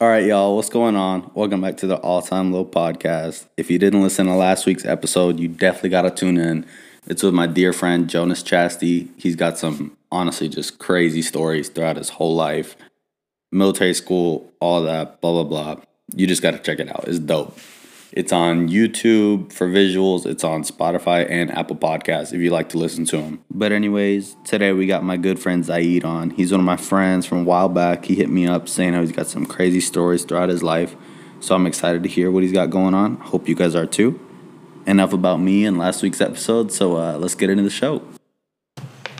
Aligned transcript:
All 0.00 0.06
right, 0.06 0.24
y'all, 0.24 0.54
what's 0.54 0.68
going 0.68 0.94
on? 0.94 1.28
Welcome 1.34 1.60
back 1.60 1.76
to 1.78 1.88
the 1.88 1.96
All 1.96 2.22
Time 2.22 2.52
Low 2.52 2.64
podcast. 2.64 3.48
If 3.56 3.68
you 3.68 3.80
didn't 3.80 4.00
listen 4.00 4.26
to 4.26 4.34
last 4.34 4.64
week's 4.64 4.84
episode, 4.84 5.40
you 5.40 5.48
definitely 5.48 5.88
got 5.88 6.02
to 6.02 6.12
tune 6.12 6.38
in. 6.38 6.66
It's 7.08 7.24
with 7.24 7.34
my 7.34 7.48
dear 7.48 7.72
friend 7.72 8.08
Jonas 8.08 8.44
Chastity. 8.44 9.10
He's 9.16 9.34
got 9.34 9.58
some 9.58 9.96
honestly 10.12 10.48
just 10.48 10.78
crazy 10.78 11.20
stories 11.20 11.68
throughout 11.68 11.96
his 11.96 12.10
whole 12.10 12.36
life, 12.36 12.76
military 13.50 13.92
school, 13.92 14.48
all 14.60 14.82
that, 14.82 15.20
blah, 15.20 15.32
blah, 15.32 15.42
blah. 15.42 15.82
You 16.14 16.28
just 16.28 16.42
got 16.42 16.52
to 16.52 16.60
check 16.60 16.78
it 16.78 16.88
out. 16.88 17.08
It's 17.08 17.18
dope. 17.18 17.58
It's 18.12 18.32
on 18.32 18.68
YouTube 18.68 19.52
for 19.52 19.68
visuals. 19.68 20.24
It's 20.24 20.42
on 20.42 20.62
Spotify 20.62 21.28
and 21.28 21.50
Apple 21.50 21.76
Podcasts 21.76 22.32
if 22.32 22.40
you 22.40 22.50
like 22.50 22.70
to 22.70 22.78
listen 22.78 23.04
to 23.06 23.18
them. 23.18 23.44
But 23.50 23.70
anyways, 23.70 24.36
today 24.44 24.72
we 24.72 24.86
got 24.86 25.04
my 25.04 25.18
good 25.18 25.38
friend 25.38 25.62
Zaid 25.62 26.04
on. 26.04 26.30
He's 26.30 26.50
one 26.50 26.60
of 26.60 26.64
my 26.64 26.78
friends 26.78 27.26
from 27.26 27.38
a 27.38 27.44
while 27.44 27.68
back. 27.68 28.06
He 28.06 28.14
hit 28.14 28.30
me 28.30 28.46
up 28.46 28.66
saying 28.66 28.94
how 28.94 29.02
he's 29.02 29.12
got 29.12 29.26
some 29.26 29.44
crazy 29.44 29.80
stories 29.80 30.24
throughout 30.24 30.48
his 30.48 30.62
life. 30.62 30.96
So 31.40 31.54
I'm 31.54 31.66
excited 31.66 32.02
to 32.02 32.08
hear 32.08 32.30
what 32.30 32.42
he's 32.42 32.52
got 32.52 32.70
going 32.70 32.94
on. 32.94 33.16
Hope 33.16 33.46
you 33.46 33.54
guys 33.54 33.74
are 33.74 33.86
too. 33.86 34.18
Enough 34.86 35.12
about 35.12 35.36
me 35.36 35.66
and 35.66 35.76
last 35.76 36.02
week's 36.02 36.22
episode. 36.22 36.72
So 36.72 36.96
uh, 36.96 37.18
let's 37.18 37.34
get 37.34 37.50
into 37.50 37.62
the 37.62 37.70
show. 37.70 38.02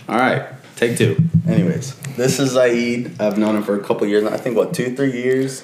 All 0.09 0.17
right, 0.17 0.49
take 0.77 0.97
two. 0.97 1.23
Anyways, 1.47 1.95
this 2.17 2.41
is 2.41 2.53
Zaid. 2.53 3.21
I've 3.21 3.37
known 3.37 3.57
him 3.57 3.63
for 3.63 3.79
a 3.79 3.85
couple 3.85 4.07
years. 4.07 4.25
I 4.25 4.39
think 4.39 4.57
what 4.57 4.73
two, 4.73 4.97
three 4.97 5.13
years. 5.13 5.63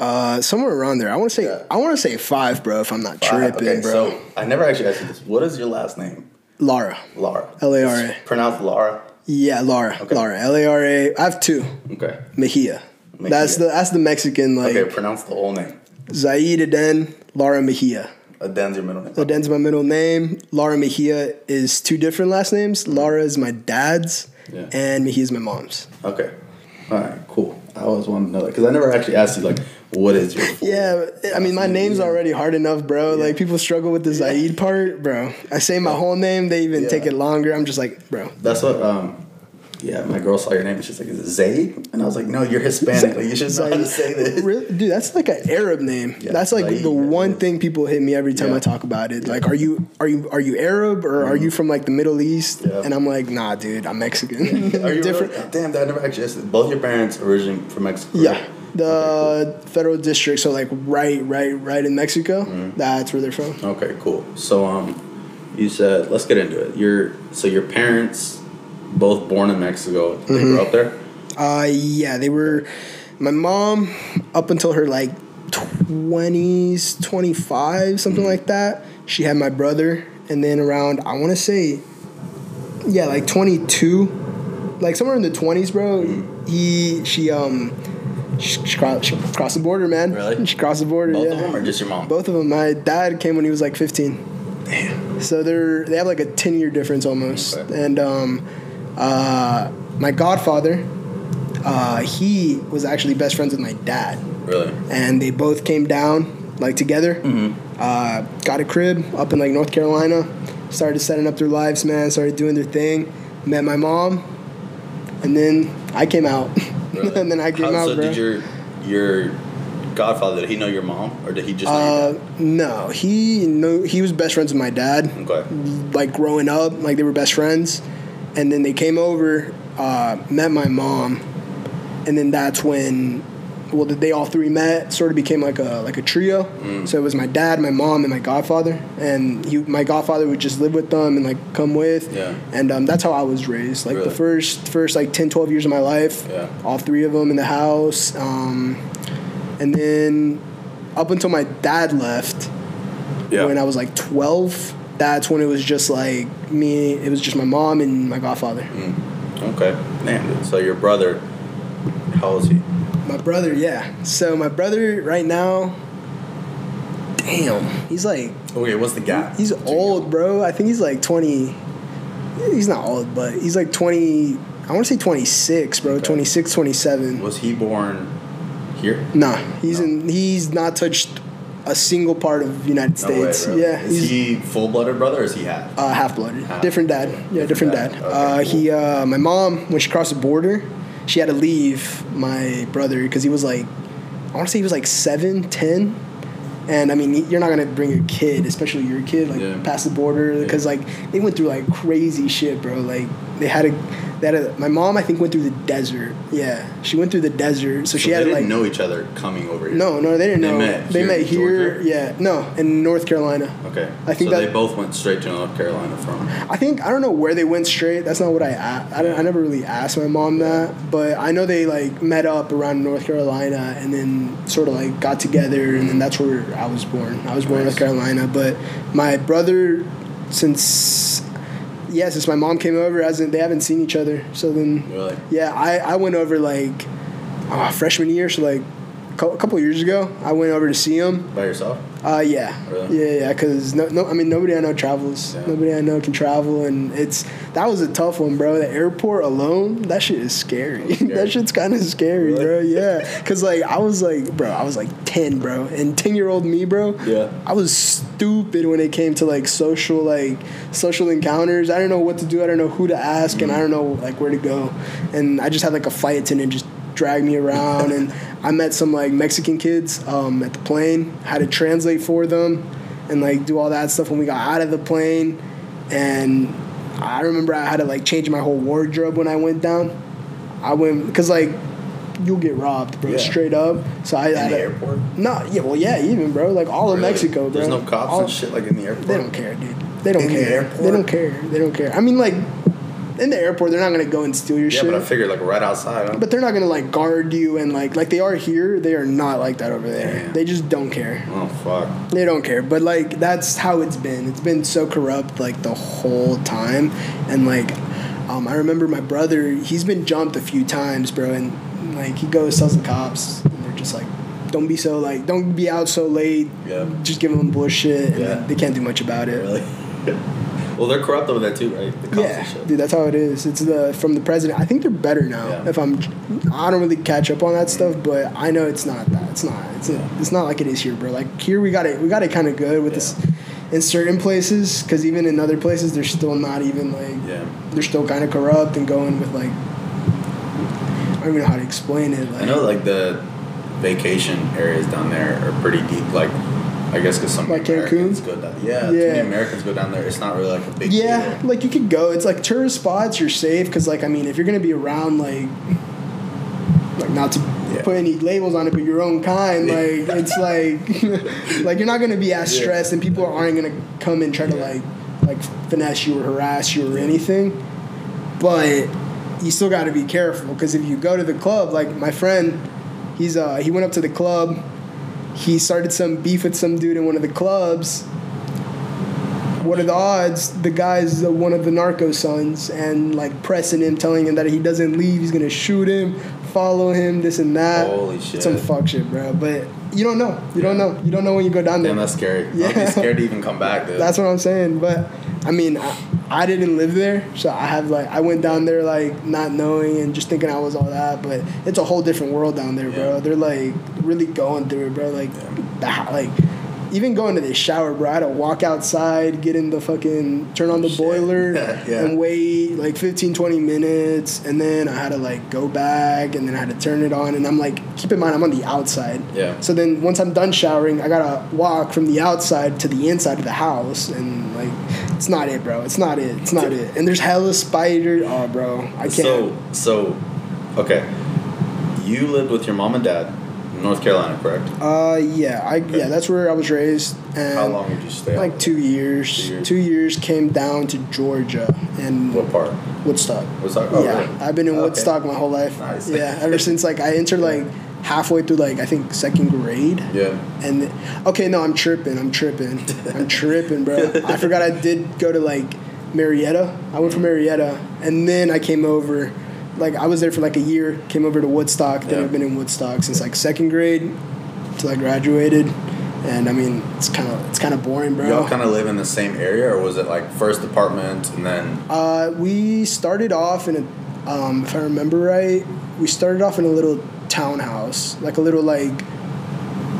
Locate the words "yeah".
1.44-1.62, 9.26-9.60, 24.50-24.70, 30.72-31.06, 33.16-33.24, 36.84-36.88, 39.82-40.04, 46.20-46.32, 48.50-48.56, 52.64-52.82, 58.18-58.32, 71.70-72.18, 82.86-83.06, 91.26-91.32, 142.14-142.34, 146.28-146.48, 153.30-153.44, 163.54-164.00, 183.58-183.80, 187.08-187.46, 199.40-199.60, 200.34-200.42, 206.30-206.66, 211.88-212.14, 231.90-232.08, 235.30-235.52, 242.20-242.56, 242.98-243.20, 243.20-243.32, 245.34-245.46, 252.60-253.18, 257.04-257.30, 283.12-283.16, 285.50-285.62, 285.76-286.02, 294.68-294.80, 294.86-294.90, 316.66-316.88, 318.20-318.34, 322.20-322.42, 325.48-325.68, 329.90-330.08, 337.28-337.44, 348.64-348.90, 348.98-349.06, 350.92-351.38, 357.74-357.82, 359.68-359.74, 392.54-392.84, 411.86-412.04, 419.34-419.60, 435.20-435.60, 435.76-436.08, 444.02-444.20, 446.08-446.38, 450.12-450.38, 462.18-462.24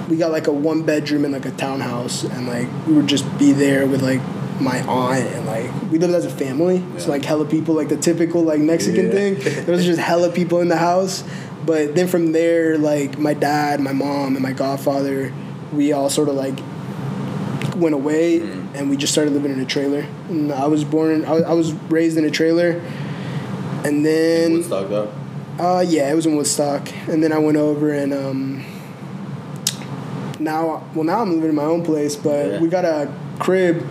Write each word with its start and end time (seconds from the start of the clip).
we 0.08 0.16
got 0.16 0.32
like 0.32 0.48
a 0.48 0.52
one 0.52 0.82
bedroom 0.82 1.24
in 1.24 1.32
like 1.32 1.46
a 1.46 1.50
townhouse, 1.52 2.24
and 2.24 2.46
like 2.46 2.68
we 2.86 2.92
would 2.94 3.06
just 3.06 3.24
be 3.38 3.52
there 3.52 3.86
with 3.86 4.02
like 4.02 4.20
my 4.60 4.82
aunt 4.82 5.24
and 5.24 5.46
like 5.46 5.70
we 5.90 5.98
lived 5.98 6.12
as 6.12 6.26
a 6.26 6.30
family, 6.30 6.78
Yeah. 6.78 6.98
so 6.98 7.10
like 7.10 7.24
hella 7.24 7.46
people, 7.46 7.74
like 7.74 7.88
the 7.88 7.96
typical 7.96 8.42
like 8.42 8.60
Mexican 8.60 9.06
Yeah. 9.06 9.12
thing. 9.12 9.34
There 9.64 9.74
was 9.74 9.86
just 9.86 10.00
hella 10.00 10.30
people 10.30 10.60
in 10.60 10.68
the 10.68 10.76
house, 10.76 11.24
but 11.64 11.94
then 11.94 12.08
from 12.08 12.32
there, 12.32 12.76
like 12.76 13.18
my 13.18 13.32
dad, 13.32 13.80
my 13.80 13.92
mom, 13.92 14.34
and 14.36 14.42
my 14.42 14.52
godfather, 14.52 15.32
we 15.72 15.92
all 15.92 16.10
sort 16.10 16.28
of 16.28 16.34
like 16.34 16.58
went 17.76 17.94
away 17.94 18.40
Mhm. 18.40 18.66
and 18.74 18.90
we 18.90 18.96
just 18.96 19.12
started 19.12 19.32
living 19.32 19.52
in 19.52 19.60
a 19.60 19.64
trailer. 19.64 20.04
And 20.28 20.52
I 20.52 20.66
was 20.66 20.84
born, 20.84 21.24
I 21.24 21.32
was, 21.32 21.42
I 21.44 21.52
was 21.54 21.72
raised 21.88 22.18
in 22.18 22.24
a 22.24 22.30
trailer, 22.30 22.80
and 23.84 24.04
then 24.04 24.52
Woodstock 24.54 24.88
though. 24.90 25.08
Uh, 25.60 25.80
yeah, 25.86 26.10
it 26.10 26.14
was 26.14 26.26
in 26.26 26.36
Woodstock, 26.36 26.88
and 27.08 27.22
then 27.22 27.32
I 27.32 27.38
went 27.38 27.56
over 27.58 27.92
and 27.92 28.12
um, 28.14 28.64
now 30.38 30.82
well 30.94 31.04
now 31.04 31.20
I'm 31.20 31.34
living 31.34 31.50
in 31.50 31.54
my 31.54 31.64
own 31.64 31.84
place, 31.84 32.16
but 32.16 32.46
Yeah. 32.46 32.60
we 32.60 32.68
got 32.68 32.84
a 32.84 33.12
crib 33.38 33.86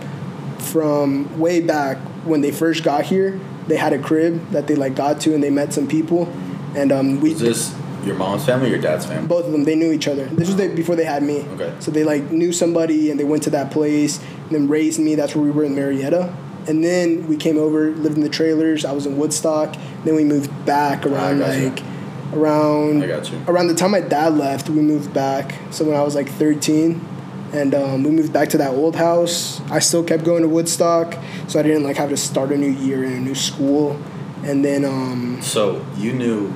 from 0.58 1.38
way 1.38 1.60
back 1.60 1.98
when 2.24 2.40
they 2.40 2.50
first 2.52 2.82
got 2.84 3.04
here. 3.04 3.38
They 3.68 3.76
had 3.76 3.92
a 3.92 3.98
crib 3.98 4.50
that 4.50 4.66
they 4.66 4.74
like 4.74 4.94
got 4.94 5.20
to, 5.22 5.34
and 5.34 5.42
they 5.42 5.50
met 5.50 5.72
some 5.72 5.86
people, 5.86 6.28
and 6.74 6.90
um, 6.92 7.20
we 7.20 7.30
Was 7.30 7.40
this 7.40 7.74
your 8.04 8.16
mom's 8.16 8.44
family 8.46 8.68
or 8.68 8.70
your 8.72 8.80
dad's 8.80 9.04
family? 9.06 9.28
both 9.28 9.44
of 9.46 9.52
them 9.52 9.64
they 9.64 9.74
knew 9.76 9.92
each 9.92 10.08
other. 10.08 10.24
This 10.26 10.48
was 10.48 10.56
they, 10.56 10.68
before 10.68 10.96
they 10.96 11.04
had 11.04 11.22
me. 11.22 11.40
Okay. 11.54 11.72
So 11.80 11.90
they 11.90 12.02
like 12.04 12.30
knew 12.30 12.50
somebody 12.52 13.10
and 13.10 13.20
they 13.20 13.24
went 13.24 13.42
to 13.44 13.50
that 13.50 13.70
place 13.70 14.18
and 14.44 14.50
then 14.50 14.68
raised 14.68 14.98
me. 14.98 15.14
That's 15.14 15.34
where 15.36 15.44
we 15.44 15.50
were 15.50 15.64
in 15.64 15.74
Marietta. 15.74 16.34
And 16.68 16.84
then 16.84 17.26
we 17.26 17.36
came 17.36 17.58
over, 17.58 17.90
lived 17.90 18.16
in 18.16 18.22
the 18.22 18.28
trailers. 18.28 18.84
I 18.84 18.92
was 18.92 19.06
in 19.06 19.16
Woodstock. 19.16 19.76
Then 20.04 20.14
we 20.14 20.24
moved 20.24 20.50
back 20.66 21.06
around 21.06 21.38
got 21.40 21.56
you. 21.56 21.70
like 21.70 21.82
around 22.32 23.02
I 23.02 23.06
got 23.06 23.30
you. 23.30 23.42
around 23.48 23.68
the 23.68 23.74
time 23.74 23.90
my 23.90 24.00
dad 24.00 24.34
left, 24.34 24.68
we 24.68 24.80
moved 24.80 25.12
back. 25.12 25.54
So 25.70 25.84
when 25.84 25.96
I 25.96 26.02
was 26.02 26.14
like 26.14 26.28
13, 26.28 27.00
and 27.52 27.74
um, 27.74 28.04
we 28.04 28.10
moved 28.10 28.32
back 28.32 28.48
to 28.50 28.58
that 28.58 28.70
old 28.70 28.94
house. 28.96 29.60
I 29.70 29.80
still 29.80 30.04
kept 30.04 30.24
going 30.24 30.42
to 30.42 30.48
Woodstock, 30.48 31.18
so 31.48 31.58
I 31.58 31.62
didn't 31.62 31.82
like 31.82 31.96
have 31.96 32.10
to 32.10 32.16
start 32.16 32.52
a 32.52 32.56
new 32.56 32.70
year 32.70 33.02
in 33.02 33.12
a 33.12 33.20
new 33.20 33.34
school. 33.34 34.00
And 34.44 34.64
then 34.64 34.84
um, 34.84 35.42
So 35.42 35.84
you 35.96 36.12
knew 36.12 36.52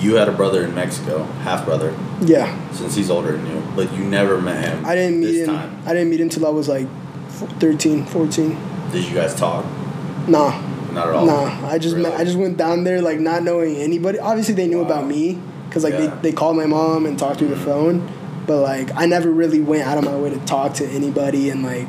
you 0.00 0.14
had 0.16 0.28
a 0.28 0.32
brother 0.32 0.64
in 0.64 0.74
Mexico, 0.74 1.24
half 1.44 1.64
brother, 1.64 1.94
yeah, 2.22 2.70
since 2.72 2.96
he's 2.96 3.10
older 3.10 3.32
than 3.32 3.46
you, 3.46 3.62
but 3.76 3.92
you 3.92 4.04
never 4.04 4.40
met 4.40 4.64
him. 4.64 4.84
I 4.84 4.94
didn't 4.94 5.20
meet 5.20 5.26
this 5.26 5.48
him. 5.48 5.54
time. 5.54 5.82
I 5.86 5.92
didn't 5.92 6.10
meet 6.10 6.20
him 6.20 6.26
until 6.26 6.46
I 6.46 6.50
was 6.50 6.68
like 6.68 6.88
13, 7.60 8.06
14. 8.06 8.58
Did 8.92 9.04
you 9.08 9.14
guys 9.14 9.34
talk? 9.34 9.64
Nah, 10.28 10.60
Not 10.92 11.08
at 11.08 11.14
all. 11.14 11.26
Nah, 11.26 11.66
I 11.68 11.78
just 11.78 11.96
Really? 11.96 12.12
I 12.12 12.24
just 12.24 12.36
went 12.38 12.56
down 12.58 12.84
there 12.84 13.00
like 13.00 13.18
not 13.18 13.42
knowing 13.42 13.76
anybody. 13.76 14.18
Obviously, 14.18 14.54
they 14.54 14.66
knew 14.66 14.80
Wow. 14.80 14.86
about 14.86 15.06
me 15.06 15.38
because 15.68 15.82
like 15.84 15.94
Yeah. 15.94 16.14
They, 16.22 16.30
they 16.30 16.32
called 16.32 16.56
my 16.56 16.66
mom 16.66 17.06
and 17.06 17.18
talked 17.18 17.38
through 17.38 17.48
the 17.48 17.56
phone. 17.56 18.06
But 18.46 18.60
like 18.60 18.90
I 18.94 19.06
never 19.06 19.30
really 19.30 19.60
went 19.60 19.84
out 19.86 19.98
of 19.98 20.04
my 20.04 20.14
way 20.16 20.30
to 20.30 20.38
talk 20.40 20.74
to 20.74 20.86
anybody 20.86 21.48
and 21.50 21.62
like 21.62 21.88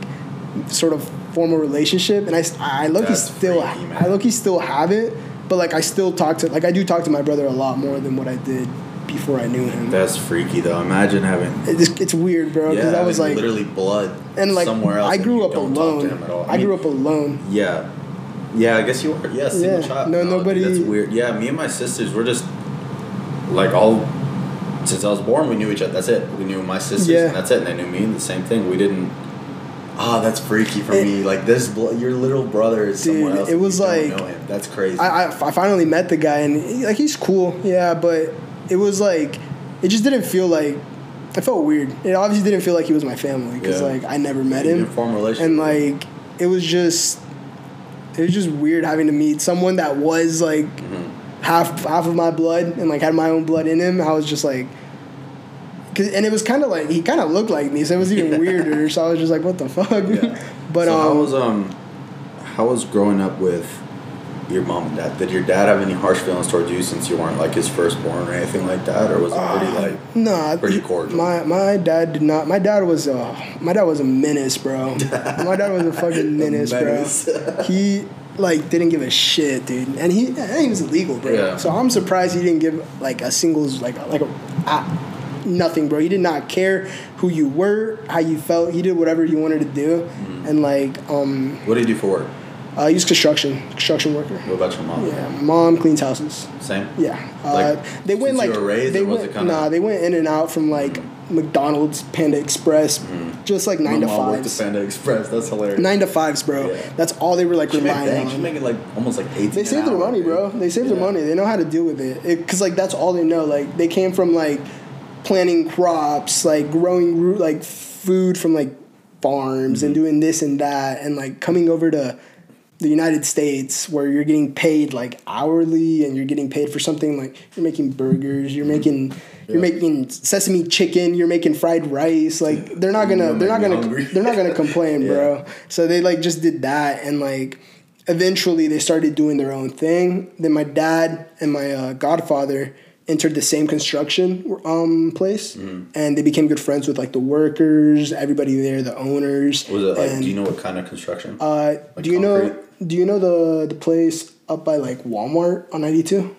sort 0.68 0.94
of 0.94 1.04
form 1.34 1.52
a 1.52 1.58
relationship. 1.58 2.28
And 2.28 2.36
I 2.36 2.44
I 2.60 2.88
look 2.88 3.08
That's 3.08 3.24
still 3.24 3.62
freaky. 3.62 3.94
I 3.94 4.08
look 4.08 4.24
he 4.24 4.32
still 4.32 4.60
have 4.60 4.92
it. 4.92 5.14
But 5.50 5.58
like 5.58 5.74
I 5.74 5.82
still 5.82 6.14
talk 6.14 6.38
to 6.40 6.48
like 6.48 6.64
I 6.64 6.72
do 6.72 6.86
talk 6.86 7.04
to 7.04 7.10
my 7.12 7.22
brother 7.22 7.46
a 7.46 7.52
lot 7.52 7.78
more 7.78 8.00
than 8.00 8.16
what 8.16 8.28
I 8.30 8.38
did 8.38 8.68
before 9.08 9.40
I 9.40 9.48
knew 9.48 9.68
him. 9.68 9.90
That's 9.90 10.18
freaky 10.18 10.60
though. 10.62 10.82
Imagine 10.82 11.24
having 11.24 11.54
It's, 11.68 11.90
it's 12.02 12.14
weird, 12.14 12.54
bro. 12.54 12.72
Because 12.72 12.94
yeah, 12.94 13.00
I 13.00 13.04
was 13.04 13.20
like, 13.20 13.36
literally 13.36 13.64
blood 13.64 14.16
and 14.38 14.54
like 14.56 14.66
somewhere 14.66 15.00
else. 15.00 15.12
I 15.12 15.18
grew 15.18 15.46
up 15.46 15.56
alone. 15.56 16.04
to 16.04 16.10
him 16.16 16.24
at 16.24 16.30
all. 16.30 16.46
I, 16.50 16.58
mean, 16.58 16.66
grew 16.68 16.76
up 16.76 16.86
alone. 16.86 17.40
Yeah. 17.50 17.92
Yeah, 18.56 18.78
I 18.78 18.84
guess 18.84 19.04
you 19.04 19.12
were. 19.14 19.28
Yeah, 19.32 19.50
single 19.50 19.82
Yeah, 19.82 19.88
child. 19.88 20.12
no, 20.12 20.22
dude, 20.22 20.32
nobody- 20.32 20.64
that's 20.64 20.80
weird. 20.80 21.12
Yeah, 21.12 21.32
me 21.38 21.48
and 21.48 21.58
my 21.58 21.68
sisters, 21.68 22.14
we're 22.14 22.24
just 22.26 22.46
like 23.50 23.74
all. 23.74 24.08
Since 24.86 25.04
I 25.06 25.10
was 25.10 25.22
born, 25.22 25.48
we 25.50 25.56
knew 25.56 25.72
each 25.72 25.82
other. 25.82 25.94
That's 25.94 26.10
it. 26.10 26.30
We 26.38 26.44
knew 26.44 26.62
my 26.62 26.78
sisters, 26.78 27.08
Yeah. 27.08 27.28
and 27.28 27.36
that's 27.36 27.50
it. 27.52 27.60
And 27.60 27.68
they 27.68 27.74
knew 27.76 27.90
me. 27.90 28.04
And 28.04 28.16
The 28.16 28.20
same 28.20 28.44
thing. 28.44 28.70
We 28.70 28.78
didn't. 28.78 29.10
Ah, 29.96 30.20
that's 30.22 30.40
freaky 30.40 30.82
for 30.82 30.94
It- 30.94 31.06
me. 31.06 31.24
Like 31.24 31.46
this, 31.46 31.68
blo- 31.68 31.92
your 31.92 32.12
little 32.12 32.44
brother 32.44 32.86
is 32.86 33.02
somewhere 33.02 33.32
Dude, 33.32 33.40
else. 33.42 33.50
it 33.50 33.60
was 33.60 33.80
like- 33.80 34.10
know 34.10 34.26
him. 34.26 34.42
That's 34.48 34.68
crazy. 34.68 35.00
I, 35.00 35.26
I, 35.26 35.48
I 35.48 35.52
finally 35.52 35.86
met 35.86 36.10
the 36.10 36.18
guy 36.18 36.40
and 36.40 36.56
he, 36.62 36.86
like 36.86 36.98
he's 36.98 37.16
cool, 37.16 37.56
yeah, 37.64 37.94
but 37.94 38.34
it 38.70 38.76
was 38.78 39.00
like 39.02 39.38
it 39.82 39.90
just 39.90 40.04
didn't 40.04 40.24
feel 40.24 40.48
like 40.48 40.78
I 41.36 41.42
felt 41.42 41.66
weird. 41.66 41.92
It 42.06 42.14
obviously 42.14 42.50
didn't 42.50 42.64
feel 42.64 42.74
like 42.76 42.86
he 42.86 42.94
was 42.94 43.04
my 43.04 43.16
family 43.16 43.60
because 43.60 43.82
Yeah. 43.82 43.88
like 43.88 44.04
I 44.06 44.18
never 44.18 44.44
met 44.44 44.66
him, 44.66 44.86
relationship. 44.96 45.46
and 45.46 45.58
like 45.58 46.04
it 46.40 46.48
was 46.48 46.64
just 46.64 47.20
it 48.18 48.22
was 48.22 48.34
just 48.34 48.50
weird 48.50 48.86
having 48.86 49.08
to 49.08 49.14
meet 49.14 49.42
someone 49.42 49.78
that 49.78 49.98
was 49.98 50.42
like 50.42 50.66
Mm-hmm. 50.66 51.42
half 51.42 51.84
half 51.86 52.06
of 52.08 52.16
my 52.16 52.32
blood 52.32 52.78
and 52.78 52.88
like 52.90 53.02
had 53.02 53.14
my 53.16 53.30
own 53.30 53.46
blood 53.46 53.68
in 53.68 53.80
him. 53.80 54.00
I 54.02 54.12
was 54.14 54.26
just 54.26 54.44
like. 54.44 54.68
Cause, 55.96 56.08
and 56.12 56.26
it 56.26 56.32
was 56.32 56.42
kind 56.42 56.64
of 56.64 56.72
like 56.72 56.90
he 56.90 57.04
kind 57.04 57.20
of 57.20 57.30
looked 57.30 57.52
like 57.52 57.72
me, 57.72 57.84
so 57.84 57.94
it 57.94 58.00
was 58.00 58.12
even 58.12 58.40
weirder. 58.40 58.90
So 58.90 59.06
I 59.06 59.10
was 59.10 59.20
just 59.20 59.32
like, 59.32 59.44
"What 59.44 59.60
the 59.60 59.70
fuck?" 59.70 59.90
Yeah. 59.92 60.42
but 60.74 60.86
so 60.86 60.94
um, 61.00 61.02
how 61.02 61.14
was 61.14 61.34
um, 61.36 61.70
how 62.56 62.66
was 62.68 62.84
growing 62.86 63.22
up 63.22 63.38
with 63.38 63.68
your 64.54 64.64
mom 64.64 64.88
and 64.88 64.96
dad? 64.96 65.18
Did 65.18 65.32
your 65.32 65.44
dad 65.44 65.68
have 65.68 65.82
any 65.82 65.94
harsh 65.94 66.20
feelings 66.20 66.48
towards 66.48 66.70
you 66.72 66.82
since 66.84 67.10
you 67.10 67.18
weren't 67.18 67.38
like 67.38 67.54
his 67.54 67.68
firstborn 67.68 68.28
or 68.28 68.34
anything 68.34 68.66
like 68.68 68.86
that, 68.86 69.12
or 69.12 69.20
was 69.20 69.34
it 69.34 69.58
pretty 69.58 69.74
like? 69.98 70.16
Nah, 70.16 70.56
Pretty 70.58 70.80
cordial. 70.82 71.18
My 71.18 71.44
my 71.44 71.78
dad 71.78 72.14
did 72.14 72.22
not. 72.22 72.48
My 72.48 72.60
dad 72.60 72.84
was 72.84 73.08
a 73.08 73.36
my 73.60 73.74
dad 73.74 73.84
was 73.84 74.00
a 74.00 74.04
menace, 74.06 74.58
bro. 74.58 74.96
my 75.44 75.56
dad 75.56 75.72
was 75.74 75.86
a 75.86 75.94
fucking 75.94 76.38
menace, 76.38 76.72
menace. 76.72 77.26
bro. 77.26 77.64
He 77.68 78.06
like 78.38 78.70
didn't 78.70 78.90
give 78.90 79.02
a 79.02 79.10
shit, 79.12 79.66
dude. 79.66 79.90
And 79.98 80.12
he 80.12 80.28
and 80.28 80.62
he 80.62 80.70
was 80.70 80.82
illegal, 80.82 81.18
bro. 81.20 81.32
Yeah. 81.34 81.58
So 81.58 81.70
I'm 81.70 81.90
surprised 81.90 82.36
he 82.36 82.42
didn't 82.42 82.60
give 82.60 83.02
like 83.02 83.22
a 83.22 83.32
singles 83.32 83.82
like 83.82 83.96
like 84.08 84.22
a, 84.22 84.26
a 84.68 85.10
nothing, 85.46 85.88
bro. 85.90 86.00
He 86.00 86.10
did 86.10 86.20
not 86.22 86.50
care 86.50 86.86
who 87.18 87.30
you 87.30 87.48
were, 87.48 88.00
how 88.10 88.20
you 88.20 88.38
felt. 88.38 88.74
He 88.74 88.82
did 88.82 88.98
whatever 88.98 89.24
he 89.26 89.36
wanted 89.36 89.60
to 89.60 89.66
do, 89.66 90.02
Mm-hmm. 90.04 90.48
and 90.48 90.62
like 90.62 91.10
um, 91.10 91.58
What 91.68 91.76
did 91.76 91.88
he 91.88 91.94
do 91.94 92.00
for 92.00 92.08
work? 92.22 92.28
Uh, 92.78 92.88
he 92.88 92.94
was 92.94 93.06
construction 93.06 93.60
construction 93.70 94.14
worker. 94.16 94.36
What 94.40 94.56
about 94.56 94.74
your 94.74 94.84
mom? 94.84 95.06
Yeah, 95.08 95.30
mom 95.42 95.78
cleans 95.78 96.00
houses. 96.02 96.48
Same. 96.60 96.88
Yeah, 96.98 97.16
Like, 97.44 97.78
uh, 97.78 97.84
they 98.06 98.16
went 98.16 98.38
like 98.38 98.52
you 98.54 98.60
were 98.60 98.66
raised, 98.66 98.94
they 98.94 99.04
went 99.04 99.34
nah, 99.46 99.70
they 99.70 99.80
went 99.80 100.04
in 100.04 100.14
and 100.14 100.28
out 100.28 100.52
from 100.52 100.70
like 100.70 101.00
McDonald's, 101.30 102.04
Panda 102.04 102.38
Express, 102.40 103.04
just 103.46 103.66
like 103.66 103.80
nine 103.80 103.96
My 103.96 104.00
to 104.02 104.06
mom 104.08 104.28
worked 104.32 104.44
fives. 104.44 104.60
at 104.60 104.64
Panda 104.66 104.82
Express. 104.82 105.30
That's 105.30 105.50
hilarious. 105.50 105.80
Nine 105.80 106.00
to 106.00 106.08
fives, 106.08 106.44
bro. 106.44 106.70
Yeah. 106.72 106.94
That's 106.98 107.14
all 107.18 107.36
they 107.36 107.46
were 107.46 107.56
like 107.56 107.72
She 107.72 107.78
made, 107.80 107.90
relying 107.92 108.30
she 108.30 108.36
on. 108.36 108.42
making 108.42 108.64
like 108.64 108.76
almost 108.96 109.18
like 109.18 109.28
eighteen. 109.36 109.52
They 109.52 109.62
an 109.62 109.66
save 109.68 109.86
their 109.86 109.98
money, 109.98 110.18
dude. 110.20 110.26
bro. 110.28 110.50
They 110.50 110.70
save 110.70 110.88
their 110.90 111.00
money. 111.00 111.22
They 111.22 111.34
know 111.36 111.46
how 111.46 111.56
to 111.58 111.66
deal 111.66 111.86
with 111.86 112.00
it. 112.02 112.22
Because 112.24 112.60
like 112.62 112.76
that's 112.76 112.94
all 112.94 113.14
they 113.14 113.24
know. 113.24 113.46
Like 113.46 113.78
they 113.78 113.88
came 113.88 114.12
from 114.12 114.34
like 114.34 114.60
planting 115.24 115.70
crops, 115.70 116.44
like 116.46 116.70
growing 116.72 117.20
root, 117.20 117.40
like 117.40 117.64
food 117.64 118.38
from 118.38 118.54
like 118.54 118.72
farms 119.22 119.78
Mm-hmm. 119.80 119.86
and 119.86 119.96
doing 119.96 120.20
this 120.20 120.42
and 120.42 120.60
that, 120.60 121.00
and 121.02 121.16
like 121.16 121.40
coming 121.40 121.70
over 121.70 121.90
to 121.90 122.20
the 122.84 122.90
United 122.90 123.26
States 123.26 123.90
where 123.90 124.08
you're 124.08 124.24
getting 124.24 124.54
paid 124.54 124.94
like 124.94 125.20
hourly 125.26 126.06
and 126.06 126.16
you're 126.16 126.26
getting 126.26 126.50
paid 126.50 126.70
for 126.70 126.80
something 126.80 127.18
like 127.18 127.36
you're 127.56 127.64
making 127.64 127.90
burgers, 127.92 128.56
you're 128.56 128.66
making 128.66 129.14
you're 129.48 129.60
making 129.60 130.10
sesame 130.10 130.64
chicken, 130.68 131.16
you're 131.16 131.28
making 131.28 131.54
fried 131.56 131.88
rice. 131.88 132.40
Like 132.42 132.76
they're 132.76 132.92
not 132.92 133.10
gonna 133.10 133.34
they're 133.34 133.50
not 133.50 133.62
gonna 133.62 133.78
hungry. 133.82 134.04
they're 134.06 134.24
not 134.24 134.36
gonna 134.36 134.54
complain, 134.64 135.02
Yeah. 135.02 135.08
bro. 135.14 135.46
So 135.70 135.88
they 135.88 136.02
like 136.02 136.22
just 136.22 136.42
did 136.42 136.62
that 136.62 137.04
and 137.04 137.20
like 137.20 137.60
eventually 138.08 138.68
they 138.68 138.80
started 138.80 139.16
doing 139.16 139.38
their 139.38 139.52
own 139.52 139.70
thing. 139.70 140.32
Then 140.40 140.52
my 140.54 140.64
dad 140.66 141.28
and 141.40 141.52
my 141.52 141.72
uh, 141.72 141.94
godfather 141.94 142.76
entered 143.06 143.36
the 143.36 143.42
same 143.42 143.68
construction 143.68 144.28
um, 144.64 145.12
place 145.14 145.58
Mm-hmm. 145.58 145.92
and 145.94 146.18
they 146.18 146.22
became 146.22 146.48
good 146.48 146.60
friends 146.60 146.88
with 146.88 146.98
like 146.98 147.12
the 147.12 147.20
workers, 147.20 148.14
everybody 148.14 148.56
there, 148.62 148.82
the 148.82 148.96
owners. 148.98 149.68
Was 149.68 149.84
it 149.84 149.88
like? 150.00 150.10
and, 150.12 150.22
do 150.24 150.30
you 150.30 150.36
know 150.36 150.44
what 150.44 150.58
kind 150.58 150.78
of 150.78 150.88
construction? 150.88 151.36
uh, 151.42 151.76
Like 151.96 152.04
do 152.06 152.10
you 152.12 152.20
know? 152.20 152.58
Do 152.86 152.96
you 152.96 153.06
know 153.06 153.20
the 153.20 153.66
the 153.68 153.76
place 153.76 154.32
up 154.50 154.64
by 154.66 154.78
like 154.78 155.04
Walmart 155.04 155.74
on 155.74 155.82
ninety 155.82 156.04
two? 156.04 156.36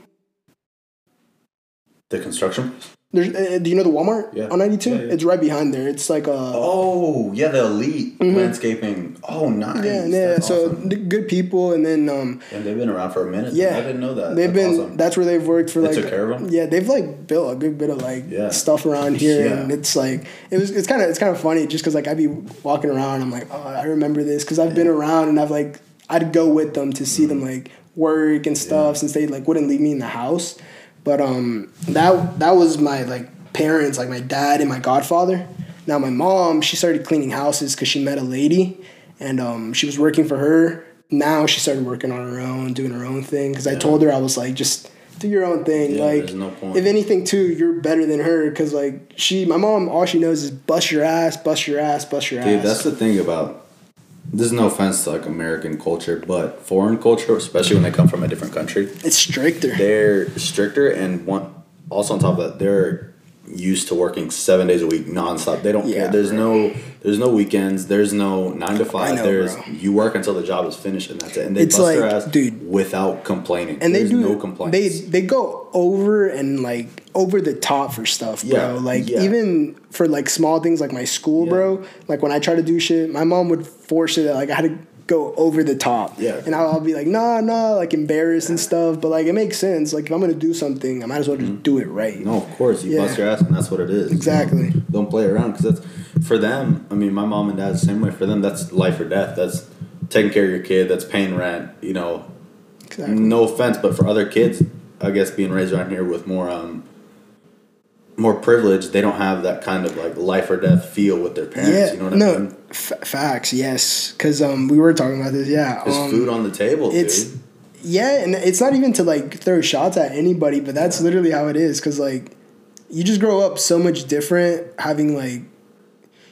the 2.10 2.20
construction. 2.20 2.74
There's, 3.12 3.32
uh, 3.34 3.58
do 3.62 3.70
you 3.70 3.76
know 3.76 3.84
the 3.84 3.90
Walmart 3.90 4.34
Yeah. 4.34 4.48
on 4.48 4.58
ninety 4.58 4.76
two? 4.76 4.90
Yeah, 4.90 5.02
yeah. 5.02 5.12
It's 5.14 5.22
right 5.24 5.40
behind 5.40 5.72
there. 5.72 5.86
It's 5.88 6.10
like 6.10 6.26
a 6.26 6.32
Oh 6.54 7.32
yeah, 7.32 7.48
the 7.48 7.64
elite 7.64 8.20
landscaping. 8.20 9.16
Oh 9.28 9.48
nice. 9.48 9.76
Mm-hmm. 9.76 9.84
yeah, 9.84 10.04
yeah. 10.06 10.26
That's 10.34 10.48
So 10.48 10.66
awesome. 10.66 10.88
the 10.88 10.96
good 10.96 11.28
people, 11.28 11.72
and 11.72 11.86
then 11.86 12.08
um, 12.08 12.40
and 12.52 12.64
they've 12.64 12.76
been 12.76 12.88
around 12.88 13.12
for 13.12 13.26
a 13.26 13.30
minute. 13.30 13.54
yeah, 13.54 13.76
I 13.78 13.82
didn't 13.82 14.00
know 14.00 14.14
that. 14.14 14.34
They've 14.34 14.52
That's 14.52 14.68
been. 14.76 14.80
awesome. 14.80 14.96
That's 14.96 15.16
where 15.16 15.24
they've 15.26 15.46
worked 15.46 15.70
for 15.70 15.80
They 15.80 15.88
like. 15.88 15.96
took 15.96 16.08
care 16.10 16.28
of 16.30 16.42
'em? 16.42 16.48
Yeah, 16.50 16.66
they've 16.66 16.88
like 16.88 17.26
built 17.28 17.52
a 17.52 17.56
good 17.56 17.78
bit 17.78 17.90
of 17.90 18.02
like 18.02 18.24
Yeah. 18.28 18.50
stuff 18.50 18.84
around 18.84 19.16
here, 19.24 19.46
and 19.46 19.70
it's 19.72 19.94
like 19.96 20.26
it 20.50 20.58
was. 20.58 20.70
It's 20.72 20.86
kind 20.88 21.00
of 21.00 21.08
it's 21.08 21.18
kind 21.18 21.30
of 21.34 21.40
funny 21.40 21.66
just 21.68 21.82
because 21.84 21.94
like 21.94 22.08
I'd 22.08 22.16
be 22.16 22.26
walking 22.64 22.90
around, 22.90 23.22
I'm 23.22 23.30
like, 23.30 23.46
oh, 23.52 23.62
I 23.62 23.84
remember 23.84 24.22
this 24.24 24.42
because 24.44 24.58
I've 24.58 24.74
been 24.74 24.88
around 24.88 25.28
and 25.28 25.38
I've 25.40 25.50
like 25.52 25.78
I'd 26.08 26.32
go 26.32 26.48
with 26.48 26.74
them 26.74 26.92
to 26.94 27.06
see 27.06 27.26
them 27.26 27.38
Mm-hmm. 27.40 27.46
like 27.64 27.70
work 27.96 28.44
and 28.46 28.58
stuff 28.58 28.96
since 28.96 29.12
they 29.12 29.26
like 29.28 29.46
wouldn't 29.46 29.68
leave 29.68 29.80
me 29.80 29.92
in 29.92 29.98
the 30.00 30.08
house. 30.08 30.58
But 31.04 31.20
um, 31.20 31.72
that 31.88 32.38
that 32.40 32.52
was 32.52 32.78
my 32.78 33.02
like 33.02 33.28
parents, 33.52 33.98
like 33.98 34.08
my 34.08 34.20
dad 34.20 34.60
and 34.60 34.68
my 34.68 34.78
godfather. 34.78 35.46
Now 35.86 35.98
my 35.98 36.10
mom, 36.10 36.60
she 36.62 36.76
started 36.76 37.04
cleaning 37.04 37.30
houses 37.30 37.74
because 37.74 37.88
she 37.88 38.02
met 38.02 38.18
a 38.18 38.22
lady, 38.22 38.78
and 39.20 39.38
um, 39.38 39.72
she 39.74 39.86
was 39.86 39.98
working 39.98 40.26
for 40.26 40.38
her. 40.38 40.84
Now 41.10 41.46
she 41.46 41.60
started 41.60 41.84
working 41.84 42.10
on 42.10 42.18
her 42.32 42.40
own, 42.40 42.72
doing 42.72 42.90
her 42.90 43.04
own 43.04 43.22
thing. 43.22 43.52
Because 43.52 43.66
I 43.66 43.76
told 43.76 44.02
her 44.02 44.10
I 44.10 44.18
was 44.18 44.36
like, 44.36 44.54
just 44.54 44.90
do 45.18 45.28
your 45.28 45.44
own 45.44 45.64
thing. 45.64 45.96
Yeah, 45.96 46.04
like, 46.04 46.32
no 46.32 46.50
point. 46.50 46.76
if 46.76 46.86
anything, 46.86 47.24
too, 47.24 47.52
you're 47.52 47.74
better 47.80 48.06
than 48.06 48.20
her. 48.20 48.48
Because 48.50 48.72
like 48.72 49.12
she, 49.16 49.44
my 49.44 49.58
mom, 49.58 49.88
all 49.88 50.06
she 50.06 50.18
knows 50.18 50.42
is 50.42 50.50
bust 50.50 50.90
your 50.90 51.04
ass, 51.04 51.36
bust 51.36 51.68
your 51.68 51.78
ass, 51.78 52.04
bust 52.06 52.30
your 52.30 52.42
Dude, 52.42 52.48
ass. 52.54 52.62
Dude, 52.62 52.70
that's 52.70 52.82
the 52.82 52.92
thing 52.92 53.18
about. 53.20 53.63
This 54.34 54.48
is 54.48 54.52
no 54.52 54.66
offense 54.66 55.04
to 55.04 55.10
like 55.12 55.26
American 55.26 55.80
culture, 55.80 56.20
but 56.26 56.60
foreign 56.60 56.98
culture, 56.98 57.36
especially 57.36 57.76
when 57.76 57.84
they 57.84 57.92
come 57.92 58.08
from 58.08 58.24
a 58.24 58.28
different 58.28 58.52
country, 58.52 58.86
it's 59.04 59.16
stricter. 59.16 59.68
they're 59.76 60.28
stricter 60.38 60.88
and 60.88 61.24
one. 61.24 61.54
Also 61.88 62.14
on 62.14 62.20
top 62.20 62.38
of 62.38 62.44
that, 62.44 62.58
they're 62.58 63.13
used 63.46 63.88
to 63.88 63.94
working 63.94 64.30
seven 64.30 64.66
days 64.66 64.80
a 64.82 64.86
week 64.86 65.06
nonstop. 65.06 65.62
They 65.62 65.72
don't 65.72 65.86
Yeah, 65.86 66.04
care. 66.04 66.08
There's 66.12 66.30
bro. 66.30 66.68
no 66.68 66.74
there's 67.02 67.18
no 67.18 67.28
weekends. 67.28 67.86
There's 67.88 68.12
no 68.14 68.48
nine 68.50 68.78
to 68.78 68.84
five. 68.86 69.16
know, 69.16 69.22
there's 69.22 69.54
bro. 69.54 69.64
you 69.66 69.92
work 69.92 70.14
until 70.14 70.32
the 70.34 70.42
job 70.42 70.66
is 70.66 70.74
finished 70.76 71.10
and 71.10 71.20
that's 71.20 71.36
it. 71.36 71.46
And 71.46 71.56
they 71.56 71.62
It's 71.62 71.76
bust 71.76 71.94
their 71.94 72.06
ass, 72.08 72.24
dude. 72.24 72.68
without 72.70 73.24
complaining. 73.24 73.78
and 73.82 73.94
they 73.94 74.08
do 74.08 74.20
no 74.20 74.36
complaints. 74.36 74.76
they 74.78 74.88
they 74.88 75.20
go 75.20 75.68
over 75.74 76.26
and 76.26 76.62
like 76.62 76.88
over 77.14 77.40
the 77.40 77.52
top 77.54 77.92
for 77.92 78.06
stuff 78.06 78.42
bro 78.42 78.58
Yeah, 78.58 78.72
like 78.80 79.08
yeah. 79.08 79.22
even 79.22 79.74
for 79.90 80.08
like 80.08 80.28
small 80.30 80.60
things 80.60 80.80
like 80.80 80.92
my 80.92 81.04
school 81.04 81.46
bro 81.46 81.84
like 82.08 82.22
when 82.22 82.32
i 82.32 82.38
try 82.38 82.54
to 82.54 82.62
do 82.62 82.78
shit 82.80 83.10
my 83.10 83.24
mom 83.24 83.48
would 83.50 83.66
force 83.66 84.16
it 84.18 84.32
like 84.34 84.50
i 84.50 84.54
had 84.54 84.62
to 84.64 84.78
go 85.06 85.34
over 85.34 85.62
the 85.62 85.76
top 85.76 86.14
Yeah. 86.18 86.40
and 86.46 86.54
I'll, 86.54 86.68
I'll 86.72 86.80
be 86.80 86.94
like 86.94 87.06
nah 87.06 87.40
nah 87.40 87.72
like 87.74 87.92
embarrassed 87.92 88.48
and 88.48 88.58
stuff 88.58 89.00
but 89.00 89.08
like 89.08 89.26
it 89.26 89.34
makes 89.34 89.58
sense 89.58 89.92
like 89.92 90.06
if 90.06 90.10
i'm 90.12 90.20
gonna 90.20 90.32
do 90.32 90.54
something 90.54 91.02
i 91.02 91.06
might 91.06 91.18
as 91.18 91.28
well 91.28 91.36
just 91.36 91.62
do 91.62 91.76
it 91.78 91.84
right 91.86 92.14
Mm-hmm. 92.14 92.24
no, 92.24 92.38
of 92.38 92.50
course 92.56 92.82
you 92.84 92.92
Yeah. 92.92 93.02
bust 93.06 93.18
your 93.18 93.28
ass 93.28 93.42
and 93.42 93.54
that's 93.54 93.70
what 93.70 93.80
it 93.80 93.90
is. 93.90 94.10
Exactly. 94.12 94.72
Don't 94.90 95.10
play 95.10 95.26
around 95.26 95.52
because 95.52 95.74
that's 95.80 96.26
for 96.26 96.38
them. 96.38 96.86
I 96.90 96.94
mean, 96.94 97.12
my 97.12 97.26
mom 97.26 97.48
and 97.50 97.58
dad 97.58 97.72
the 97.74 97.78
same 97.78 98.00
way. 98.00 98.10
For 98.12 98.24
them, 98.24 98.40
that's 98.40 98.72
life 98.72 98.98
or 99.00 99.04
death. 99.04 99.36
That's 99.36 99.68
taking 100.08 100.30
care 100.32 100.44
of 100.44 100.50
your 100.50 100.60
kid. 100.60 100.88
That's 100.88 101.04
paying 101.04 101.34
rent. 101.36 101.70
You 101.82 101.92
know, 101.92 102.24
exactly 102.86 103.14
no 103.16 103.42
offense, 103.44 103.76
but 103.76 103.94
for 103.96 104.06
other 104.06 104.24
kids, 104.24 104.62
I 105.02 105.10
guess 105.10 105.30
being 105.30 105.50
raised 105.50 105.72
around 105.74 105.90
here 105.90 106.04
with 106.04 106.26
more 106.26 106.48
um, 106.48 106.84
more 108.16 108.34
privilege, 108.34 108.88
they 108.90 109.00
don't 109.00 109.16
have 109.16 109.42
that 109.42 109.62
kind 109.62 109.84
of 109.84 109.96
like 109.96 110.16
life 110.16 110.48
or 110.50 110.56
death 110.56 110.88
feel 110.88 111.18
with 111.20 111.34
their 111.34 111.46
parents. 111.46 111.76
yeah, 111.76 111.92
you 111.92 111.98
know 111.98 112.04
what 112.04 112.14
no, 112.14 112.34
I 112.34 112.38
mean? 112.38 112.56
F- 112.74 113.06
facts, 113.08 113.52
yes, 113.52 114.12
because 114.12 114.42
um, 114.42 114.68
we 114.68 114.78
were 114.78 114.92
talking 114.92 115.20
about 115.20 115.32
this. 115.32 115.48
Yeah, 115.48 115.82
There's 115.84 115.96
um, 115.96 116.10
food 116.10 116.28
on 116.28 116.42
the 116.42 116.50
table, 116.50 116.90
it's 116.92 117.24
dude. 117.24 117.40
yeah, 117.82 118.22
and 118.22 118.34
it's 118.34 118.60
not 118.60 118.74
even 118.74 118.92
to 118.94 119.04
like 119.04 119.38
throw 119.38 119.60
shots 119.60 119.96
at 119.96 120.12
anybody, 120.12 120.60
but 120.60 120.74
that's 120.74 121.00
literally 121.00 121.30
how 121.30 121.48
it 121.48 121.56
is. 121.56 121.80
Because 121.80 121.98
like, 121.98 122.36
you 122.90 123.02
just 123.04 123.20
grow 123.20 123.40
up 123.40 123.58
so 123.58 123.78
much 123.78 124.04
different, 124.04 124.66
having 124.78 125.16
like, 125.16 125.42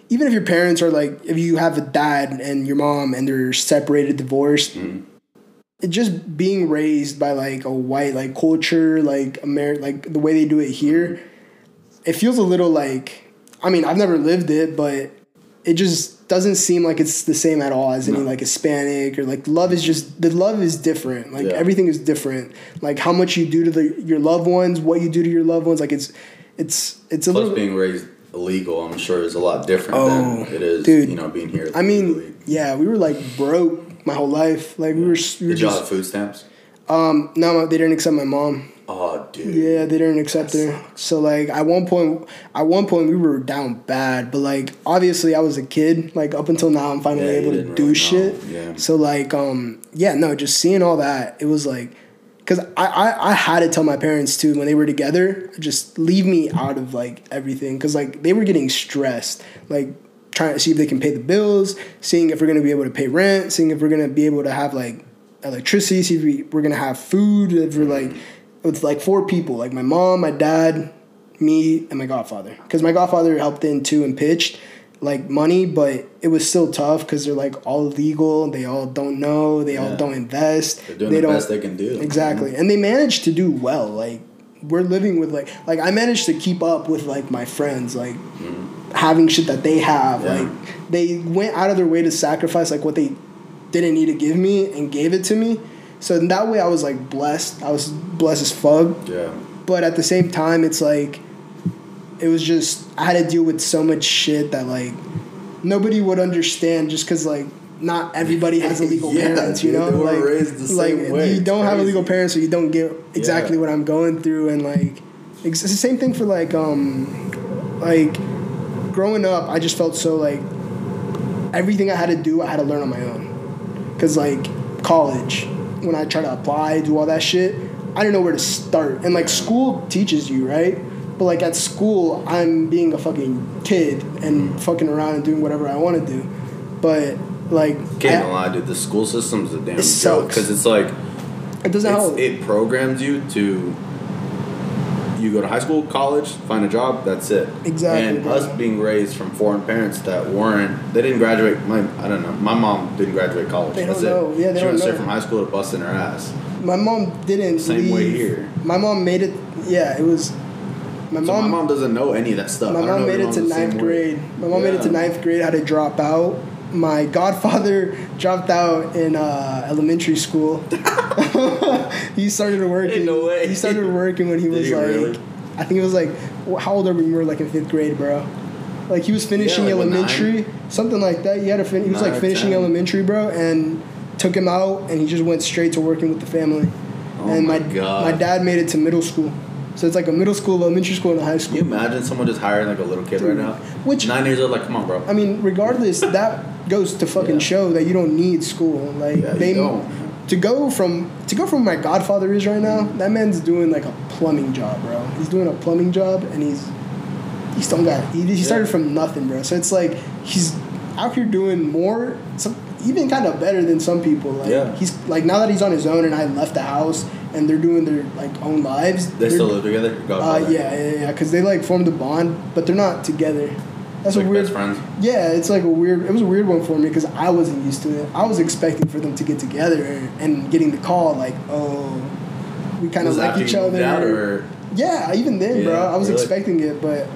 even 0.09 0.27
if 0.27 0.33
your 0.33 0.45
parents 0.45 0.83
are 0.83 0.91
like, 0.91 1.25
if 1.25 1.39
you 1.39 1.57
have 1.57 1.79
a 1.79 1.81
dad 1.81 2.41
and 2.41 2.67
your 2.67 2.77
mom 2.77 3.15
and 3.15 3.27
they're 3.27 3.53
separated, 3.53 4.17
divorced, 4.19 4.77
it 4.77 5.89
just 5.89 6.37
being 6.37 6.69
raised 6.69 7.19
by 7.19 7.33
like 7.33 7.65
a 7.65 7.73
white 7.73 8.15
like 8.15 8.35
culture, 8.39 9.03
like 9.03 9.41
Ameri- 9.43 9.81
like 9.81 10.13
the 10.13 10.19
way 10.19 10.33
they 10.35 10.45
do 10.45 10.59
it 10.61 10.71
here, 10.71 11.21
it 12.05 12.13
feels 12.15 12.37
a 12.39 12.43
little 12.43 12.71
like. 12.71 13.33
I 13.65 13.71
mean, 13.71 13.85
I've 13.85 13.97
never 13.97 14.19
lived 14.19 14.51
it, 14.51 14.77
but 14.77 15.11
it 15.65 15.75
just 15.75 16.27
doesn't 16.29 16.57
seem 16.57 16.83
like 16.83 16.99
it's 16.99 17.23
the 17.25 17.35
same 17.35 17.63
at 17.63 17.73
all 17.73 17.93
as 17.93 18.09
any 18.09 18.19
No. 18.19 18.25
like 18.25 18.41
Hispanic 18.41 19.19
or 19.19 19.25
like 19.25 19.47
love 19.47 19.73
is 19.73 19.83
just 19.83 20.21
the 20.21 20.31
love 20.31 20.63
is 20.63 20.77
different. 20.77 21.33
Like 21.33 21.45
Yeah. 21.47 21.53
everything 21.53 21.87
is 21.89 21.99
different. 21.99 22.53
Like 22.81 22.99
how 22.99 23.13
much 23.13 23.37
you 23.37 23.47
do 23.47 23.65
to 23.65 23.71
the 23.71 23.95
your 24.05 24.19
loved 24.19 24.47
ones, 24.47 24.81
what 24.81 25.01
you 25.03 25.09
do 25.09 25.23
to 25.23 25.29
your 25.31 25.45
loved 25.45 25.67
ones. 25.67 25.79
Like 25.81 25.93
it's 25.93 26.13
it's 26.59 27.01
it's 27.11 27.27
a 27.29 27.33
Plus, 27.33 27.43
little. 27.45 27.55
being 27.57 27.75
raised 27.75 28.07
illegal, 28.35 28.81
I'm 28.85 28.97
sure, 28.99 29.23
is 29.23 29.35
a 29.35 29.39
lot 29.39 29.67
different 29.67 30.01
Oh, 30.01 30.45
than 30.45 30.55
it 30.55 30.63
is, 30.63 30.85
dude. 30.85 31.11
you 31.11 31.17
know, 31.17 31.29
being 31.29 31.51
here. 31.51 31.71
I 31.75 31.83
mean, 31.83 32.09
legally. 32.15 32.35
yeah, 32.47 32.75
we 32.77 32.87
were 32.89 32.97
like 32.97 33.19
broke 33.37 34.07
my 34.07 34.15
whole 34.15 34.29
life. 34.29 34.79
Like 34.79 34.95
we 34.95 35.03
were. 35.03 35.17
We 35.41 35.47
were 35.49 35.53
did 35.53 35.61
y'all 35.61 35.73
have 35.79 35.87
food 35.89 36.07
stamps? 36.07 36.45
um, 36.89 37.31
no, 37.37 37.67
they 37.67 37.77
didn't 37.79 37.93
accept 37.93 38.15
my 38.17 38.25
mom. 38.25 38.72
Oh, 38.89 39.27
dude. 39.33 39.55
Yeah, 39.55 39.85
they 39.87 39.99
didn't 39.99 40.19
accept 40.19 40.53
her. 40.55 40.83
So 40.97 41.21
like 41.21 41.49
at 41.49 41.67
one 41.67 41.87
point, 41.87 42.29
at 42.55 42.67
one 42.67 42.87
point 42.87 43.09
we 43.09 43.17
were 43.17 43.39
down 43.39 43.75
bad, 43.75 44.31
but 44.31 44.39
like 44.39 44.71
obviously 44.85 45.35
I 45.35 45.41
was 45.41 45.57
a 45.57 45.63
kid. 45.63 46.15
Like 46.17 46.35
up 46.35 46.49
until 46.49 46.71
now, 46.71 46.91
I'm 46.91 47.01
finally 47.01 47.27
Yeah, 47.27 47.41
able 47.41 47.53
to 47.53 47.63
do 47.75 47.83
really 47.85 47.95
shit. 47.95 48.43
Yeah. 48.45 48.77
So 48.77 48.97
like 48.97 49.33
um 49.35 49.81
yeah 49.93 50.15
no, 50.15 50.35
just 50.35 50.59
seeing 50.59 50.83
all 50.83 50.97
that, 50.99 51.37
it 51.41 51.47
was 51.47 51.65
like, 51.67 51.93
cause 52.45 52.59
I, 52.77 52.87
I 52.87 53.31
I 53.31 53.33
had 53.33 53.61
to 53.61 53.69
tell 53.69 53.85
my 53.85 53.97
parents 53.97 54.37
too 54.37 54.57
when 54.59 54.67
they 54.67 54.75
were 54.75 54.87
together, 54.87 55.51
just 55.59 55.99
leave 55.99 56.27
me 56.27 56.51
out 56.51 56.77
of 56.77 56.93
like 56.93 57.25
everything, 57.31 57.79
cause 57.79 57.95
like 57.95 58.23
they 58.23 58.33
were 58.33 58.45
getting 58.45 58.69
stressed, 58.69 59.43
like 59.69 59.89
trying 60.33 60.55
to 60.55 60.59
see 60.61 60.71
if 60.73 60.77
they 60.77 60.87
can 60.87 60.99
pay 60.99 61.13
the 61.15 61.21
bills, 61.21 61.77
seeing 62.01 62.31
if 62.31 62.41
we're 62.41 62.47
gonna 62.47 62.63
be 62.63 62.71
able 62.71 62.85
to 62.85 62.91
pay 62.91 63.07
rent, 63.07 63.53
seeing 63.53 63.71
if 63.71 63.81
we're 63.81 63.89
gonna 63.91 64.09
be 64.09 64.27
able 64.27 64.43
to 64.43 64.51
have 64.53 64.75
like 64.75 65.05
electricity, 65.45 66.03
see 66.03 66.17
if 66.17 66.23
we, 66.25 66.43
we're 66.45 66.63
gonna 66.63 66.75
have 66.75 66.99
food, 66.99 67.53
if 67.53 67.77
we're 67.77 67.85
like 67.85 68.13
with 68.63 68.83
like 68.83 69.01
four 69.01 69.27
people, 69.27 69.57
like 69.57 69.73
my 69.73 69.83
mom, 69.83 70.21
my 70.21 70.31
dad, 70.31 70.93
me, 71.41 71.87
and 71.89 71.99
my 71.99 72.07
godfather. 72.07 72.57
Because 72.63 72.83
my 72.83 72.93
godfather 72.93 73.39
helped 73.39 73.65
in 73.65 73.83
too 73.83 74.05
and 74.05 74.17
pitched 74.17 74.59
like 75.03 75.29
money, 75.29 75.67
but 75.67 76.07
it 76.23 76.29
was 76.29 76.49
still 76.49 76.71
tough 76.71 77.01
because 77.01 77.25
they're 77.25 77.35
like 77.35 77.67
all 77.67 77.89
legal. 77.89 78.51
They 78.51 78.65
all 78.65 78.87
don't 78.87 79.19
know. 79.19 79.65
They 79.65 79.77
all 79.77 79.97
don't 79.97 80.15
invest. 80.15 80.87
They're 80.87 80.97
doing 80.97 81.11
they 81.11 81.17
the 81.17 81.23
don't 81.23 81.35
best 81.35 81.49
they 81.49 81.59
can 81.59 81.77
do. 81.77 82.01
exactly, 82.01 82.55
and 82.55 82.71
they 82.71 82.77
managed 82.77 83.25
to 83.25 83.33
do 83.33 83.51
well. 83.51 83.89
Like 83.89 84.21
we're 84.63 84.83
living 84.83 85.19
with 85.19 85.33
like 85.33 85.49
like 85.67 85.81
I 85.81 85.91
managed 85.91 86.27
to 86.27 86.35
keep 86.35 86.63
up 86.63 86.89
with 86.89 87.05
like 87.05 87.31
my 87.33 87.45
friends 87.45 87.97
like 87.97 88.15
having 88.95 89.27
shit 89.27 89.49
that 89.49 89.65
they 89.65 89.81
have. 89.81 90.21
Mm-hmm. 90.21 90.47
Yeah. 90.47 90.51
Like 90.51 90.91
they 90.91 91.19
went 91.19 91.57
out 91.57 91.71
of 91.71 91.77
their 91.77 91.87
way 91.87 92.03
to 92.03 92.13
sacrifice 92.13 92.71
like 92.71 92.85
what 92.85 92.95
they 92.95 93.13
didn't 93.73 93.95
need 93.95 94.07
to 94.07 94.15
give 94.15 94.37
me 94.37 94.73
and 94.73 94.93
gave 94.93 95.13
it 95.13 95.25
to 95.25 95.35
me. 95.35 95.61
So 96.03 96.17
in 96.17 96.27
that 96.29 96.49
way, 96.49 96.59
I 96.61 96.67
was 96.67 96.83
like 96.83 97.09
blessed. 97.09 97.63
I 97.63 97.71
was 97.71 97.89
blessed 97.89 98.43
as 98.43 98.51
fuck. 98.53 99.09
Yeah. 99.09 99.33
But 99.67 99.85
at 99.85 99.95
the 99.97 100.03
same 100.03 100.31
time, 100.31 100.65
it's 100.65 100.81
like 100.81 101.21
it 102.21 102.27
was 102.29 102.43
just 102.43 102.87
I 102.99 103.05
had 103.05 103.25
to 103.25 103.31
deal 103.31 103.45
with 103.45 103.61
so 103.61 103.83
much 103.85 104.03
shit 104.05 104.51
that 104.51 104.67
like 104.67 104.93
nobody 105.63 106.01
would 106.01 106.19
understand 106.19 106.91
just 106.91 107.05
because 107.07 107.25
like 107.25 107.47
not 107.81 108.15
everybody 108.17 108.59
has 108.61 108.81
a 108.85 108.85
legal 108.85 109.13
Yeah, 109.15 109.35
parents, 109.35 109.63
you 109.63 109.73
dude, 109.73 109.81
know. 109.81 109.91
like, 110.03 110.23
raised 110.23 110.57
the 110.59 110.75
like 110.75 110.95
same 110.95 111.13
way. 111.13 111.35
you 111.35 111.41
don't 111.41 111.65
have 111.65 111.79
a 111.79 111.83
legal 111.83 112.03
parent, 112.05 112.31
so 112.33 112.39
you 112.41 112.49
don't 112.49 112.71
get 112.73 112.93
exactly 113.15 113.55
Yeah. 113.57 113.61
what 113.61 113.69
I'm 113.71 113.85
going 113.85 114.21
through, 114.23 114.49
and 114.51 114.63
like 114.63 115.01
it's 115.45 115.63
the 115.63 115.69
same 115.69 115.99
thing 115.99 116.15
for 116.15 116.25
like 116.25 116.53
um 116.55 117.31
like 117.81 118.13
growing 118.93 119.25
up. 119.25 119.49
I 119.49 119.59
just 119.61 119.79
felt 119.79 119.95
so 119.95 120.17
like 120.17 120.41
everything 121.55 121.91
I 121.91 121.95
had 121.95 122.07
to 122.11 122.17
do, 122.17 122.43
I 122.43 122.47
had 122.47 122.57
to 122.57 122.63
learn 122.65 122.83
on 122.83 122.89
my 122.91 123.01
own. 123.03 123.97
Cause 124.01 124.17
like 124.17 124.43
college, 124.83 125.47
when 125.85 125.95
I 125.95 126.05
try 126.05 126.23
to 126.23 126.33
apply, 126.33 126.81
do 126.81 126.99
all 126.99 127.07
that 127.07 127.23
shit, 127.23 127.55
I 127.95 128.01
didn't 128.03 128.13
know 128.15 128.21
where 128.23 128.33
to 128.33 128.39
start. 128.39 129.05
And 129.05 129.13
like 129.15 129.29
school 129.29 129.87
teaches 129.89 130.31
you, 130.31 130.49
right? 130.49 130.79
But 131.19 131.25
like 131.27 131.43
at 131.43 131.55
school, 131.55 132.25
I'm 132.27 132.69
being 132.69 132.93
a 132.95 132.99
fucking 132.99 133.63
kid 133.65 134.03
and 134.23 134.61
fucking 134.61 134.89
around 134.89 135.17
and 135.17 135.25
doing 135.25 135.41
whatever 135.43 135.69
I 135.69 135.77
want 135.77 136.05
to 136.05 136.13
do. 136.13 136.29
But 136.81 137.19
like, 137.51 137.77
Can't 138.01 138.25
I- 138.27 138.31
lie, 138.33 138.53
dude. 138.53 138.67
The 138.67 138.75
school 138.75 139.05
system's 139.07 139.53
a 139.53 139.61
damn 139.61 139.79
It 139.79 139.83
joke 139.83 140.29
because 140.29 140.51
it's 140.51 140.65
like 140.65 140.87
it 141.65 141.71
doesn't 141.71 141.93
it's, 141.93 142.01
help. 142.03 142.19
it 142.19 142.41
programs 142.43 143.01
you 143.03 143.21
to 143.31 143.75
you 145.23 145.33
go 145.33 145.41
to 145.41 145.49
high 145.49 145.59
school, 145.61 145.83
college, 145.85 146.29
find 146.33 146.65
a 146.65 146.69
job. 146.69 147.05
That's 147.05 147.31
it. 147.31 147.49
Exactly, 147.65 148.07
And 148.17 148.23
bro. 148.23 148.33
us 148.35 148.47
being 148.59 148.81
raised 148.81 149.17
from 149.17 149.31
foreign 149.31 149.63
parents 149.63 150.01
that 150.03 150.27
weren't, 150.29 150.93
they 150.93 151.01
didn't 151.03 151.19
graduate. 151.19 151.61
My 151.67 151.81
I 152.05 152.09
don't 152.09 152.23
know. 152.23 152.33
My 152.33 152.55
mom 152.55 152.97
didn't 152.97 153.15
graduate 153.15 153.49
college. 153.49 153.75
They 153.77 153.87
don't 153.87 153.91
That's 153.95 154.03
know. 154.03 154.33
it. 154.33 154.39
Yeah, 154.39 154.53
they 154.53 154.59
she 154.59 154.65
don't 154.65 154.69
went 154.73 154.81
straight 154.81 154.97
from 154.97 155.07
high 155.07 155.21
school 155.21 155.45
to 155.45 155.51
busting 155.51 155.81
her 155.81 155.87
ass. 155.87 156.33
my 156.63 156.77
mom 156.77 157.11
didn't 157.23 157.61
Same 157.61 157.79
leave. 157.85 157.93
way 157.95 158.11
here. 158.11 158.51
My 158.65 158.77
mom 158.79 159.05
made 159.05 159.23
it. 159.23 159.33
Yeah, 159.67 159.99
it 159.99 160.03
was. 160.03 160.33
My 161.13 161.21
So 161.21 161.27
mom. 161.27 161.43
my 161.43 161.49
mom 161.59 161.67
doesn't 161.67 161.93
know 161.93 162.13
any 162.13 162.31
of 162.33 162.37
that 162.39 162.51
stuff. 162.51 162.73
My 162.73 162.81
mom 162.81 163.07
made 163.07 163.21
it 163.21 163.33
to 163.33 163.41
your 163.41 163.43
mom's 163.43 163.49
the 163.49 163.55
ninth 163.59 163.75
way. 163.75 163.81
grade. 163.81 164.21
My 164.39 164.49
mom 164.49 164.63
made 164.63 164.75
it 164.75 164.83
to 164.83 164.91
ninth 164.91 165.21
grade. 165.23 165.41
Had 165.43 165.53
to 165.53 165.65
drop 165.65 166.01
out. 166.01 166.37
My 166.73 167.05
godfather 167.07 167.97
dropped 168.19 168.51
out 168.51 168.97
in 168.97 169.15
uh, 169.17 169.67
elementary 169.69 170.17
school. 170.17 170.59
he 172.17 172.31
started 172.31 172.69
working. 172.69 173.05
no 173.05 173.27
way. 173.27 173.47
He 173.49 173.55
started 173.55 173.87
working 173.93 174.29
when 174.31 174.39
he 174.39 174.49
was 174.49 174.67
he 174.67 174.75
like, 174.75 174.87
really? 174.87 175.21
I 175.59 175.65
think 175.65 175.79
it 175.81 175.83
was 175.83 175.93
like, 175.95 176.09
how 176.59 176.75
old 176.75 176.89
are 176.89 176.95
we? 176.95 177.03
We 177.03 177.13
were 177.13 177.25
like 177.25 177.41
in 177.41 177.51
fifth 177.51 177.69
grade, 177.69 177.97
bro. 177.97 178.27
Like 178.89 179.05
he 179.05 179.13
was 179.13 179.27
finishing 179.27 179.65
like, 179.65 179.73
elementary, 179.73 180.47
something 180.69 181.01
like 181.01 181.23
that. 181.23 181.41
He 181.43 181.49
had 181.49 181.59
to 181.59 181.65
fin- 181.65 181.85
He 181.85 181.91
was 181.91 182.03
Nine 182.03 182.13
like 182.13 182.21
finishing 182.21 182.51
10. 182.51 182.59
elementary, 182.59 183.03
bro, 183.03 183.29
and 183.29 183.83
took 184.19 184.35
him 184.37 184.49
out, 184.49 184.91
and 184.91 185.01
he 185.01 185.07
just 185.07 185.23
went 185.23 185.43
straight 185.43 185.73
to 185.75 185.81
working 185.81 186.09
with 186.09 186.21
the 186.21 186.27
family. 186.27 186.69
Oh 187.19 187.29
and 187.29 187.47
my 187.47 187.59
my 187.61 187.69
God. 187.75 188.11
my 188.13 188.19
dad 188.19 188.43
made 188.45 188.59
it 188.59 188.69
to 188.71 188.79
middle 188.79 189.03
school, 189.03 189.33
so 189.75 189.87
it's 189.87 189.97
like 189.97 190.09
a 190.09 190.13
middle 190.13 190.35
school, 190.35 190.61
elementary 190.63 190.95
school, 190.95 191.13
and 191.13 191.21
a 191.21 191.25
high 191.25 191.39
school. 191.39 191.59
Can 191.59 191.69
you 191.69 191.75
imagine 191.75 192.03
someone 192.05 192.27
just 192.27 192.41
hiring 192.41 192.69
like 192.69 192.79
a 192.79 192.85
little 192.85 193.05
kid 193.05 193.21
right 193.23 193.37
now? 193.37 193.55
Which- 193.85 194.07
nine 194.07 194.27
years 194.27 194.39
old? 194.41 194.51
Like, 194.51 194.65
come 194.65 194.77
on, 194.77 194.87
bro. 194.87 195.05
I 195.07 195.13
mean, 195.13 195.41
regardless, 195.43 196.01
that 196.19 196.69
goes 196.69 196.95
to 196.95 197.07
fucking 197.07 197.35
Yeah. 197.41 197.51
show 197.51 197.73
that 197.73 197.85
you 197.87 197.93
don't 197.93 198.15
need 198.17 198.45
school. 198.45 198.93
Like 198.93 199.17
Yeah, 199.23 199.33
they 199.35 199.53
don't. 199.55 199.85
to 200.29 200.37
go 200.37 200.71
from 200.71 201.11
to 201.27 201.35
go 201.35 201.47
from 201.47 201.65
where 201.65 201.77
my 201.77 201.83
godfather 201.83 202.33
is 202.33 202.47
right 202.47 202.61
now. 202.63 202.83
That 202.99 203.11
man's 203.11 203.41
doing 203.41 203.71
like 203.71 203.85
a 203.85 203.93
plumbing 204.11 204.53
job, 204.53 204.81
bro. 204.83 205.01
He's 205.19 205.29
doing 205.29 205.49
a 205.49 205.53
plumbing 205.53 205.93
job, 205.93 206.23
and 206.33 206.43
he's 206.43 206.69
he 207.57 207.63
still 207.63 207.85
got 207.85 208.15
he, 208.15 208.23
he 208.23 208.43
started 208.43 208.67
Yeah. 208.67 208.71
from 208.73 208.95
nothing, 208.95 209.27
bro. 209.29 209.43
So 209.43 209.57
it's 209.57 209.73
like 209.73 209.95
he's 210.25 210.55
out 210.97 211.15
here 211.15 211.25
doing 211.25 211.71
more, 211.71 212.17
some 212.37 212.55
even 212.85 213.09
kind 213.09 213.27
of 213.27 213.39
better 213.41 213.63
than 213.63 213.81
some 213.81 214.03
people. 214.03 214.33
Like 214.33 214.51
Yeah. 214.51 214.75
he's 214.77 214.97
like 215.09 215.25
now 215.25 215.39
that 215.39 215.51
he's 215.51 215.63
on 215.63 215.73
his 215.73 215.87
own, 215.87 216.05
and 216.05 216.15
I 216.15 216.25
left 216.27 216.55
the 216.55 216.63
house, 216.63 217.05
and 217.35 217.49
they're 217.49 217.59
doing 217.59 217.85
their 217.85 218.05
like 218.17 218.31
own 218.43 218.63
lives. 218.63 219.11
They 219.13 219.31
still 219.31 219.47
live 219.47 219.63
together. 219.65 219.95
Your 220.09 220.21
uh, 220.21 220.39
yeah, 220.39 220.75
yeah, 220.75 220.91
yeah, 221.01 221.13
because 221.13 221.31
they 221.33 221.43
like 221.43 221.63
formed 221.65 221.89
a 221.89 221.93
bond, 221.93 222.37
but 222.55 222.67
they're 222.67 222.77
not 222.77 223.05
together. 223.05 223.51
That's 224.03 224.17
Like 224.17 224.27
a 224.27 224.29
weird. 224.29 224.51
Yeah, 225.01 225.29
it's 225.29 225.49
like 225.49 225.63
a 225.63 225.69
weird. 225.69 226.03
It 226.07 226.11
was 226.13 226.23
a 226.23 226.27
weird 226.27 226.49
one 226.49 226.63
for 226.65 226.77
me 226.77 226.89
because 226.89 227.05
I 227.05 227.31
wasn't 227.31 227.65
used 227.65 227.83
to 227.85 228.03
it. 228.03 228.09
I 228.15 228.27
was 228.27 228.41
expecting 228.41 228.89
for 228.89 228.99
them 228.99 229.15
to 229.15 229.23
get 229.23 229.39
together 229.39 229.85
and 230.19 230.51
getting 230.51 230.73
the 230.73 230.79
call 230.79 231.15
like, 231.15 231.35
oh, 231.49 232.03
we 232.83 232.89
kind 232.89 233.07
of 233.07 233.17
like 233.17 233.41
each 233.41 233.55
other. 233.55 233.81
or 234.03 234.45
yeah, 234.75 235.15
even 235.15 235.39
then, 235.39 235.63
bro, 235.65 235.75
I 235.75 235.97
was 235.97 236.09
really? 236.09 236.21
expecting 236.21 236.59
it, 236.61 236.81
but 236.83 237.07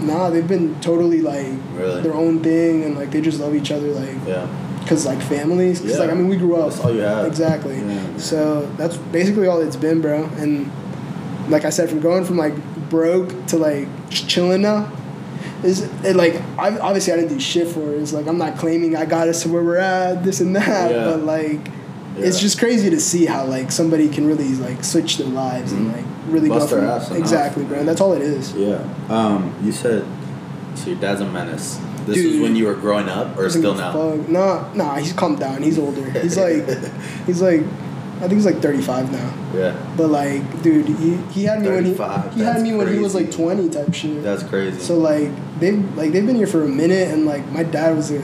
nah, 0.00 0.28
they've 0.30 0.48
been 0.48 0.74
totally 0.80 1.20
like 1.20 1.46
Really? 1.76 2.02
their 2.02 2.14
own 2.14 2.42
thing 2.42 2.82
and 2.84 2.96
like 2.96 3.10
they 3.12 3.20
just 3.20 3.38
love 3.40 3.54
each 3.54 3.70
other 3.70 3.88
like 3.88 4.16
yeah. 4.26 4.46
Because 4.84 5.04
like 5.06 5.20
families. 5.20 5.80
Because 5.80 5.98
like 5.98 6.10
I 6.10 6.14
mean, 6.14 6.28
we 6.28 6.36
grew 6.36 6.56
up. 6.56 6.70
That's 6.70 6.80
all 6.84 6.94
you 6.94 7.00
have. 7.00 7.26
Exactly. 7.26 7.78
Yeah. 7.78 8.16
So 8.18 8.66
that's 8.76 8.96
basically 8.96 9.46
all 9.48 9.60
it's 9.60 9.76
been, 9.76 10.00
bro. 10.00 10.24
And 10.36 10.70
like 11.48 11.64
I 11.64 11.70
said, 11.70 11.88
from 11.90 12.00
going 12.00 12.24
from 12.24 12.36
like 12.36 12.54
broke 12.88 13.46
to 13.46 13.56
like 13.58 13.88
just 14.10 14.28
chilling 14.28 14.62
now, 14.62 14.90
is 15.62 15.82
it 16.04 16.14
like 16.16 16.34
I 16.58 16.78
obviously 16.78 17.12
I 17.12 17.16
didn't 17.16 17.30
do 17.32 17.40
shit 17.40 17.68
for 17.68 17.80
it. 17.92 18.00
It's 18.00 18.12
like 18.12 18.26
I'm 18.26 18.38
not 18.38 18.56
claiming 18.58 18.94
I 18.96 19.04
got 19.06 19.28
us 19.28 19.42
to 19.42 19.48
where 19.48 19.62
we're 19.62 19.78
at, 19.78 20.22
this 20.22 20.40
and 20.40 20.54
that, 20.56 20.90
Yeah. 20.90 21.04
but 21.04 21.20
like. 21.24 21.60
It's 22.16 22.38
just 22.38 22.60
crazy 22.60 22.90
to 22.90 23.00
see 23.00 23.26
how 23.26 23.44
like 23.44 23.72
somebody 23.72 24.08
can 24.08 24.24
really 24.28 24.54
like 24.54 24.84
switch 24.84 25.16
their 25.18 25.26
lives 25.26 25.72
and 25.72 25.90
Mhm. 25.90 25.96
like 25.96 26.04
really 26.28 26.48
Bust 26.48 26.70
go 26.70 26.80
their 26.80 27.00
from 27.00 27.16
exactly, 27.16 27.64
bro. 27.64 27.80
And 27.80 27.88
that's 27.88 28.00
all 28.00 28.12
it 28.12 28.22
is. 28.22 28.52
Yeah. 28.54 28.78
Um, 29.08 29.52
you 29.64 29.72
said 29.72 30.04
so. 30.76 30.90
Your 30.90 31.00
dad's 31.00 31.20
a 31.22 31.24
menace. 31.24 31.76
This 32.06 32.24
was 32.24 32.38
when 32.38 32.56
you 32.56 32.66
were 32.66 32.74
growing 32.74 33.08
up, 33.08 33.36
or 33.36 33.48
still 33.50 33.74
now? 33.74 33.92
fuck. 33.92 34.28
Nah, 34.28 34.72
nah, 34.74 34.96
he's 34.96 35.12
calmed 35.12 35.40
down. 35.40 35.62
He's 35.62 35.78
older. 35.78 36.10
He's 36.10 36.36
like, 36.36 36.66
he's 37.26 37.42
like, 37.42 37.62
I 38.16 38.20
think 38.20 38.34
he's 38.34 38.46
like 38.46 38.60
35 38.62 39.12
now. 39.12 39.34
Yeah. 39.54 39.94
But 39.96 40.08
like, 40.08 40.62
dude, 40.62 40.86
he, 40.86 41.16
he 41.32 41.44
had 41.44 41.62
me 41.62 41.68
when 41.68 41.84
he 41.84 41.94
35, 41.94 42.34
he 42.34 42.40
had 42.42 42.62
me 42.62 42.74
when 42.74 42.92
he 42.92 42.98
was 42.98 43.14
like 43.14 43.30
20 43.30 43.68
type 43.70 43.92
shit. 43.92 44.22
That's 44.22 44.42
crazy. 44.42 44.78
So 44.80 44.96
like 44.96 45.30
they 45.58 45.72
like 45.72 46.12
they've 46.12 46.24
been 46.24 46.36
here 46.36 46.46
for 46.46 46.62
a 46.62 46.68
minute, 46.68 47.08
and 47.08 47.26
like 47.26 47.46
my 47.50 47.62
dad 47.62 47.96
was 47.96 48.10
a 48.10 48.22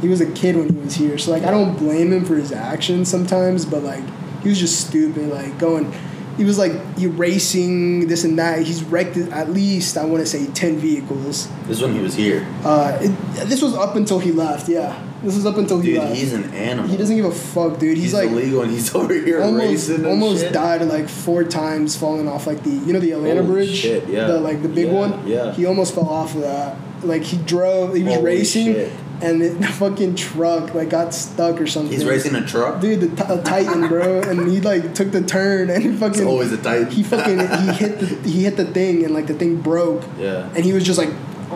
he 0.00 0.08
was 0.08 0.20
a 0.20 0.30
kid 0.32 0.56
when 0.56 0.68
he 0.72 0.80
was 0.80 0.94
here. 0.94 1.18
So 1.18 1.30
like 1.30 1.42
I 1.44 1.50
don't 1.50 1.76
blame 1.76 2.12
him 2.12 2.24
for 2.24 2.36
his 2.36 2.52
actions 2.52 3.10
sometimes, 3.10 3.64
but 3.64 3.82
like 3.82 4.04
he 4.42 4.48
was 4.48 4.58
just 4.58 4.88
stupid. 4.88 5.28
Like 5.28 5.58
going, 5.58 5.92
he 6.36 6.44
was 6.44 6.58
like 6.58 6.72
erasing 6.98 8.08
this 8.08 8.24
and 8.24 8.38
that. 8.38 8.62
He's 8.62 8.82
wrecked 8.84 9.16
at 9.16 9.50
least 9.50 9.96
I 9.96 10.04
want 10.04 10.20
to 10.22 10.26
say 10.26 10.46
10 10.46 10.76
vehicles. 10.78 11.48
this 11.66 11.78
is 11.78 11.82
when 11.82 11.94
he 11.94 12.00
was 12.00 12.14
here. 12.14 12.46
Uh, 12.64 12.98
it, 13.00 13.08
this 13.48 13.62
was 13.62 13.74
up 13.74 13.96
until 13.96 14.18
he 14.18 14.32
left. 14.32 14.68
Yeah, 14.68 15.02
this 15.22 15.34
was 15.34 15.46
up 15.46 15.56
until 15.56 15.80
he 15.80 15.92
Dude, 15.92 15.98
left. 16.00 16.16
he's 16.16 16.32
an 16.32 16.44
animal. 16.54 16.88
he 16.88 16.96
doesn't 16.96 17.16
give 17.16 17.24
a 17.24 17.30
fuck, 17.32 17.78
dude. 17.78 17.96
He's, 17.96 18.04
He's, 18.06 18.14
like 18.14 18.30
illegal 18.30 18.62
and 18.62 18.70
he's 18.70 18.94
over 18.94 19.14
here 19.14 19.42
almost 19.42 19.64
racing 19.64 19.94
and 19.96 20.06
almost 20.06 20.42
shit. 20.42 20.52
died 20.52 20.82
like 20.82 21.08
four 21.08 21.44
times 21.44 21.96
falling 21.96 22.28
off 22.28 22.46
like 22.46 22.62
the 22.62 22.70
you 22.70 22.92
know 22.92 23.00
the 23.00 23.12
Atlanta 23.12 23.42
Holy 23.42 23.54
bridge 23.54 23.74
shit, 23.76 24.06
yeah. 24.08 24.26
the 24.26 24.38
like 24.40 24.62
the 24.62 24.68
big 24.68 24.86
Yeah, 24.88 24.92
one 24.92 25.26
yeah. 25.26 25.52
he 25.52 25.64
almost 25.66 25.94
fell 25.94 26.08
off 26.08 26.34
of 26.34 26.42
that 26.42 26.76
like 27.02 27.22
he 27.22 27.36
drove 27.38 27.94
he 27.94 28.02
was 28.02 28.14
Holy 28.14 28.24
racing 28.24 28.66
shit. 28.72 28.92
And 29.22 29.42
it, 29.42 29.58
the 29.60 29.66
fucking 29.82 30.14
truck 30.14 30.74
like 30.74 30.90
got 30.90 31.14
stuck 31.14 31.60
or 31.60 31.66
something 31.66 31.92
He's 31.92 32.04
racing 32.04 32.34
a 32.34 32.46
truck. 32.46 32.80
dude 32.80 33.00
the 33.00 33.08
t- 33.24 33.32
a 33.32 33.42
Titan 33.42 33.88
bro 33.88 34.20
and 34.28 34.48
he 34.50 34.60
like 34.60 34.94
took 34.94 35.10
the 35.12 35.22
turn 35.22 35.70
and 35.70 35.82
he 35.82 35.92
fucking 35.96 36.20
It's 36.20 36.26
always 36.26 36.52
a 36.52 36.58
Titan. 36.58 36.90
he 36.90 37.02
fucking 37.02 37.38
he 37.38 37.72
hit 37.72 37.98
the 38.00 38.06
he 38.28 38.44
hit 38.44 38.56
the 38.56 38.66
thing 38.66 39.04
and 39.04 39.14
like 39.14 39.26
the 39.26 39.34
thing 39.34 39.56
broke 39.60 40.04
Yeah. 40.18 40.48
and 40.54 40.64
he 40.64 40.72
was 40.72 40.84
just 40.84 40.98
like 40.98 41.10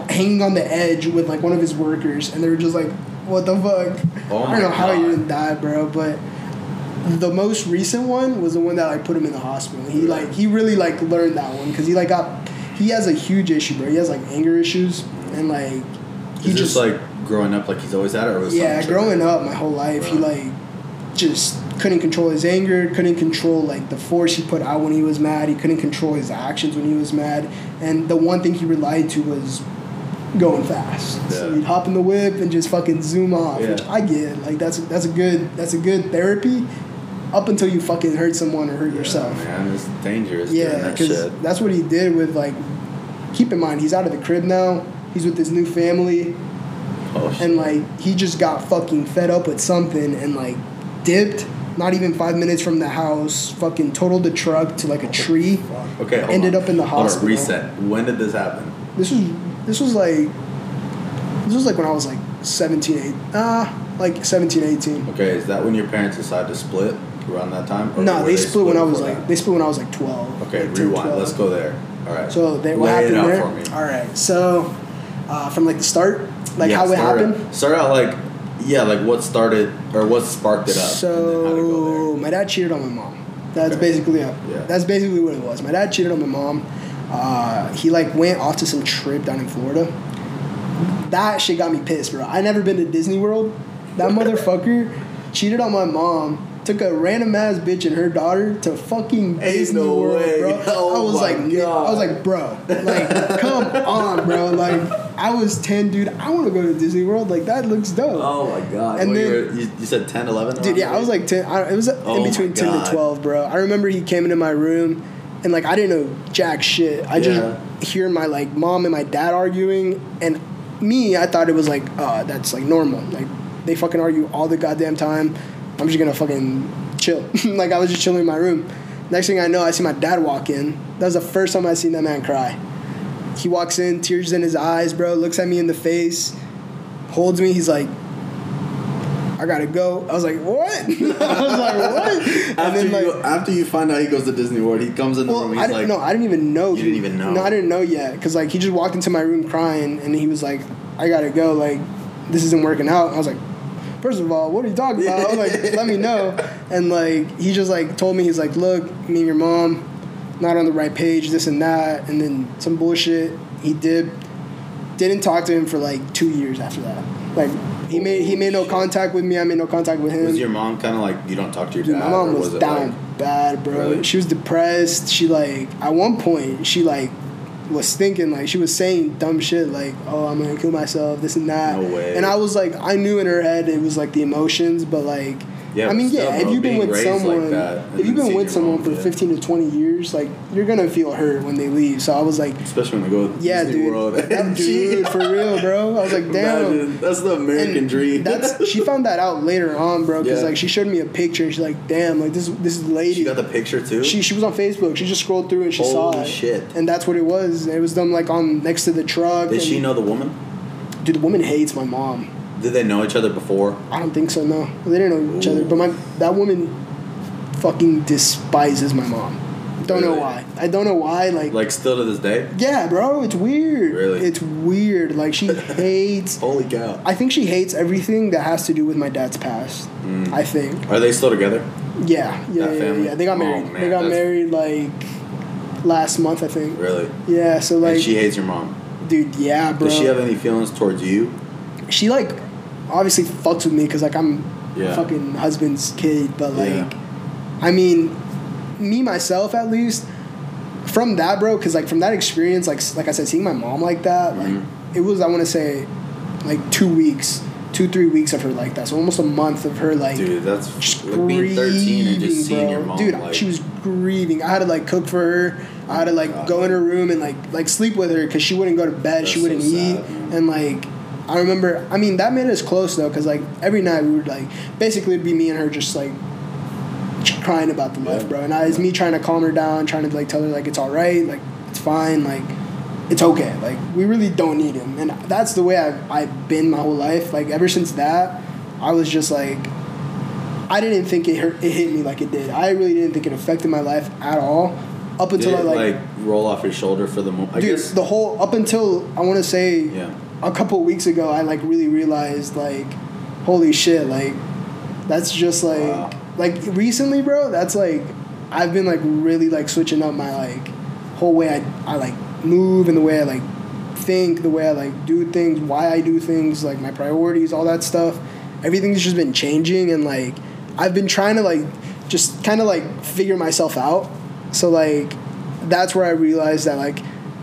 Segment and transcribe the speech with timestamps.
[0.08, 2.90] hanging on the edge with like one of his workers and they were just like
[3.26, 3.98] what the fuck
[4.30, 4.96] Oh I don't know how God.
[4.98, 6.18] he didn't die bro but
[7.18, 9.84] the most recent one was the one that like put him in the hospital.
[9.86, 12.46] He like he really like learned that one because he like got
[12.76, 13.88] he has a huge issue, bro.
[13.88, 15.00] He has like anger issues
[15.32, 15.82] and like
[16.40, 18.84] he Is just like growing up like he's always at, it, or was yeah.
[18.86, 20.44] Growing up, my whole life, he like
[21.14, 25.02] just couldn't control his anger, couldn't control like the force he put out when he
[25.02, 25.48] was mad.
[25.48, 27.48] He couldn't control his actions when he was mad,
[27.80, 29.62] and the one thing he relied to was
[30.38, 31.30] going fast.
[31.30, 34.38] So he'd hop in the whip and just fucking zoom off, which I get.
[34.42, 36.66] Like that's that's a good that's a good therapy,
[37.32, 39.36] up until you fucking hurt someone or hurt Yeah, yourself.
[39.44, 40.52] man, it's dangerous.
[40.52, 42.54] Yeah, because that's what he did with like.
[43.32, 44.84] Keep in mind, he's out of the crib now.
[45.14, 46.34] He's with his new family,
[47.14, 50.56] Oh, and like he just got fucking fed up with something and like
[51.04, 51.46] dipped.
[51.76, 55.54] Not even five minutes from the house, fucking totaled the truck to like a tree.
[56.00, 56.62] okay, hold ended on.
[56.62, 57.28] up in the Hold on, hospital.
[57.28, 57.80] reset.
[57.82, 58.70] When did this happen?
[58.96, 59.20] This was
[59.66, 60.28] this was like
[61.46, 65.08] this was like when I was like 17, 8, ah, like 17, 18.
[65.10, 66.94] Okay, is that when your parents decided to split
[67.30, 68.04] around that time?
[68.04, 69.28] No, were they, split when I was before like that?
[69.28, 70.42] they split when I was like 12.
[70.48, 71.04] Okay, like 10, rewind.
[71.08, 71.18] 12.
[71.18, 71.80] Let's go there.
[72.06, 72.30] All right.
[72.32, 73.42] So they, what Lay it happened out there?
[73.64, 73.76] for me.
[73.76, 74.18] All right.
[74.18, 74.74] So
[75.28, 77.54] uh, from like the start, like Yeah, how it happened.
[77.54, 78.16] Start out like,
[78.64, 80.90] yeah, like what started or what sparked it up.
[81.02, 83.16] and then how to go So my dad cheated on my mom.
[83.54, 83.80] That's Okay.
[83.80, 84.34] basically it.
[84.48, 84.64] Yeah.
[84.66, 85.62] That's basically what it was.
[85.62, 86.64] My dad cheated on my mom.
[87.10, 89.92] Uh, he like went off to some trip down in Florida.
[91.10, 92.22] That shit got me pissed, bro.
[92.22, 93.52] I never been to Disney World.
[93.96, 94.92] That motherfucker
[95.32, 96.46] cheated on my mom.
[96.64, 100.40] Took a random ass bitch and her daughter to fucking Ain't Disney no World, way.
[100.40, 100.62] bro.
[100.66, 101.86] Oh I was like, God.
[101.86, 104.50] I was like, bro, like, come on, bro.
[104.50, 104.80] Like,
[105.16, 106.08] I was ten, dude.
[106.08, 107.30] I want to go to Disney World.
[107.30, 108.20] Like, that looks dope.
[108.22, 109.00] Oh my god.
[109.00, 110.62] And Well, then- you, you said 10, 11?
[110.62, 111.46] Dude, yeah, I was like ten.
[111.46, 113.42] I, it was Oh in between ten to twelve, bro.
[113.44, 115.02] I remember he came into my room,
[115.42, 117.06] and like I didn't know jack shit.
[117.06, 117.58] I Yeah.
[117.80, 120.38] just hear my like mom and my dad arguing, and
[120.82, 123.00] me, I thought it was like, uh, that's like normal.
[123.10, 123.26] Like
[123.64, 125.34] they fucking argue all the goddamn time.
[125.80, 127.28] I'm just gonna fucking chill.
[127.44, 128.68] like I was just chilling in my room.
[129.10, 130.78] Next thing I know, I see my dad walk in.
[130.98, 132.58] That was the first time I seen that man cry.
[133.36, 135.14] He walks in, tears in his eyes, bro.
[135.14, 136.36] Looks at me in the face,
[137.08, 137.52] holds me.
[137.52, 137.88] He's like,
[139.40, 140.06] I gotta go.
[140.08, 140.70] I was like, what?
[140.70, 142.12] I was like, what?
[142.12, 144.82] And After, then you, like, go- after you find out he goes to Disney World,
[144.82, 145.58] he comes in the well, room.
[145.58, 145.98] I He's didn't like, know.
[145.98, 146.74] I didn't even know.
[146.74, 147.32] You didn't even know?
[147.32, 148.20] No, I didn't know yet.
[148.20, 150.60] Cause like he just walked into my room crying, and he was like,
[150.98, 151.54] I gotta go.
[151.54, 151.80] Like
[152.28, 153.14] this isn't working out.
[153.14, 153.38] I was like.
[154.02, 155.20] First of all, what are you talking about?
[155.20, 156.36] I was like, let me know.
[156.70, 159.86] And like, he just like told me, he's like, look, me and your mom,
[160.40, 163.38] not on the right page, this and that, and then some bullshit.
[163.62, 164.10] He did,
[164.96, 167.04] didn't talk to him for like two years after that.
[167.36, 167.50] Like,
[167.90, 169.38] he made he made no contact with me.
[169.38, 170.24] I made no contact with him.
[170.24, 172.04] was your mom kind of like, you don't talk to your Dude, dad?
[172.04, 173.74] my mom or was, down like- bad, bro.
[173.90, 174.02] Really?
[174.02, 175.08] She was depressed.
[175.08, 177.10] She like at one point she like
[177.70, 181.36] was thinking like she was saying dumb shit like, "Oh, I'm gonna kill myself," this
[181.36, 181.80] and that.
[181.80, 182.16] No way.
[182.16, 185.04] And I was like, I knew in her head it was like the emotions, but
[185.04, 185.36] like.
[185.74, 186.36] Yeah, I mean, yeah.
[186.36, 187.52] If you've been with raised like someone,
[187.98, 191.44] if you've been with someone for fifteen to twenty years, like you're gonna feel hurt
[191.44, 192.02] when they leave.
[192.02, 194.14] So I was like, Especially when they go to yeah, Disney dude, World.
[194.14, 195.96] that dude, for real, bro.
[195.96, 196.64] I was like, damn.
[196.72, 198.22] Imagine, that's the American And dream.
[198.24, 200.22] That's she found that out later on, bro.
[200.22, 200.48] Because Yeah.
[200.48, 203.24] like she showed me a picture and she's like, "Damn, like this this lady." she
[203.24, 204.02] got the picture too.
[204.02, 204.96] she she was on Facebook.
[204.96, 206.28] She just scrolled through and she saw Holy it.
[206.28, 206.64] shit.
[206.74, 207.66] And that's what it was.
[207.68, 209.50] It was them like on next to the truck.
[209.50, 210.34] Did and- she know the woman?
[211.04, 212.28] Dude, the woman hates my mom.
[212.60, 213.76] Did they know each other before?
[213.90, 214.44] I don't think so.
[214.44, 215.64] No, they didn't know each other.
[215.64, 216.68] But my that woman
[217.60, 219.38] fucking despises my mom.
[219.86, 220.44] Don't know why.
[220.56, 221.30] I don't know why.
[221.30, 222.48] Like, Like still to this day?
[222.58, 223.92] yeah, bro, it's weird.
[223.94, 224.20] Really?
[224.20, 225.16] It's weird.
[225.16, 226.38] Like she hates.
[226.38, 227.00] Holy cow.
[227.04, 229.88] I think she hates everything that has to do with my dad's past.
[230.04, 230.32] Mm.
[230.32, 230.88] I think.
[230.90, 231.64] Are they still together?
[232.04, 233.14] Yeah, yeah, yeah, yeah.
[233.14, 233.72] They got Oh, married.
[233.72, 234.90] man, they got married like
[235.84, 236.78] last month, I think.
[236.78, 237.10] Really?
[237.26, 238.76] Yeah, so like, and she hates your mom.
[239.08, 239.88] dude, yeah, bro.
[239.88, 241.32] Does she have any feelings towards you?
[241.88, 242.30] she like
[242.90, 244.44] obviously fucks with me because like I'm
[244.76, 244.94] Yeah.
[244.94, 246.90] fucking husband's kid, but like Yeah.
[247.62, 248.16] I mean,
[248.78, 250.04] me myself at least,
[250.86, 253.82] from that, bro, because like from that experience, like like I said, seeing my mom
[253.82, 254.96] like that, like Mm-hmm.
[254.96, 255.86] it was I want to say,
[256.44, 259.78] like two weeks, two three weeks of her like that, so almost a month of
[259.78, 262.70] her like Dude, that's like being 13 and just seeing bro.
[262.70, 262.98] your mom.
[262.98, 264.42] Dude, like, she was grieving.
[264.42, 265.66] I had to like cook for her.
[265.88, 266.48] I had to like God.
[266.48, 268.92] go in her room and like like sleep with her because she wouldn't go to
[268.92, 269.28] bed.
[269.28, 269.94] she wouldn't so eat.
[270.08, 270.32] man.
[270.32, 270.84] and like,
[271.30, 271.86] I remember.
[271.90, 274.48] I mean, that made us close though, because like every night we would like
[274.80, 276.10] basically it'd be me and her just like
[277.42, 278.40] crying about the life, bro.
[278.40, 280.66] And I, it's me trying to calm her down, trying to like tell her like
[280.66, 282.42] it's all right, like it's fine, like
[283.10, 283.56] it's okay.
[283.60, 286.94] Like we really don't need him, and that's the way I've, I've been my whole
[286.94, 287.32] life.
[287.32, 288.42] Like ever since that,
[288.80, 289.58] I was just like,
[290.68, 292.50] I didn't think it hurt, it hit me like it did.
[292.50, 294.76] I really didn't think it affected my life at all.
[295.20, 297.54] Up did until I like, like, roll off your shoulder for the moment.
[297.54, 297.92] Dude, guess.
[297.92, 300.12] the whole up until I want to say yeah.
[300.42, 302.90] A couple weeks ago, I like really realized like,
[303.44, 304.34] holy shit, like
[305.08, 306.10] that's just like Wow.
[306.36, 307.50] like recently, bro.
[307.50, 308.02] That's like
[308.50, 310.68] I've been like really like switching up my like
[311.16, 313.42] whole way I I like move and the way I like
[313.96, 317.64] think, the way I like do things, why I do things, like my priorities, all
[317.64, 318.18] that stuff.
[318.64, 320.34] Everything's just been changing and like
[320.78, 321.60] I've been trying to like
[322.08, 324.10] just kind of like figure myself out.
[324.52, 325.12] So like
[325.68, 327.00] that's where I realized that like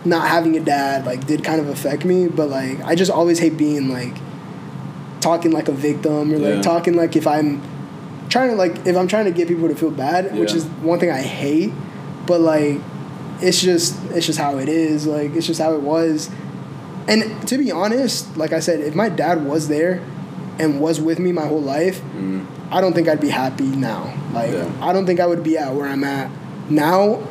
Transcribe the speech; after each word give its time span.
not 0.09 0.27
having 0.27 0.55
a 0.57 0.59
dad 0.59 1.05
like 1.05 1.25
did 1.27 1.43
kind 1.43 1.59
of 1.59 1.67
affect 1.69 2.05
me, 2.05 2.27
but 2.27 2.49
like 2.49 2.81
I 2.83 2.95
just 2.95 3.11
always 3.11 3.39
hate 3.39 3.57
being 3.57 3.89
like 3.89 4.15
talking 5.21 5.51
like 5.51 5.67
a 5.67 5.71
victim 5.73 6.31
or 6.33 6.37
like 6.37 6.55
Yeah. 6.55 6.61
talking 6.61 6.95
like 6.95 7.15
if 7.15 7.25
I'm 7.27 7.61
trying 8.29 8.49
to 8.49 8.55
like 8.55 8.85
if 8.85 8.95
I'm 8.95 9.07
trying 9.07 9.25
to 9.25 9.31
get 9.31 9.47
people 9.47 9.67
to 9.67 9.75
feel 9.75 9.91
bad, 9.91 10.35
which 10.37 10.53
is 10.53 10.65
one 10.65 10.99
thing 10.99 11.11
I 11.11 11.21
hate, 11.21 11.71
but 12.25 12.41
like 12.41 12.79
it's 13.41 13.61
just 13.61 13.95
it's 14.11 14.25
just 14.25 14.39
how 14.39 14.57
it 14.57 14.69
is. 14.69 15.05
Like 15.07 15.35
it's 15.35 15.47
just 15.47 15.61
how 15.61 15.73
it 15.73 15.81
was. 15.81 16.29
And 17.07 17.47
to 17.47 17.57
be 17.57 17.71
honest, 17.71 18.35
like 18.35 18.51
I 18.51 18.59
said, 18.59 18.81
if 18.81 18.93
my 18.93 19.07
dad 19.09 19.45
was 19.45 19.67
there 19.69 20.01
and 20.59 20.81
was 20.81 20.99
with 20.99 21.19
me 21.19 21.31
my 21.31 21.45
whole 21.47 21.61
life, 21.61 22.01
Mm. 22.15 22.45
I 22.69 22.81
don't 22.81 22.91
think 22.93 23.07
I'd 23.07 23.21
be 23.21 23.29
happy 23.29 23.63
now. 23.63 24.13
Like 24.33 24.51
Yeah. 24.51 24.69
I 24.81 24.91
don't 24.91 25.05
think 25.05 25.19
I 25.21 25.25
would 25.25 25.41
be 25.43 25.57
at 25.57 25.73
where 25.73 25.87
I'm 25.87 26.03
at 26.03 26.29
now 26.69 27.23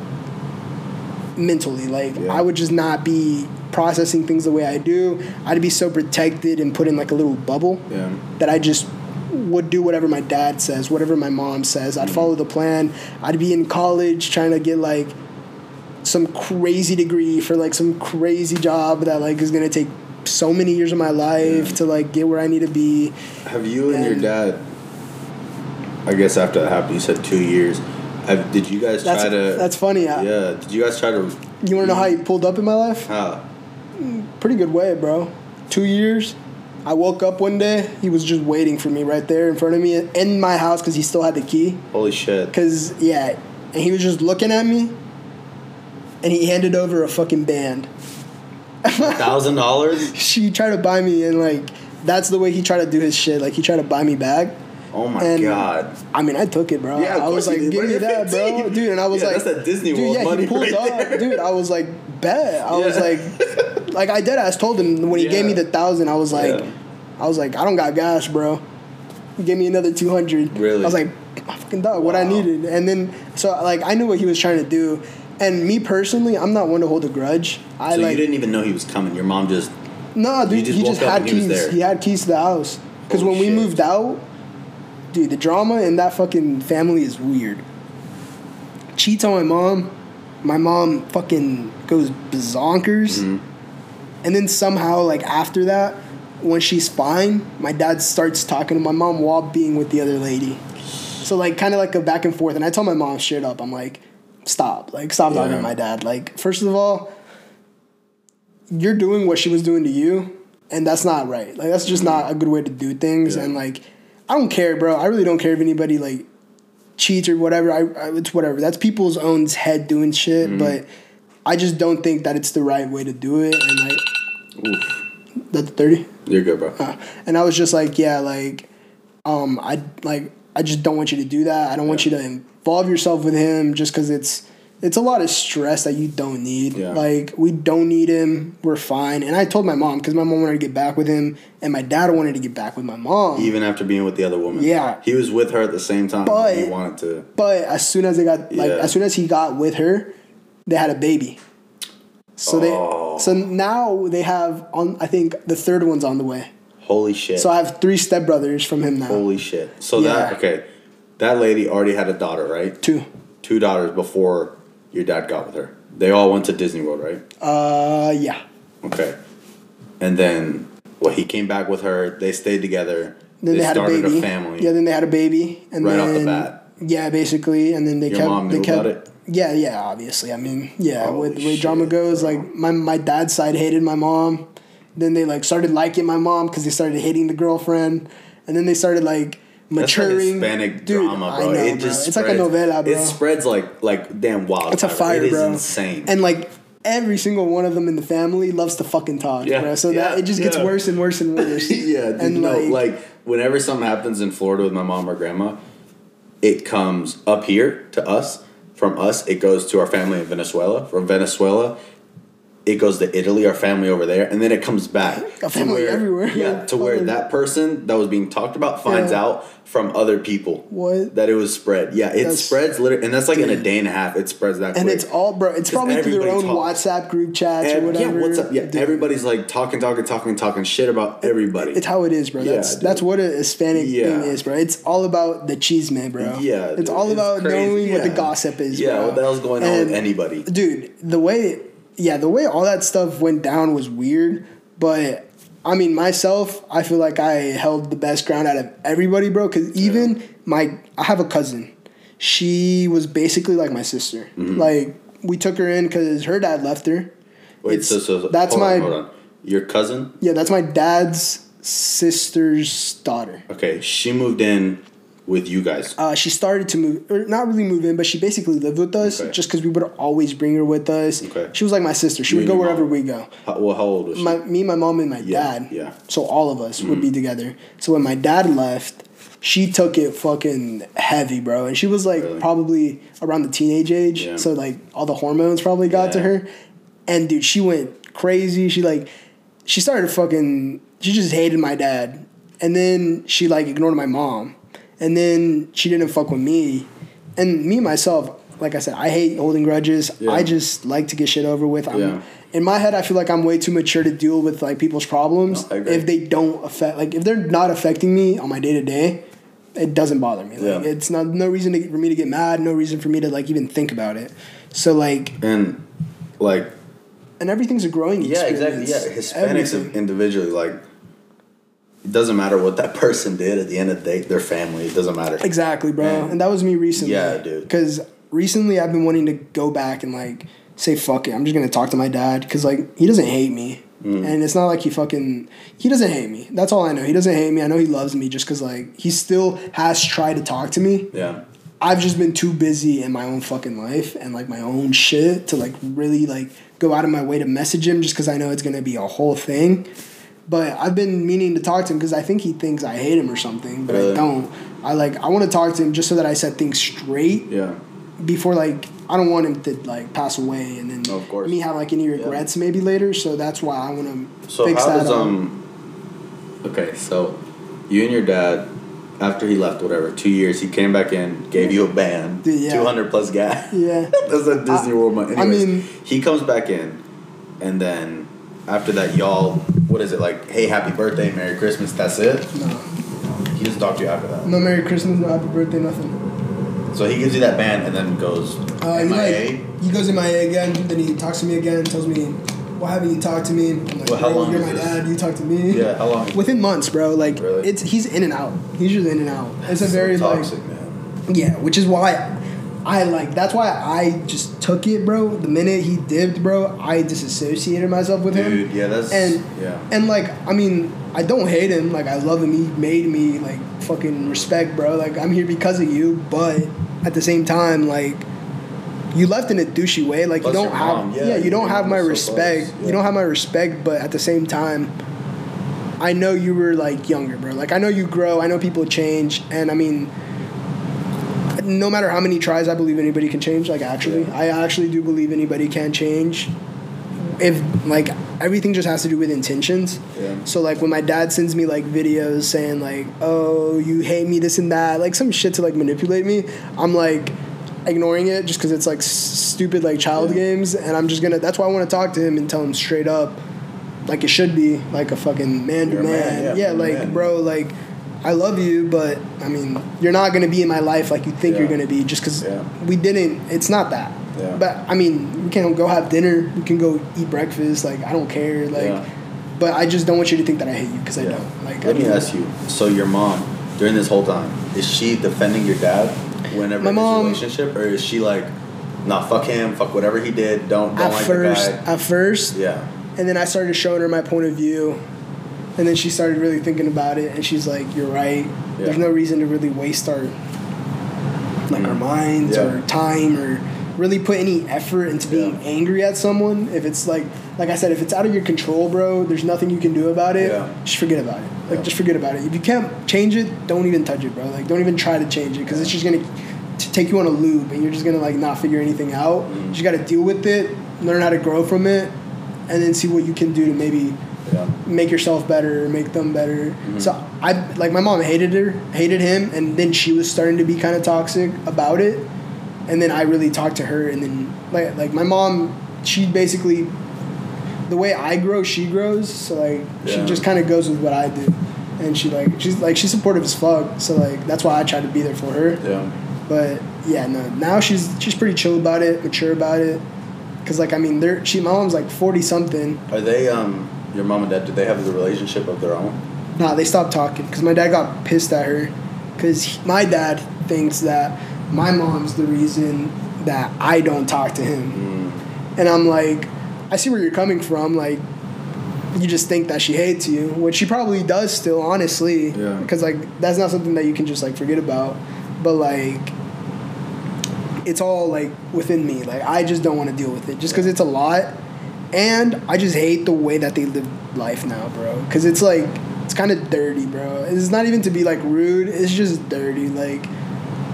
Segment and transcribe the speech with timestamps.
[1.37, 1.87] mentally.
[1.87, 2.33] Like Yeah.
[2.33, 5.21] I would just not be processing things the way I do.
[5.45, 8.09] I'd be so protected and put in like a little bubble Yeah.
[8.39, 8.87] that I just
[9.31, 11.97] would do whatever my dad says, whatever my mom says.
[11.97, 12.93] I'd follow the plan.
[13.21, 15.07] I'd be in college trying to get like
[16.03, 19.87] some crazy degree for like some crazy job that like is gonna take
[20.23, 21.75] so many years of my life Yeah.
[21.75, 23.13] to like get where I need to be.
[23.45, 24.59] Have you and your dad?
[26.05, 27.81] I guess after that happened, you said two years.
[28.27, 29.55] Have, did you guys That's try to?
[29.57, 30.07] that's funny.
[30.07, 30.53] I- yeah.
[30.59, 31.31] Did you guys try to?
[31.63, 32.25] You wanna know how he mm.
[32.25, 33.07] pulled up in my life?
[33.07, 33.43] How?
[34.39, 35.31] Pretty good way, bro.
[35.69, 36.35] Two years.
[36.85, 37.89] I woke up one day.
[38.01, 40.81] He was just waiting for me right there in front of me in my house
[40.81, 41.77] because he still had the key.
[41.91, 42.53] Holy shit!
[42.53, 43.37] Cause yeah,
[43.73, 44.89] and he was just looking at me,
[46.23, 47.87] and he handed over a fucking band.
[48.83, 50.13] Thousand dollars?
[50.15, 51.69] She tried to buy me, and like
[52.05, 53.41] that's the way he tried to do his shit.
[53.41, 54.55] Like he tried to buy me back.
[54.97, 55.95] Oh my And- god!
[56.13, 56.99] I mean, I took it, bro.
[56.99, 58.89] Yeah, I was like, did, give me that, bro, dude.
[58.91, 60.73] And I was Yeah, like, that's that Disney dude, World yeah, money he pulled right
[60.73, 61.17] up, there.
[61.19, 61.39] dude.
[61.39, 61.87] I was like,
[62.21, 62.61] bet.
[62.63, 66.09] I was like, like I dead ass told him when he gave me the thousand.
[66.09, 66.71] I was like, Yeah.
[67.19, 68.61] I was like, I don't got gas, bro.
[69.37, 70.57] He gave me another two hundred.
[70.57, 70.81] Really?
[70.81, 71.09] I was like,
[71.47, 72.65] I fucking dog, what I needed.
[72.65, 75.01] And then so like I knew what he was trying to do.
[75.39, 77.59] And me personally, I'm not one to hold a grudge.
[77.79, 79.13] I so like you didn't even know he was coming.
[79.13, 79.71] Your mom just.
[80.15, 80.65] no, dude.
[80.65, 81.71] just he just had and he keys.
[81.71, 82.79] He had keys to the house.
[83.07, 84.19] Because when we moved out,
[85.17, 87.57] dude, the drama in that fucking family is weird.
[88.95, 89.89] Cheats on my mom.
[90.43, 93.19] My mom fucking goes bazonkers.
[93.19, 93.39] Mhm.
[94.23, 95.95] And then somehow, like after that,
[96.41, 100.19] when she's fine, my dad starts talking to my mom while being with the other
[100.19, 100.57] lady.
[101.23, 102.55] So like kind of like a back and forth.
[102.55, 103.99] And I tell my mom straight up, I'm like,
[104.45, 105.57] stop, like stop talking Yeah.
[105.57, 106.03] to my dad.
[106.03, 107.11] Like first of all,
[108.69, 110.29] you're doing what she was doing to you,
[110.69, 111.57] and that's not right.
[111.57, 113.35] Like that's just not a good way to do things.
[113.35, 113.43] Yeah.
[113.43, 113.81] And like,
[114.29, 114.95] I don't care, bro.
[114.95, 116.25] I really don't care if anybody like
[116.97, 117.71] cheats or whatever.
[117.71, 118.59] I, I it's whatever.
[118.59, 120.57] That's people's own head doing shit, Mm-hmm.
[120.59, 120.85] but
[121.45, 123.55] I just don't think that it's the right way to do it.
[123.55, 123.99] And like,
[124.65, 125.51] Oof.
[125.51, 126.05] that's thirty.
[126.25, 126.73] You're good, bro.
[126.77, 128.69] Uh, and I was just like, yeah, like,
[129.23, 131.71] um, I like, I just don't want you to do that.
[131.71, 134.45] I don't want you to involve yourself with him just because it's
[134.81, 136.73] it's a lot of stress that you don't need.
[136.77, 136.89] Yeah.
[136.91, 138.57] Like, we don't need him.
[138.63, 139.23] We're fine.
[139.23, 141.73] And I told my mom because my mom wanted to get back with him, and
[141.73, 143.41] my dad wanted to get back with my mom.
[143.41, 144.63] Even after being with the other woman.
[144.63, 145.01] Yeah.
[145.03, 146.25] He was with her at the same time.
[146.25, 147.25] But- he wanted to.
[147.35, 148.75] But as soon as they got like, Yeah.
[148.77, 150.13] as soon as he got with her,
[150.67, 151.39] they had a baby.
[152.35, 153.17] So Oh.
[153.17, 154.97] they, so now they have on.
[154.99, 156.49] I think the third one's on the way.
[156.81, 157.39] Holy shit.
[157.39, 159.07] So I have three stepbrothers from him now.
[159.07, 159.71] Holy shit.
[159.79, 160.13] So Yeah.
[160.13, 160.63] that okay.
[161.17, 162.79] That lady already had a daughter, right?
[162.79, 163.05] Two.
[163.41, 164.56] Two daughters before
[164.91, 165.75] your dad got with her.
[165.97, 167.21] They all went to Disney World, right?
[167.41, 168.41] Uh, yeah.
[168.83, 169.17] Okay.
[169.99, 170.67] And then
[170.99, 172.17] well, he came back with her.
[172.19, 173.15] They stayed together.
[173.41, 174.21] Then they, had a started baby.
[174.21, 174.63] family.
[174.63, 176.67] Yeah, then they had a baby, and Right then off the bat.
[176.81, 178.29] yeah, basically, and then they Your kept.
[178.29, 179.09] mom they kept, about it?
[179.27, 180.33] Yeah, yeah, obviously.
[180.33, 182.31] I mean, yeah, Holy with the way drama goes, bro.
[182.31, 184.47] like my my dad's side hated my mom.
[184.95, 188.09] Then they like started liking my mom because they started hating the girlfriend,
[188.47, 190.33] and then they started like That's like maturing.
[190.41, 191.51] Hispanic Dude, drama, I bro.
[191.53, 191.77] know, it bro.
[191.79, 192.93] just It's like a spreads- novela, bro.
[192.93, 194.73] It spreads like like damn wild.
[194.73, 195.47] It's a fire, It is bro.
[195.53, 196.05] insane.
[196.07, 196.49] And like
[196.85, 199.75] every single one of them in the family loves to fucking talk, Yeah, bro.
[199.75, 200.63] So that it just gets yeah.
[200.63, 201.69] worse and worse and worse.
[201.71, 205.15] yeah, dude, and no, like, like, whenever something happens in Florida with my mom or
[205.15, 205.57] grandma,
[206.41, 208.43] it comes up here to us.
[208.73, 210.85] From us, it goes to our family in Venezuela.
[210.85, 211.77] From Venezuela,
[212.67, 215.17] it goes to Italy, our family over there, and then it comes back.
[215.43, 216.27] A family where- everywhere.
[216.29, 219.23] Yeah, to where that person that was being talked about finds Yeah.
[219.23, 221.15] out from other people What?
[221.15, 221.93] that it was spread.
[221.93, 224.15] Yeah, it That's- spreads literally, and that's like in a day and a half.
[224.15, 224.95] It spreads that and quick.
[224.95, 225.51] it's all, bro.
[225.51, 226.83] It's probably through their own talks.
[226.85, 228.13] WhatsApp group chats or whatever.
[228.17, 228.51] Yeah, what's up?
[228.51, 231.71] Yeah, Dude, everybody's like talking, talking, talking, talking shit about everybody.
[231.73, 232.43] It's how it is, bro.
[232.43, 232.83] Yeah, That's dude.
[232.83, 234.21] that's what a Hispanic Yeah.
[234.21, 234.53] thing is, bro.
[234.55, 236.37] It's all about the cheese man, bro.
[236.39, 237.55] Yeah, it's all about crazy.
[237.57, 238.79] knowing what the gossip is.
[238.79, 239.05] Yeah, bro.
[239.07, 240.43] what the hell's going on with anybody?
[240.43, 240.91] dude?
[241.03, 241.59] The way,
[241.97, 244.45] yeah, the way all that stuff went down was weird,
[244.79, 245.23] but.
[245.65, 249.49] I mean, myself, I feel like I held the best ground out of everybody, bro.
[249.49, 251.75] Because even my, I have a cousin.
[252.19, 254.29] She was basically like my sister.
[254.37, 254.57] Mm-hmm.
[254.57, 257.11] Like we took her in because her dad left her.
[257.63, 259.09] Wait, It's- so, so, so that's my- hold on.
[259.43, 260.13] Your cousin?
[260.21, 263.43] Yeah, that's my dad's sister's daughter.
[263.49, 264.81] Okay, she moved in
[265.27, 265.93] with you guys.
[265.97, 268.95] Uh, she started to move, or not really move in, but she basically lived with
[268.95, 269.29] us Okay.
[269.31, 271.21] just because we would always bring her with us.
[271.23, 271.49] Okay.
[271.53, 272.23] She was like my sister.
[272.23, 272.89] She You would go wherever mom.
[272.89, 273.27] we go.
[273.45, 274.23] How, well, how old was she?
[274.23, 275.67] My, me, my mom, and my Yeah, dad.
[275.71, 275.93] yeah.
[276.07, 277.55] So all of us would be together.
[277.79, 279.03] So when my dad left,
[279.39, 281.65] she took it fucking heavy, bro.
[281.67, 282.39] And she was like Really?
[282.39, 284.21] probably around the teenage age.
[284.25, 284.37] Yeah.
[284.37, 286.47] So like all the hormones probably got to her.
[287.07, 288.67] And dude, she went crazy.
[288.69, 289.07] She like,
[289.65, 292.25] she started fucking, she just hated my dad.
[292.59, 294.55] And then she like ignored my mom.
[294.99, 296.87] And then she didn't fuck with me.
[297.37, 300.11] And me myself, like I said, I hate holding grudges.
[300.19, 300.31] Yeah.
[300.31, 301.87] I just like to get shit over with.
[301.87, 302.21] I'm, Yeah.
[302.53, 305.05] In my head, I feel like I'm way too mature to deal with like people's
[305.05, 305.69] problems.
[305.69, 308.81] No, if they don't affect, like if they're not affecting me on my day to
[308.81, 309.25] day,
[309.75, 310.57] it doesn't bother me.
[310.57, 310.89] Like Yeah.
[310.91, 312.61] it's not no reason to, for me to get mad.
[312.61, 314.31] No reason for me to like even think about it.
[314.71, 315.85] So like, and
[316.39, 316.71] like,
[317.39, 318.85] and everything's a growing yeah, exactly.
[318.85, 319.93] Yeah, Hispanics Everything.
[319.93, 320.73] individually, like,
[322.07, 324.85] it doesn't matter what that person did at the end of the day, their family,
[324.85, 325.37] it doesn't matter.
[325.43, 326.05] Exactly, bro.
[326.23, 327.13] And- And that was me recently.
[327.13, 327.63] Yeah, dude.
[327.63, 327.99] Because
[328.31, 331.33] recently I've been wanting to go back and like say fuck it.
[331.33, 334.23] I'm just gonna talk to my dad because like he doesn't hate me, Mm.
[334.27, 336.47] and it's not like he fucking he doesn't hate me.
[336.51, 337.01] That's all I know.
[337.03, 337.63] He doesn't hate me.
[337.63, 340.79] I know he loves me just because like he still has tried to talk to
[340.79, 341.07] me.
[341.13, 341.45] Yeah.
[341.81, 345.47] I've just been too busy in my own fucking life and like my own shit
[345.47, 348.37] to like really like go out of my way to message him just because I
[348.37, 349.87] know it's gonna be a whole thing.
[350.49, 353.17] But I've been meaning to talk to him because I think he thinks I hate
[353.17, 354.49] him or something, but I don't.
[354.83, 357.47] I like I want to talk to him just so that I set things straight
[357.47, 357.73] Yeah.
[358.23, 361.49] before like I don't want him to like pass away and then Of course.
[361.49, 363.13] me have like any regrets maybe later.
[363.13, 364.07] So that's why I want
[364.43, 365.17] to So fix how that does up.
[365.17, 365.63] um?
[366.65, 367.37] Okay, so
[367.89, 368.67] you and your dad,
[369.19, 372.71] after he left, whatever, two years, he came back in, gave you a band, yeah.
[372.73, 373.73] two hundred plus gas.
[373.73, 374.09] Yeah.
[374.29, 375.35] that's a Disney I- World money.
[375.35, 377.03] I mean- he comes back in,
[377.59, 378.26] and then
[378.67, 379.53] after that, y'all,
[379.87, 380.49] what is it like?
[380.49, 381.91] Hey, happy birthday, Merry Christmas.
[381.93, 382.35] That's it.
[382.59, 382.67] no,
[383.55, 384.47] He doesn't talk to you after that.
[384.47, 386.93] no Merry Christmas, no Happy Birthday, nothing.
[386.95, 389.11] So he gives you that band, and then goes Uh, he MIA.
[389.11, 390.73] like he goes to MIA again.
[390.87, 391.83] Then he talks to me again.
[391.83, 392.25] Tells me,
[392.79, 394.83] "Why haven't you talked to me?" I'm like, Well, how "Bro, long you're my this?
[394.83, 395.07] dad.
[395.07, 396.35] You talk to me." yeah, how long?
[396.35, 397.13] Within months, bro.
[397.13, 397.67] Like Really?
[397.69, 398.53] it's he's in and out.
[398.79, 399.49] He's just in and out.
[399.69, 401.35] It's a So very toxic, like man.
[401.35, 402.35] yeah, which is why
[402.87, 403.35] I like.
[403.35, 405.35] That's why I just took it, bro.
[405.35, 408.49] The minute he dipped, bro, I disassociated myself with him.
[408.49, 409.77] Dude, yeah, that's and yeah.
[409.91, 411.91] and like I mean, I don't hate him.
[411.91, 412.53] Like I love him.
[412.53, 414.95] He made me like fucking respect, bro.
[414.95, 416.65] Like I'm here because of you, but
[417.05, 418.15] at the same time, like
[419.15, 420.25] you left in a douchey way.
[420.25, 422.69] Like Plus you don't have, yeah, yeah, you your don't have my so respect.
[422.69, 424.91] close, You don't have my respect, but at the same time.
[425.99, 427.53] I know you were like younger, bro.
[427.53, 428.39] Like I know you grow.
[428.39, 430.11] I know people change, and I mean,
[431.67, 433.69] no matter how many tries, I believe anybody can change.
[433.69, 434.37] Like actually, Yeah.
[434.37, 436.49] I actually do believe anybody can change.
[437.39, 438.09] If like
[438.41, 439.99] everything just has to do with intentions.
[440.19, 440.35] Yeah.
[440.45, 444.39] So like when my dad sends me like videos saying like, "Oh, you hate me,
[444.39, 446.45] this and that," like some shit to like manipulate me,
[446.77, 447.31] I'm like
[447.85, 450.35] ignoring it just because it's like s- stupid like child Yeah.
[450.37, 451.37] games, and I'm just gonna.
[451.37, 453.31] That's why I want to talk to him and tell him straight up,
[454.07, 456.43] like it should be, like a fucking man to man.
[456.43, 457.13] yeah, Yeah, like man.
[457.13, 457.67] bro, like.
[458.27, 461.31] I love you, but I mean, you're not gonna be in my life like you
[461.31, 461.59] think Yeah.
[461.61, 462.61] you're gonna be, just because Yeah.
[462.85, 463.39] we didn't.
[463.49, 464.11] It's not that.
[464.37, 464.55] Yeah.
[464.59, 466.51] But I mean, we can go have dinner.
[466.55, 467.85] We can go eat breakfast.
[467.85, 468.67] Like I don't care.
[468.67, 468.93] Like,
[469.59, 471.47] but I just don't want you to think that I hate you because I don't.
[471.65, 472.45] Like, Let I me ask you.
[472.67, 473.43] So your mom,
[473.79, 476.09] during this whole time, is she defending your dad
[476.53, 478.43] whenever My mom- relationship, or is she like,
[479.07, 481.93] nah, fuck him, fuck whatever he did, don't don't At like first, the guy?
[481.93, 482.77] at first, Yeah.
[483.17, 484.99] and then I started showing her my point of view,
[485.77, 488.45] And then she started really thinking about it, and she's like, "You're right.
[488.77, 490.27] There's no reason to really waste our
[491.69, 491.99] like our Mhm.
[491.99, 492.63] minds Yeah.
[492.63, 493.59] or time or
[493.97, 495.69] really put any effort into being Yeah.
[495.69, 496.69] angry at someone.
[496.73, 497.25] If it's like,
[497.57, 500.07] like I said, if it's out of your control, bro, there's nothing you can do
[500.09, 500.51] about it.
[500.51, 500.67] Yeah.
[500.85, 501.69] Just forget about it.
[501.69, 501.83] Like, Yeah.
[501.83, 502.45] just forget about it.
[502.45, 504.45] If you can't change it, don't even touch it, bro.
[504.45, 506.19] Like, don't even try to change it because it's just gonna
[506.77, 509.43] t- take you on a loop, and you're just gonna like not figure anything out.
[509.51, 509.55] Mhm.
[509.67, 510.69] You just gotta deal with it,
[511.03, 512.07] learn how to grow from it,
[512.69, 514.13] and then see what you can do to maybe
[514.57, 514.67] Yeah.
[514.85, 516.73] make yourself better make them better.
[516.89, 517.01] Mhm.
[517.01, 520.65] So I like my mom hated her, hated him, and then she was starting to
[520.65, 522.17] be kind of toxic about it.
[522.89, 526.87] And then I really talked to her, and then like like my mom, she basically
[527.89, 529.29] the way I grow, she grows.
[529.33, 531.53] So like she just kind of goes with what I do,
[531.99, 533.99] and she like she's like she's supportive as fuck.
[533.99, 535.77] So like that's why I try to be there for her.
[535.83, 536.09] Yeah.
[536.49, 537.47] But yeah, no.
[537.51, 539.99] Now she's she's pretty chill about it, mature about it.
[540.65, 542.99] Cause like I mean, they're she my mom's like forty something.
[543.11, 544.65] Are they um your mom and dad?
[544.65, 546.19] Do they have the relationship of their own?
[546.59, 548.91] Nah, they stopped talking because my dad got pissed at her.
[549.35, 551.39] Because my dad thinks that
[551.71, 553.11] my mom's the reason
[553.45, 554.91] that I don't talk to him.
[554.91, 555.77] Mm.
[555.77, 556.47] And I'm like,
[556.89, 557.95] I see where you're coming from.
[557.95, 558.17] Like,
[559.19, 562.49] you just think that she hates you, which she probably does still, honestly.
[562.49, 562.79] Yeah.
[562.79, 565.15] Because, like, that's not something that you can just, like, forget about.
[565.61, 566.33] But, like,
[567.85, 569.23] it's all, like, within me.
[569.23, 571.53] Like, I just don't want to deal with it just because it's a lot.
[572.13, 575.21] And I just hate the way that they live life now, bro.
[575.23, 575.85] Because it's, like,
[576.23, 577.43] it's kind of dirty, bro.
[577.47, 578.87] It's not even to be, like, rude.
[578.89, 579.89] It's just dirty.
[579.89, 580.25] Like,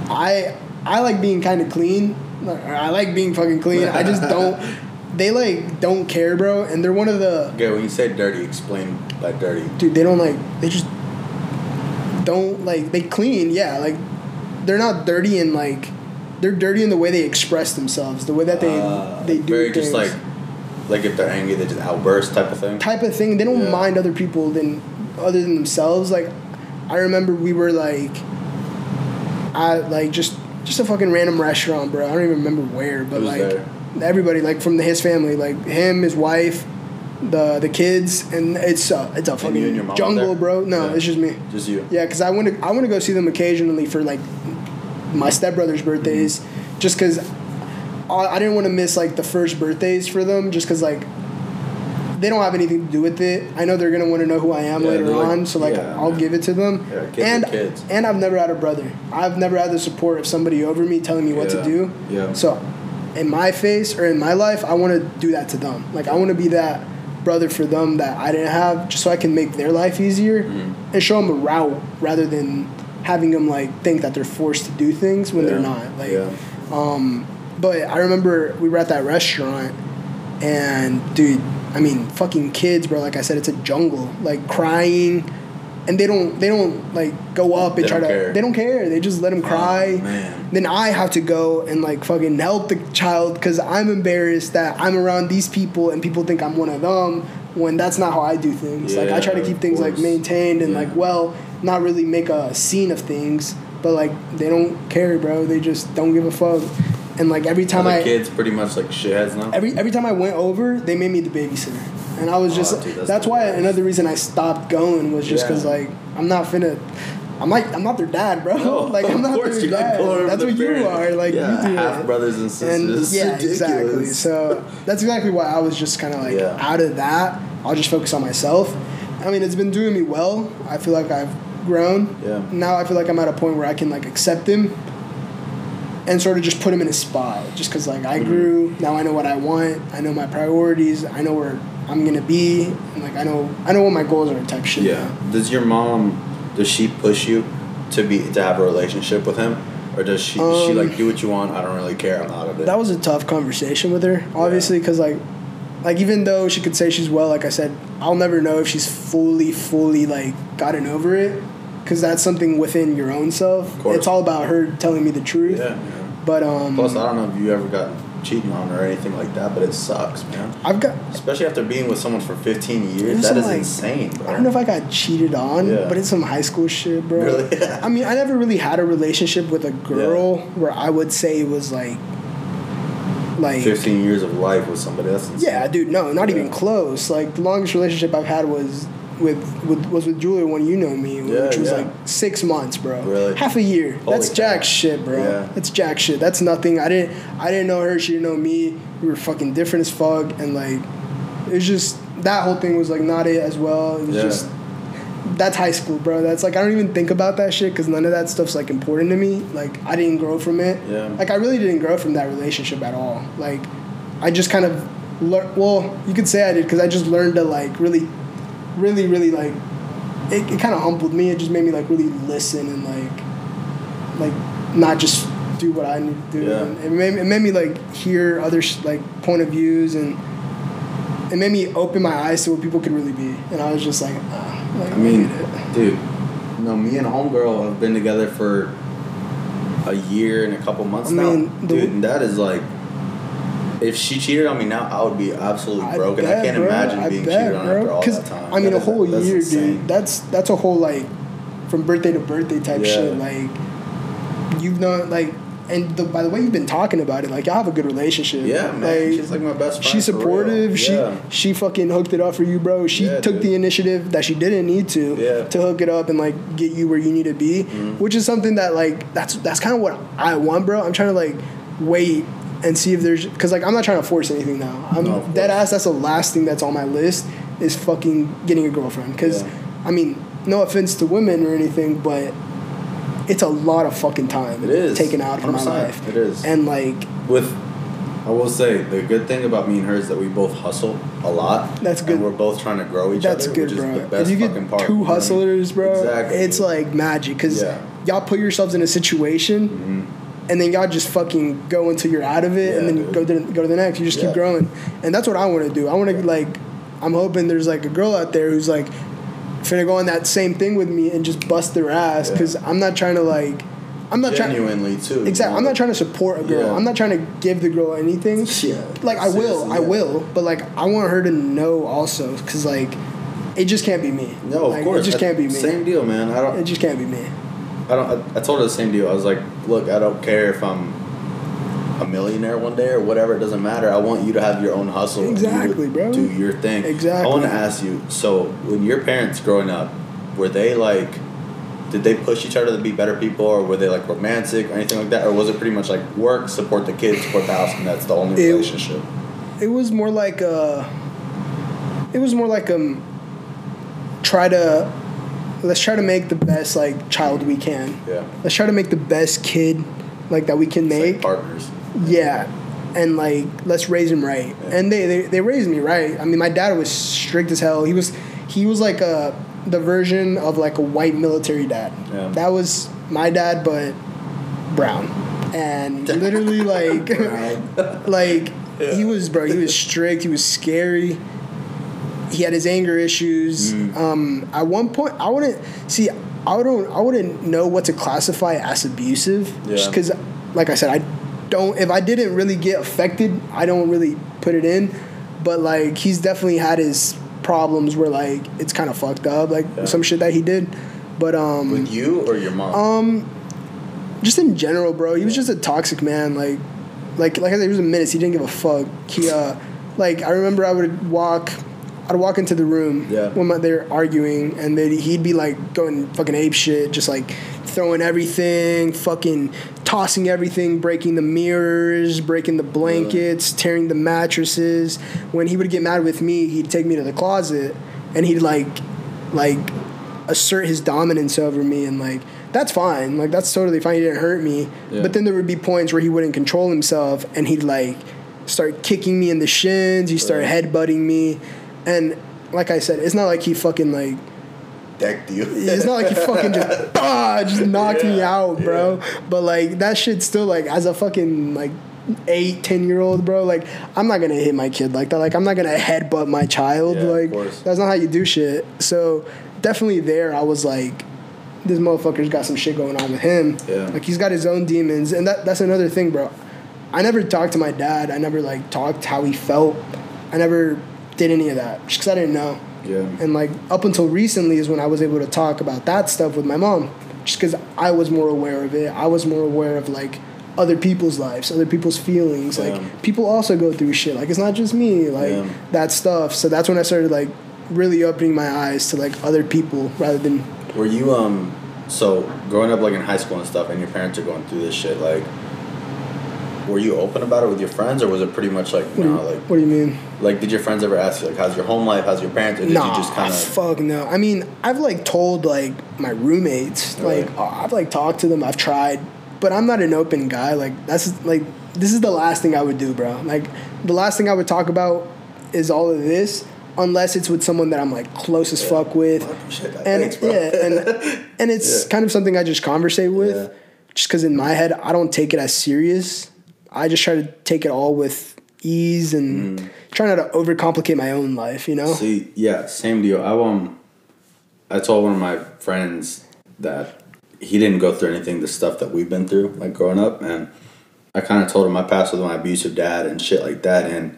[0.09, 0.55] I
[0.85, 2.15] I like being kind of clean.
[2.47, 3.87] I like being fucking clean.
[3.87, 4.59] I just don't.
[5.15, 6.63] They like don't care, bro.
[6.63, 9.69] And they're one of the Okay, when you say dirty, explain by dirty.
[9.77, 9.93] dude.
[9.93, 10.35] They don't like.
[10.59, 10.87] They just
[12.25, 12.91] don't like.
[12.91, 13.77] They clean, yeah.
[13.77, 13.95] Like
[14.65, 15.89] they're not dirty and like
[16.41, 19.43] they're dirty in the way they express themselves, the way that they Uh, they do
[19.43, 19.91] very things.
[19.91, 20.11] just like
[20.89, 22.79] like if they're angry, they just outburst type of thing.
[22.79, 23.37] type of thing.
[23.37, 23.69] They don't Yeah.
[23.71, 24.81] mind other people than
[25.19, 26.11] other than themselves.
[26.11, 26.29] Like
[26.89, 28.11] I remember we were like
[29.55, 32.05] at like just just a fucking random restaurant, bro.
[32.07, 33.65] I don't even remember where, but like there?
[34.01, 36.65] everybody like from the, his family, like him, his wife,
[37.21, 40.61] the the kids, and it's a it's a And you your fucking jungle, bro.
[40.61, 40.93] No, Yeah.
[40.95, 41.35] it's just me.
[41.51, 41.85] Just you.
[41.91, 44.19] Yeah, because I want to I want to go see them occasionally for like
[45.13, 46.41] my stepbrother's birthdays,
[46.79, 47.19] just because
[48.09, 51.01] I, I didn't want to miss like the first birthdays for them, just because like
[52.19, 53.51] they don't have anything to do with it.
[53.57, 55.59] I know they're gonna want to know who I am Yeah, later like- on, so
[55.59, 56.19] like yeah, I'll man.
[56.19, 56.85] give it to them.
[56.91, 57.83] Yeah, and kids.
[57.89, 58.89] and I've never had a brother.
[59.11, 61.91] I've never had the support of somebody over me telling me what to do.
[62.09, 62.31] yeah.
[62.33, 62.61] So,
[63.15, 65.83] in my face or in my life, I want to do that to them.
[65.93, 66.87] Like I want to be that
[67.25, 70.43] brother for them that I didn't have, just so I can make their life easier
[70.43, 70.93] Mm-hmm.
[70.93, 72.65] and show them a route rather than
[73.03, 75.97] having them like think that they're forced to do things when they're not.
[75.97, 76.13] Like,
[76.71, 77.25] um,
[77.59, 79.73] but I remember we were at that restaurant,
[80.41, 81.41] and dude,
[81.73, 82.99] I mean, fucking kids, bro.
[82.99, 84.09] Like I said, it's a jungle.
[84.21, 85.29] Like crying,
[85.87, 88.07] and they don't they don't like go up and They try to.
[88.07, 88.33] care.
[88.33, 88.89] They don't care.
[88.89, 89.99] They just let them oh, cry.
[90.03, 90.49] Oh.
[90.51, 94.79] Then I have to go and like fucking help the child because I'm embarrassed that
[94.79, 97.21] I'm around these people and people think I'm one of them
[97.55, 98.95] when that's not how I do things.
[98.95, 100.79] like I try to keep things like maintained and Yeah.
[100.79, 103.55] like well, not really make a scene of things.
[103.81, 105.45] But like they don't care, bro.
[105.45, 106.61] They just don't give a fuck.
[107.19, 109.51] And like every time I kids pretty much like shitheads now.
[109.51, 112.55] every every time I went over, they made me the babysitter, and I was Oh,
[112.55, 115.71] just dude, that's, that's why the another reason I stopped going was just because Yeah.
[115.71, 116.79] like I'm not finna.
[117.39, 118.57] I'm like I'm not their dad, bro.
[118.57, 119.99] No, like I'm of not course their dad.
[120.29, 121.11] That's what you are.
[121.11, 123.13] Like yeah, you do half brothers and sisters.
[123.13, 124.05] And yeah, exactly.
[124.07, 126.57] So that's exactly why I was just kind of like Yeah.
[126.59, 127.39] out of that.
[127.63, 128.75] I'll just focus on myself.
[129.23, 130.51] I mean, it's been doing me well.
[130.67, 131.33] I feel like I've
[131.65, 132.15] grown.
[132.25, 132.41] Yeah.
[132.51, 134.73] Now I feel like I'm at a point where I can like accept him
[136.07, 137.43] and sort of just put him in his spot.
[137.55, 138.25] Just because like I Mhm.
[138.25, 139.81] grew, now I know what I want.
[139.93, 141.05] I know my priorities.
[141.05, 141.57] I know where
[141.89, 144.39] I'm gonna be, and like I know I know what my goals are.
[144.45, 144.83] Type shit.
[144.83, 145.07] Yeah.
[145.31, 146.17] Does your mom
[146.55, 147.43] does she push you
[147.91, 149.57] to be to have a relationship with him,
[149.97, 151.51] or does she she Um, like do what you want?
[151.51, 152.21] I don't really care.
[152.23, 152.65] I'm out of it.
[152.65, 155.17] That was a tough conversation with her, obviously, because like,
[155.83, 158.67] like even though she could say she's well, like I said, I'll never know if
[158.67, 161.41] she's fully, fully like gotten over it,
[161.83, 163.77] because that's something within your own self.
[163.79, 163.97] course.
[163.97, 165.59] It's all about her telling me the truth.
[165.59, 165.75] yeah.
[165.75, 165.99] yeah.
[166.25, 167.91] But um, Plus, I don't know if you ever got
[168.23, 170.55] cheated on or anything like that, but it sucks, man.
[170.63, 170.95] I've got.
[171.13, 174.27] Especially after being with someone for 15 years, that is like- insane, bro.
[174.27, 175.89] I don't know if I got cheated on, Yeah.
[175.89, 177.19] but it's some high school shit, bro.
[177.25, 177.61] Really?
[177.67, 181.41] I mean, I never really had a relationship with a girl where I would say
[181.41, 181.97] it was like,
[183.39, 185.09] like 15 years of life with somebody.
[185.09, 185.29] else.
[185.43, 187.09] Yeah, dude, no, not even close.
[187.09, 188.87] Like the longest relationship I've had was
[189.19, 191.77] with, with was with Julia when you know me, Yeah, which was yeah.
[191.77, 193.01] like six months, bro.
[193.03, 193.35] Really?
[193.35, 193.93] Half a year.
[193.99, 195.23] Holy That's jack shit, bro.
[195.23, 195.49] Yeah.
[195.53, 196.19] That's jack shit.
[196.19, 196.79] That's nothing.
[196.79, 198.77] I didn't I didn't know her, she didn't know me.
[199.01, 200.79] We were fucking different as fuck and like
[201.47, 203.97] it was just that whole thing was like not it as well.
[203.97, 204.49] It was just
[205.37, 206.21] that's high school, bro.
[206.21, 208.69] That's like I don't even think about that shit because none of that stuff's like
[208.69, 209.37] important to me.
[209.53, 210.79] Like I didn't grow from it.
[210.89, 211.07] Yeah.
[211.07, 213.25] Like I really didn't grow from that relationship at all.
[213.37, 213.61] Like
[214.21, 215.55] I just kind of learned.
[215.57, 218.07] Well, you could say I did because I just learned to like really,
[218.77, 219.53] really, really like.
[220.31, 221.29] It, it kind of humbled me.
[221.29, 225.27] It just made me like really listen and like, like not just
[225.59, 226.45] do what I need to do.
[226.49, 226.63] Yeah.
[226.63, 230.17] And it made, it made me like hear other sh- like point of views and
[231.31, 233.35] it made me open my eyes to what people could really be.
[233.51, 235.27] And I was just like, ah, like I mean,
[235.73, 235.97] dude,
[236.59, 238.73] no, me and homegirl have been together for
[239.85, 241.89] a year and a couple months I now, mean, the- dude.
[241.91, 242.61] And that is like,
[243.83, 246.25] if she cheated on me now, I would be absolutely broken.
[246.25, 246.67] I, bet, can't bro.
[246.67, 247.77] imagine I being bet, cheated on bro.
[247.77, 248.53] after all that time.
[248.53, 249.77] I mean, That a is- whole year, insane.
[249.79, 249.87] dude.
[249.87, 251.05] That's that's a whole like
[251.69, 252.93] from birthday to birthday type Yeah.
[252.93, 253.17] shit.
[253.17, 253.49] Like
[254.61, 255.33] you've known like.
[255.69, 257.31] And the, by the way, you've been talking about it.
[257.31, 258.45] Like y'all have a good relationship.
[258.45, 259.13] Yeah, man.
[259.13, 259.85] She's like my best friend.
[259.93, 260.77] She's supportive.
[260.77, 261.15] Yeah.
[261.29, 262.85] She she fucking hooked it up for you, bro.
[262.85, 263.43] She Yeah, took dude.
[263.43, 265.45] the initiative that she didn't need to Yeah.
[265.45, 267.91] to hook it up and like get you where you need to be, Mm-hmm.
[267.93, 270.83] which is something that like that's that's kind of what I want, bro.
[270.83, 271.35] I'm trying to like
[271.79, 272.25] wait
[272.63, 274.87] and see if there's because like I'm not trying to force anything now.
[274.91, 275.71] I'm No, dead ass.
[275.71, 277.25] That's the last thing that's on my list
[277.59, 279.13] is fucking getting a girlfriend.
[279.13, 279.49] Because Yeah.
[279.85, 282.33] I mean, no offense to women or anything, but
[283.27, 284.97] it's a lot of fucking time It is.
[284.97, 285.65] taken out of my 100%.
[285.65, 286.07] life.
[286.09, 286.43] It is.
[286.45, 286.95] and like
[287.27, 287.53] with
[288.25, 290.97] I will say the good thing about me and her is that we both hustle
[291.25, 291.81] a lot.
[291.81, 292.15] That's good.
[292.15, 293.95] And we're both trying to grow each That's other, That's good, which bro.
[293.95, 294.81] is the best if you fucking get part.
[294.87, 295.15] two you know I mean?
[295.15, 296.37] hustlers, bro, exactly.
[296.37, 297.77] it's like magic because Yeah.
[298.05, 300.07] y'all put yourselves in a situation.
[300.07, 300.22] Mhm.
[300.49, 303.13] And then y'all just fucking go until you're out of it, and then dude.
[303.13, 303.99] go to the, go to the next.
[303.99, 304.25] You just Yeah.
[304.25, 304.69] keep growing,
[305.01, 305.87] and that's what I want to do.
[305.87, 306.47] I want to like,
[307.01, 308.87] I'm hoping there's like a girl out there who's like,
[309.63, 312.33] finna go on that same thing with me and just bust their ass Yeah.
[312.33, 313.63] because I'm not trying to like,
[314.11, 314.51] I'm not trying.
[314.51, 315.25] genuinely too.
[315.25, 315.55] Exactly.
[315.57, 316.67] I'm not trying to support a girl.
[316.67, 316.75] Yeah.
[316.75, 318.45] I'm not trying to give the girl anything.
[318.61, 318.81] Yeah.
[319.01, 322.65] Like I will, Seriously, I will, but like I want her to know also, because
[322.65, 322.89] like,
[323.55, 324.35] it just can't be me.
[324.45, 325.01] No, of course.
[325.01, 325.49] it just I- can't be me.
[325.53, 326.29] Same deal, man.
[326.31, 326.59] I don't.
[326.59, 327.25] It just can't be me.
[327.89, 328.35] I don't.
[328.35, 329.09] I, I told her the same deal.
[329.09, 330.93] I was like, look, I don't care if I'm
[332.01, 333.35] a millionaire one day or whatever.
[333.35, 333.89] It doesn't matter.
[333.91, 335.23] I want you to have your own hustle.
[335.27, 336.11] and you to Exactly, bro.
[336.13, 336.83] Do your thing.
[336.85, 337.29] Exactly.
[337.29, 338.01] I want to ask you.
[338.09, 339.91] So, when your parents growing up,
[340.37, 341.09] were they like?
[341.91, 344.73] Did they push each other to be better people, or were they like romantic or
[344.73, 347.53] anything like that, or was it pretty much like work, support the kids, support the
[347.53, 349.01] house, and that's the only It- relationship?
[349.61, 350.89] It was more like a.
[352.13, 353.01] It was more like um.
[354.23, 354.91] Try to,
[355.63, 357.99] let's try to make the best like child we can.
[358.07, 358.27] Yeah.
[358.43, 359.83] Let's try to make the best kid,
[360.29, 361.13] like that we can It's make.
[361.15, 361.69] like partners.
[362.05, 362.51] Yeah.
[362.95, 364.47] And like let's raise him right.
[364.63, 364.69] Yeah.
[364.77, 366.19] And they, they they raised me right.
[366.19, 367.83] I mean my dad was strict as hell.
[367.85, 368.15] He was
[368.49, 369.33] he was like a
[369.65, 371.91] the version of like a white military dad.
[372.11, 372.27] Yeah.
[372.29, 373.93] That was my dad but
[374.75, 375.07] brown.
[375.55, 377.09] And literally like
[378.07, 378.95] like Yeah.
[378.95, 381.17] he was bro, he was strict, he was scary.
[382.33, 383.73] He had his anger issues.
[383.73, 383.95] Mm.
[383.95, 386.09] Um, at one point, I wouldn't see.
[386.09, 386.91] I don't.
[386.91, 389.47] I wouldn't know what to classify as abusive.
[389.67, 389.89] Just Yeah.
[389.89, 390.11] because,
[390.53, 391.05] like I said, I
[391.49, 391.77] don't.
[391.77, 394.93] If I didn't really get affected, I don't really put it in.
[395.43, 399.65] But like, he's definitely had his problems where like it's kind of fucked up, like
[399.77, 399.85] Yeah.
[399.85, 400.67] some shit that he did.
[401.19, 402.73] But um, With you or your mom?
[402.73, 403.29] um,
[404.23, 406.33] just in general, bro, he was just a toxic man.
[406.35, 406.57] Like,
[407.17, 408.11] like, like I said, he was a menace.
[408.11, 408.87] He didn't give a fuck.
[409.09, 409.55] He, uh,
[409.97, 411.51] like, I remember I would walk,
[412.09, 413.29] I'd walk into the room Yeah.
[413.29, 417.29] when my, they're arguing, and then he'd be like going fucking ape shit, just like
[417.65, 419.53] throwing everything, fucking
[419.85, 424.97] tossing everything, breaking the mirrors, breaking the blankets, tearing the mattresses.
[425.31, 427.75] When he would get mad with me, he'd take me to the closet,
[428.15, 428.67] and he'd like,
[429.33, 429.57] like
[430.27, 432.21] assert his dominance over me and like
[432.53, 435.01] that's fine like that's totally fine he didn't hurt me Yeah.
[435.01, 437.97] but then there would be points where he wouldn't control himself and he'd like
[438.45, 440.63] start kicking me in the shins he started Right.
[440.63, 441.41] headbutting me
[441.85, 442.17] and
[442.51, 444.15] like i said it's not like he fucking like
[444.99, 445.43] Decked you.
[445.47, 449.01] it's not like he fucking just ah, just knocked me out bro.
[449.27, 451.71] But like that shit still like as a fucking like
[452.27, 453.65] eight ten year old bro like
[453.95, 455.17] i'm not gonna hit my kid like that.
[455.17, 458.65] Like i'm not gonna headbutt my child Yeah, like that's not how you do shit.
[458.79, 459.25] So
[459.61, 461.03] definitely there i was like
[461.65, 463.57] this motherfucker's got some shit going on with him.
[463.67, 463.87] Yeah.
[463.87, 465.11] like he's got his own demons.
[465.11, 466.31] And that that's another thing bro.
[466.91, 468.11] I never talked to my dad.
[468.11, 469.75] I never like talked how he felt.
[470.31, 470.79] I never
[471.17, 472.97] did any of that just because i didn't know Yeah.
[473.21, 476.35] and like up until recently is when I was able to talk about that stuff
[476.35, 476.89] with my mom,
[477.23, 478.89] just because I was more aware of it.
[478.89, 480.19] I was more aware of like
[480.57, 482.57] other people's lives, other people's feelings.
[482.57, 482.65] Yeah.
[482.65, 484.15] Like people also go through shit.
[484.15, 485.09] Like it's not just me.
[485.09, 485.47] Like Yeah.
[485.71, 486.33] that stuff.
[486.35, 487.29] So that's when I started like
[487.69, 490.43] really opening my eyes to like other people rather than
[490.75, 491.53] Were you um
[491.87, 494.59] so growing up like in high school and stuff, and your parents are going through
[494.67, 494.97] this shit?
[494.99, 495.23] Like,
[496.67, 499.21] were you open about it with your friends, or was it pretty much like no,
[499.23, 499.97] like What do you mean?
[500.23, 502.59] Like did your friends ever ask you like how's your home life, how's your parents,
[502.61, 504.05] or did nah, you just kind of fuck no.
[504.07, 507.27] I mean, I've like told like my roommates, Right.
[507.27, 508.43] like I've like talked to them.
[508.43, 508.99] I've tried,
[509.39, 510.53] but I'm not an open guy.
[510.53, 511.43] Like that's like
[511.73, 513.21] this is the last thing I would do, bro.
[513.23, 513.45] Like
[513.85, 515.07] the last thing I would talk about
[515.53, 516.45] is all of this,
[516.77, 519.21] unless it's with someone that I'm like close as fuck with,
[519.85, 520.29] and thanks, bro.
[520.31, 520.73] yeah, and
[521.39, 521.89] and it's Yeah.
[521.89, 523.47] kind of something I just conversate with, Yeah.
[523.93, 526.29] just because in my head I don't take it as serious.
[526.71, 528.32] I just try to take it all with
[528.63, 531.67] ease and try not to overcomplicate my own life.
[531.67, 531.93] You know.
[531.93, 533.21] See, yeah, same deal.
[533.23, 533.79] I um,
[534.71, 536.25] I told one of my friends
[536.59, 537.01] that
[537.39, 540.49] he didn't go through anything the stuff that we've been through, like growing up, and
[541.13, 543.89] I kind of told him I passed with my abusive dad and shit like that,
[543.89, 544.17] and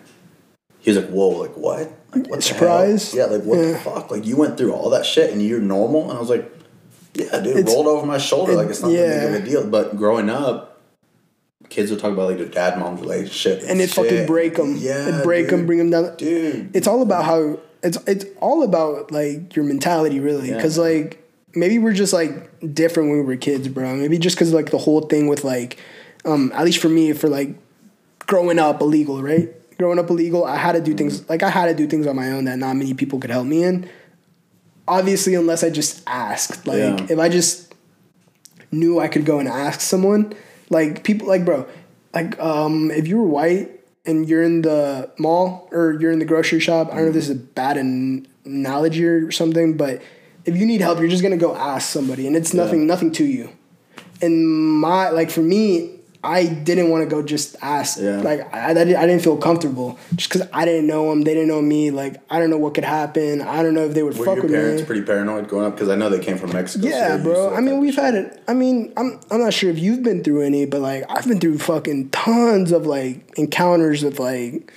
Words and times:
he 0.79 0.91
was 0.91 0.97
like, 0.99 1.09
"Whoa, 1.09 1.29
like 1.29 1.57
what? 1.57 1.91
Like 2.15 2.27
what? 2.29 2.43
Surprise? 2.43 3.13
Yeah, 3.13 3.25
like 3.25 3.43
what 3.43 3.57
the 3.57 3.77
fuck? 3.79 4.11
Like 4.11 4.25
you 4.25 4.37
went 4.37 4.57
through 4.57 4.73
all 4.73 4.89
that 4.91 5.05
shit 5.05 5.31
and 5.31 5.41
you're 5.41 5.59
normal?" 5.59 6.03
And 6.09 6.17
I 6.17 6.19
was 6.21 6.29
like, 6.29 6.49
"Yeah, 7.15 7.39
dude, 7.39 7.47
it 7.47 7.57
It's- 7.61 7.73
rolled 7.73 7.87
over 7.87 8.05
my 8.05 8.17
shoulder. 8.19 8.53
it- 8.53 8.55
like 8.57 8.69
it's 8.69 8.81
not 8.81 8.91
that 8.91 9.31
big 9.31 9.41
of 9.41 9.43
a 9.43 9.49
deal." 9.49 9.67
But 9.67 9.97
growing 9.97 10.29
up. 10.29 10.74
Kids 11.69 11.91
would 11.91 11.99
talk 11.99 12.13
about 12.13 12.29
like 12.29 12.37
their 12.37 12.47
dad 12.47 12.77
mom 12.79 12.97
relationship 12.97 13.63
and 13.67 13.81
it 13.81 13.89
fucking 13.89 14.25
break 14.27 14.55
them. 14.55 14.75
Yeah, 14.77 15.19
it 15.19 15.23
break 15.23 15.49
them, 15.49 15.65
bring 15.65 15.79
them 15.79 15.89
down. 15.89 16.15
dude. 16.17 16.75
It's 16.75 16.87
all 16.87 17.01
about 17.01 17.25
how 17.25 17.59
it's 17.83 17.97
it's 18.07 18.25
all 18.39 18.63
about 18.63 19.11
like 19.11 19.55
your 19.55 19.65
mentality, 19.65 20.19
really. 20.19 20.49
Yeah. 20.49 20.55
Because 20.55 20.77
like 20.77 21.21
maybe 21.53 21.79
we're 21.79 21.93
just 21.93 22.13
like 22.13 22.31
different 22.73 23.09
when 23.09 23.19
we 23.19 23.23
were 23.25 23.35
kids, 23.35 23.67
bro. 23.67 23.95
Maybe 23.95 24.17
just 24.17 24.35
because 24.35 24.53
like 24.53 24.69
the 24.71 24.77
whole 24.77 25.01
thing 25.01 25.27
with 25.27 25.43
like, 25.43 25.79
um, 26.23 26.51
at 26.55 26.63
least 26.65 26.79
for 26.79 26.89
me, 26.89 27.13
for 27.13 27.27
like 27.29 27.55
growing 28.19 28.59
up 28.59 28.81
illegal, 28.81 29.21
right? 29.21 29.49
Growing 29.77 29.99
up 29.99 30.09
illegal, 30.09 30.45
I 30.45 30.55
had 30.57 30.73
to 30.73 30.81
do 30.81 30.93
things 30.93 31.27
like 31.29 31.43
I 31.43 31.49
had 31.49 31.65
to 31.65 31.73
do 31.73 31.87
things 31.87 32.07
on 32.07 32.15
my 32.15 32.31
own 32.31 32.45
that 32.45 32.57
not 32.59 32.75
many 32.75 32.93
people 32.93 33.19
could 33.19 33.31
help 33.31 33.45
me 33.47 33.63
in. 33.63 33.89
Obviously, 34.87 35.33
unless 35.33 35.63
I 35.63 35.69
just 35.71 36.03
asked. 36.07 36.67
Like 36.67 36.77
Yeah. 36.77 37.07
if 37.09 37.17
I 37.19 37.27
just 37.27 37.73
knew 38.71 38.99
I 38.99 39.07
could 39.07 39.25
go 39.25 39.39
and 39.39 39.47
ask 39.47 39.81
someone, 39.81 40.33
like 40.69 41.03
people 41.03 41.27
like 41.27 41.45
bro, 41.45 41.67
like 42.13 42.39
um 42.39 42.91
if 42.91 43.07
you 43.07 43.17
were 43.17 43.27
white 43.27 43.71
and 44.05 44.27
you're 44.27 44.43
in 44.43 44.61
the 44.61 45.11
mall 45.17 45.67
or 45.71 45.97
you're 45.99 46.11
in 46.11 46.19
the 46.19 46.25
grocery 46.25 46.59
shop, 46.59 46.87
I 46.91 46.95
don't 46.95 47.03
know 47.03 47.07
if 47.09 47.13
this 47.13 47.29
is 47.29 47.35
a 47.35 47.39
bad 47.39 47.77
an- 47.77 48.27
analogy 48.45 49.03
or 49.05 49.31
something, 49.31 49.77
but 49.77 50.01
if 50.45 50.55
you 50.55 50.65
need 50.65 50.81
help, 50.81 50.99
you're 50.99 51.07
just 51.07 51.23
gonna 51.23 51.37
go 51.37 51.55
ask 51.55 51.89
somebody 51.89 52.27
and 52.27 52.35
it's 52.35 52.53
nothing 52.53 52.85
nothing 52.87 53.11
to 53.13 53.25
you. 53.25 53.49
And 54.21 54.45
my 54.47 55.09
like 55.09 55.29
for 55.31 55.41
me, 55.41 55.94
I 56.25 56.47
didn't 56.47 56.89
want 56.89 57.03
to 57.03 57.09
go 57.15 57.21
just 57.23 57.55
ask. 57.61 57.99
Yeah. 57.99 58.21
Like 58.21 58.53
I, 58.53 58.71
I, 58.71 58.73
didn't- 58.73 59.19
feel 59.21 59.37
comfortable 59.37 59.97
just 60.15 60.29
because 60.31 60.47
I 60.51 60.65
didn't 60.65 60.87
know 60.87 61.09
them. 61.09 61.21
They 61.21 61.33
didn't 61.33 61.47
know 61.49 61.61
me. 61.61 61.91
Like 61.91 62.15
I 62.29 62.39
don't 62.39 62.49
know 62.49 62.57
what 62.57 62.73
could 62.73 62.83
happen. 62.83 63.41
I 63.41 63.61
don't 63.63 63.73
know 63.73 63.85
if 63.85 63.93
they 63.93 64.03
would 64.03 64.17
Were 64.17 64.25
fuck 64.25 64.35
your 64.35 64.43
with 64.43 64.51
parents 64.53 64.83
pretty 64.83 65.03
paranoid 65.03 65.47
growing 65.47 65.65
up? 65.67 65.73
Because 65.75 65.89
I 65.89 65.95
know 65.95 66.09
they 66.09 66.19
came 66.19 66.37
from 66.37 66.51
Mexico. 66.53 66.87
Yeah, 66.87 67.15
they're 67.15 67.23
bro. 67.23 67.55
I 67.55 67.61
mean, 67.61 67.79
we've 67.79 67.95
had 67.95 68.15
it. 68.15 68.43
I 68.47 68.53
mean, 68.53 68.91
I'm 68.97 69.19
I'm 69.31 69.39
not 69.39 69.53
sure 69.53 69.69
if 69.69 69.79
you've 69.79 70.03
been 70.03 70.23
through 70.23 70.41
any, 70.41 70.65
but 70.65 70.81
like 70.81 71.03
I've 71.09 71.27
been 71.27 71.39
through 71.39 71.59
fucking 71.59 72.09
tons 72.09 72.71
of 72.71 72.85
like 72.85 73.37
encounters 73.37 74.03
with 74.03 74.19
like 74.19 74.71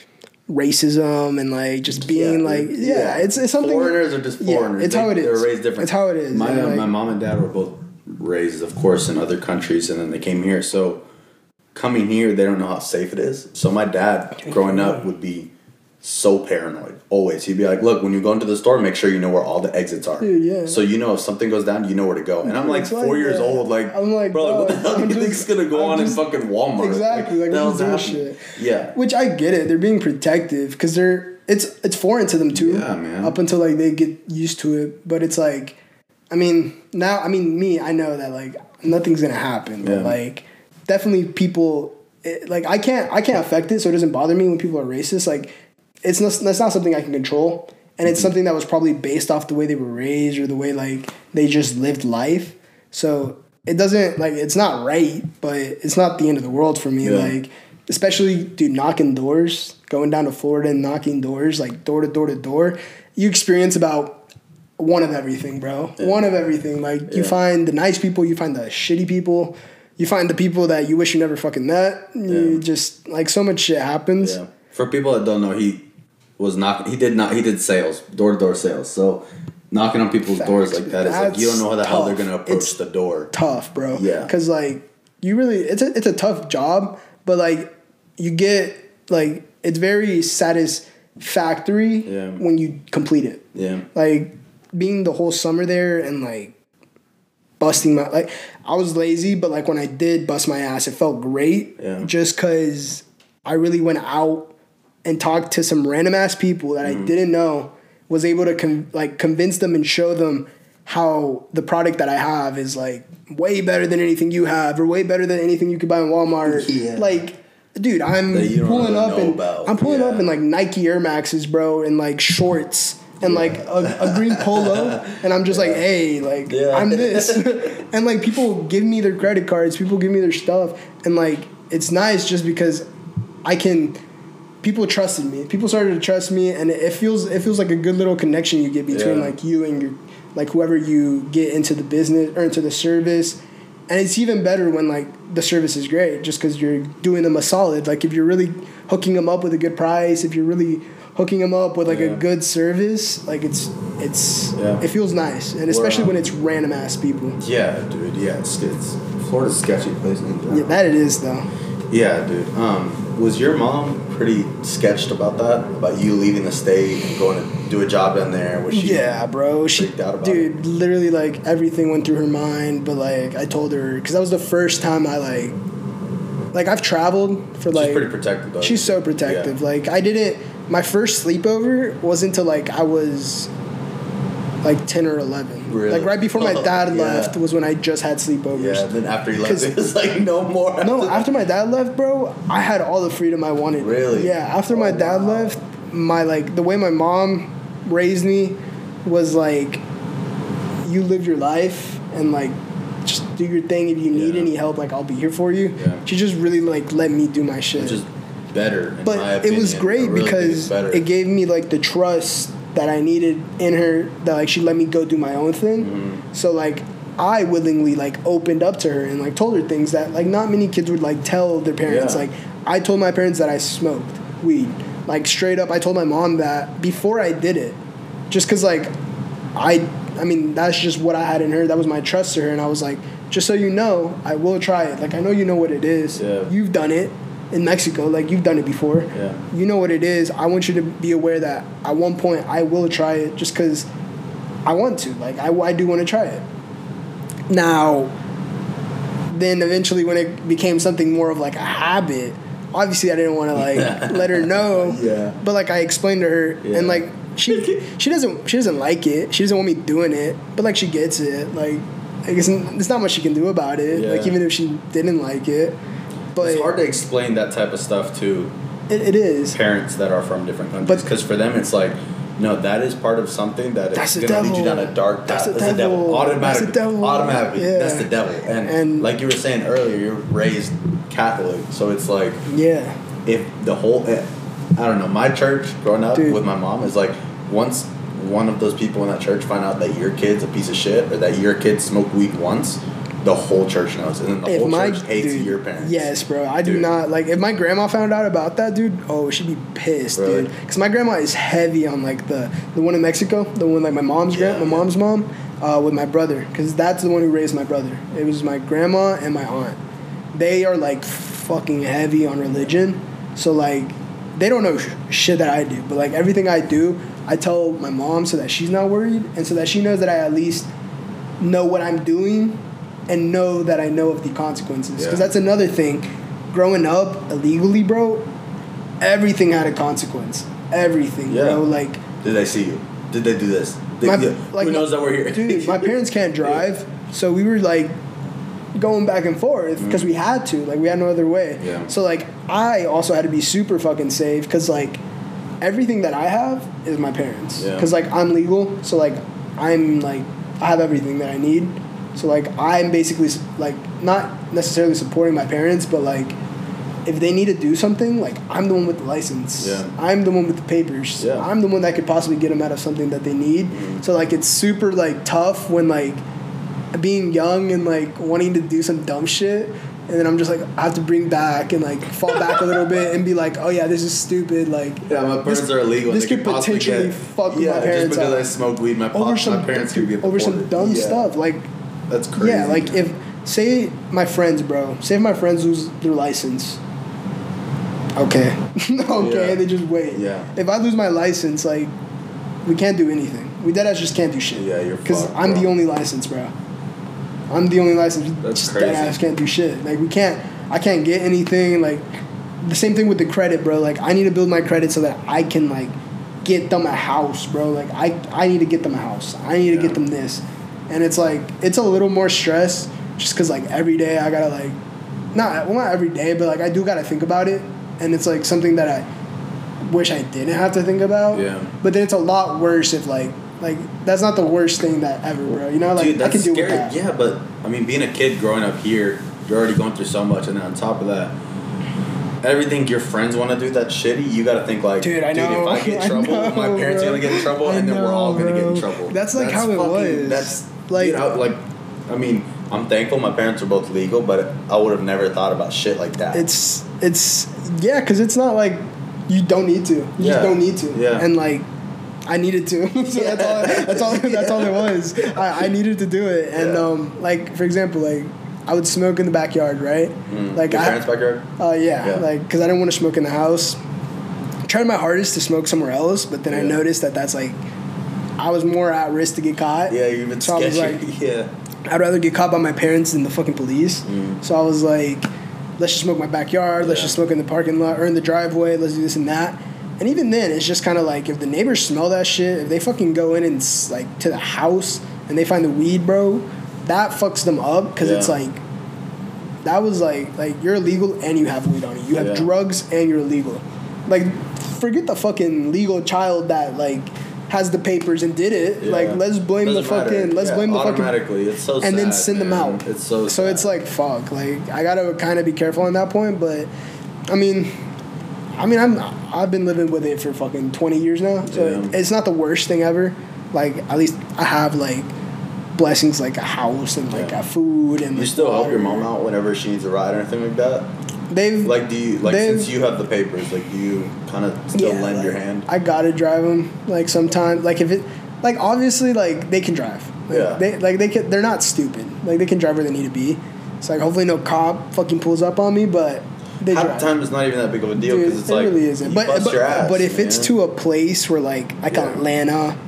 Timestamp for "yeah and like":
256.64-257.09, 450.99-451.63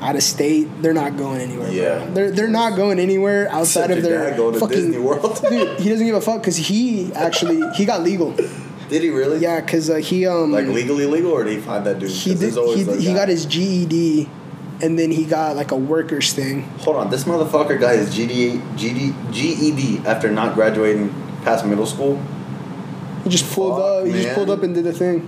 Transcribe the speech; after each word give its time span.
out 0.00 0.16
of 0.16 0.22
state, 0.22 0.68
they're 0.82 0.92
not 0.92 1.16
going 1.16 1.40
anywhere. 1.40 1.70
Yeah. 1.70 2.04
bro. 2.04 2.14
they're 2.14 2.30
they're 2.30 2.48
not 2.48 2.76
going 2.76 2.98
anywhere 2.98 3.48
outside 3.50 3.90
of 3.90 4.02
their 4.02 4.30
dad 4.30 4.36
going 4.36 4.54
to 4.54 4.60
fucking. 4.60 4.76
Disney 4.76 4.98
World. 4.98 5.40
dude, 5.48 5.80
he 5.80 5.88
doesn't 5.88 6.06
give 6.06 6.14
a 6.14 6.20
fuck 6.20 6.40
because 6.40 6.56
he 6.56 7.12
actually 7.14 7.62
he 7.76 7.84
got 7.84 8.02
legal. 8.02 8.32
did 8.88 9.02
he 9.02 9.10
really? 9.10 9.38
Yeah, 9.38 9.60
because 9.60 9.90
uh, 9.90 9.96
he 9.96 10.26
um 10.26 10.52
Like 10.52 10.66
legally 10.66 11.06
legal, 11.06 11.32
or 11.32 11.44
did 11.44 11.54
he 11.54 11.60
find 11.60 11.84
that 11.86 11.98
dude? 11.98 12.10
he 12.10 12.34
did, 12.34 12.56
always 12.56 12.78
he, 12.78 12.84
like 12.84 13.00
he 13.00 13.14
got 13.14 13.28
his 13.28 13.46
GED 13.46 14.28
and 14.80 14.98
then 14.98 15.10
he 15.10 15.24
got 15.24 15.56
like 15.56 15.70
a 15.70 15.76
workers 15.76 16.32
thing. 16.32 16.62
Hold 16.80 16.96
on, 16.96 17.10
this 17.10 17.24
motherfucker 17.24 17.80
got 17.80 17.96
his 17.96 18.16
GD, 18.16 18.60
GD, 18.76 19.32
GED 19.32 20.06
after 20.06 20.30
not 20.30 20.54
graduating 20.54 21.10
past 21.42 21.64
middle 21.64 21.86
school. 21.86 22.22
He 23.30 23.36
just 23.36 23.52
pulled 23.52 23.76
Fuck, 23.76 23.84
up. 23.84 24.06
He 24.06 24.12
just 24.22 24.34
pulled 24.34 24.50
up 24.50 24.62
and 24.62 24.74
did 24.74 24.84
the 24.84 24.92
thing. 24.92 25.20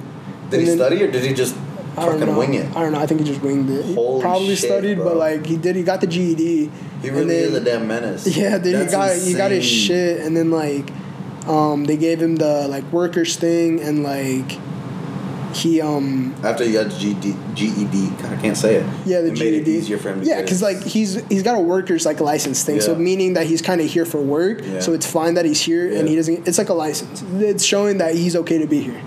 Did 0.51 0.61
And 0.61 0.61
he 0.63 0.65
then- 0.69 0.77
study 0.79 1.03
or 1.03 1.11
did 1.11 1.25
he 1.25 1.35
just 1.35 1.55
I 1.97 2.07
don't 2.07 2.19
fucking 2.21 2.33
know. 2.33 2.39
wing 2.39 2.55
it? 2.55 2.67
I 2.77 2.81
don't 2.83 2.93
know. 2.93 3.01
I 3.01 3.07
think 3.07 3.21
he 3.21 3.27
just 3.27 3.43
winged 3.43 3.69
it. 3.69 3.85
He 3.85 3.95
probably 3.95 4.55
shit, 4.55 4.71
studied, 4.71 4.95
bro. 4.97 5.05
but 5.07 5.17
like 5.17 5.45
he 5.45 5.57
did. 5.57 5.77
He 5.77 5.83
got 5.83 6.01
the 6.01 6.07
GED. 6.07 6.71
He 7.03 7.11
really 7.11 7.35
is 7.37 7.55
a 7.55 7.61
damn 7.61 7.87
menace. 7.87 8.27
Yeah, 8.37 8.59
dude. 8.59 8.75
That's 8.75 8.93
he 8.93 8.97
got 8.99 9.17
he 9.29 9.35
got 9.35 9.51
his 9.51 9.65
shit, 9.67 10.21
and 10.21 10.37
then 10.37 10.51
like, 10.51 10.89
um, 11.49 11.85
they 11.85 11.97
gave 11.97 12.21
him 12.23 12.37
the 12.37 12.69
like 12.69 12.85
workers 12.93 13.37
thing, 13.37 13.81
and 13.81 14.03
like, 14.03 14.53
he 15.55 15.81
um 15.81 16.35
After 16.43 16.65
he 16.65 16.73
got 16.73 16.87
GD, 16.87 17.55
GED, 17.55 18.25
I 18.27 18.37
can't 18.41 18.57
say 18.57 18.77
it. 18.77 18.87
Yeah, 19.07 19.21
the 19.21 19.29
it 19.29 19.35
GED. 19.35 19.45
made 19.45 19.55
it 19.55 19.69
easier 19.69 19.99
for 19.99 20.11
him. 20.13 20.23
Yeah, 20.23 20.41
because 20.43 20.63
like 20.63 20.83
he's 20.83 21.25
he's 21.29 21.43
got 21.43 21.57
a 21.57 21.61
worker's 21.61 22.05
like 22.07 22.21
license 22.21 22.63
thing, 22.65 22.81
so 22.81 22.95
meaning 22.95 23.35
that 23.35 23.47
he's 23.47 23.63
kind 23.63 23.81
of 23.81 23.87
here 23.89 24.05
for 24.07 24.21
work. 24.21 24.61
Yeah. 24.65 24.81
So 24.81 24.93
it's 24.93 25.11
fine 25.11 25.35
that 25.35 25.45
he's 25.45 25.61
here 25.61 25.93
and 25.97 26.09
he 26.09 26.17
doesn't. 26.17 26.47
It's 26.49 26.59
like 26.59 26.69
a 26.69 26.75
license. 26.75 27.23
It's 27.35 27.65
showing 27.65 27.99
that 27.99 28.15
he's 28.15 28.37
okay 28.37 28.59
to 28.59 28.67
be 28.67 28.81
here. 28.81 29.01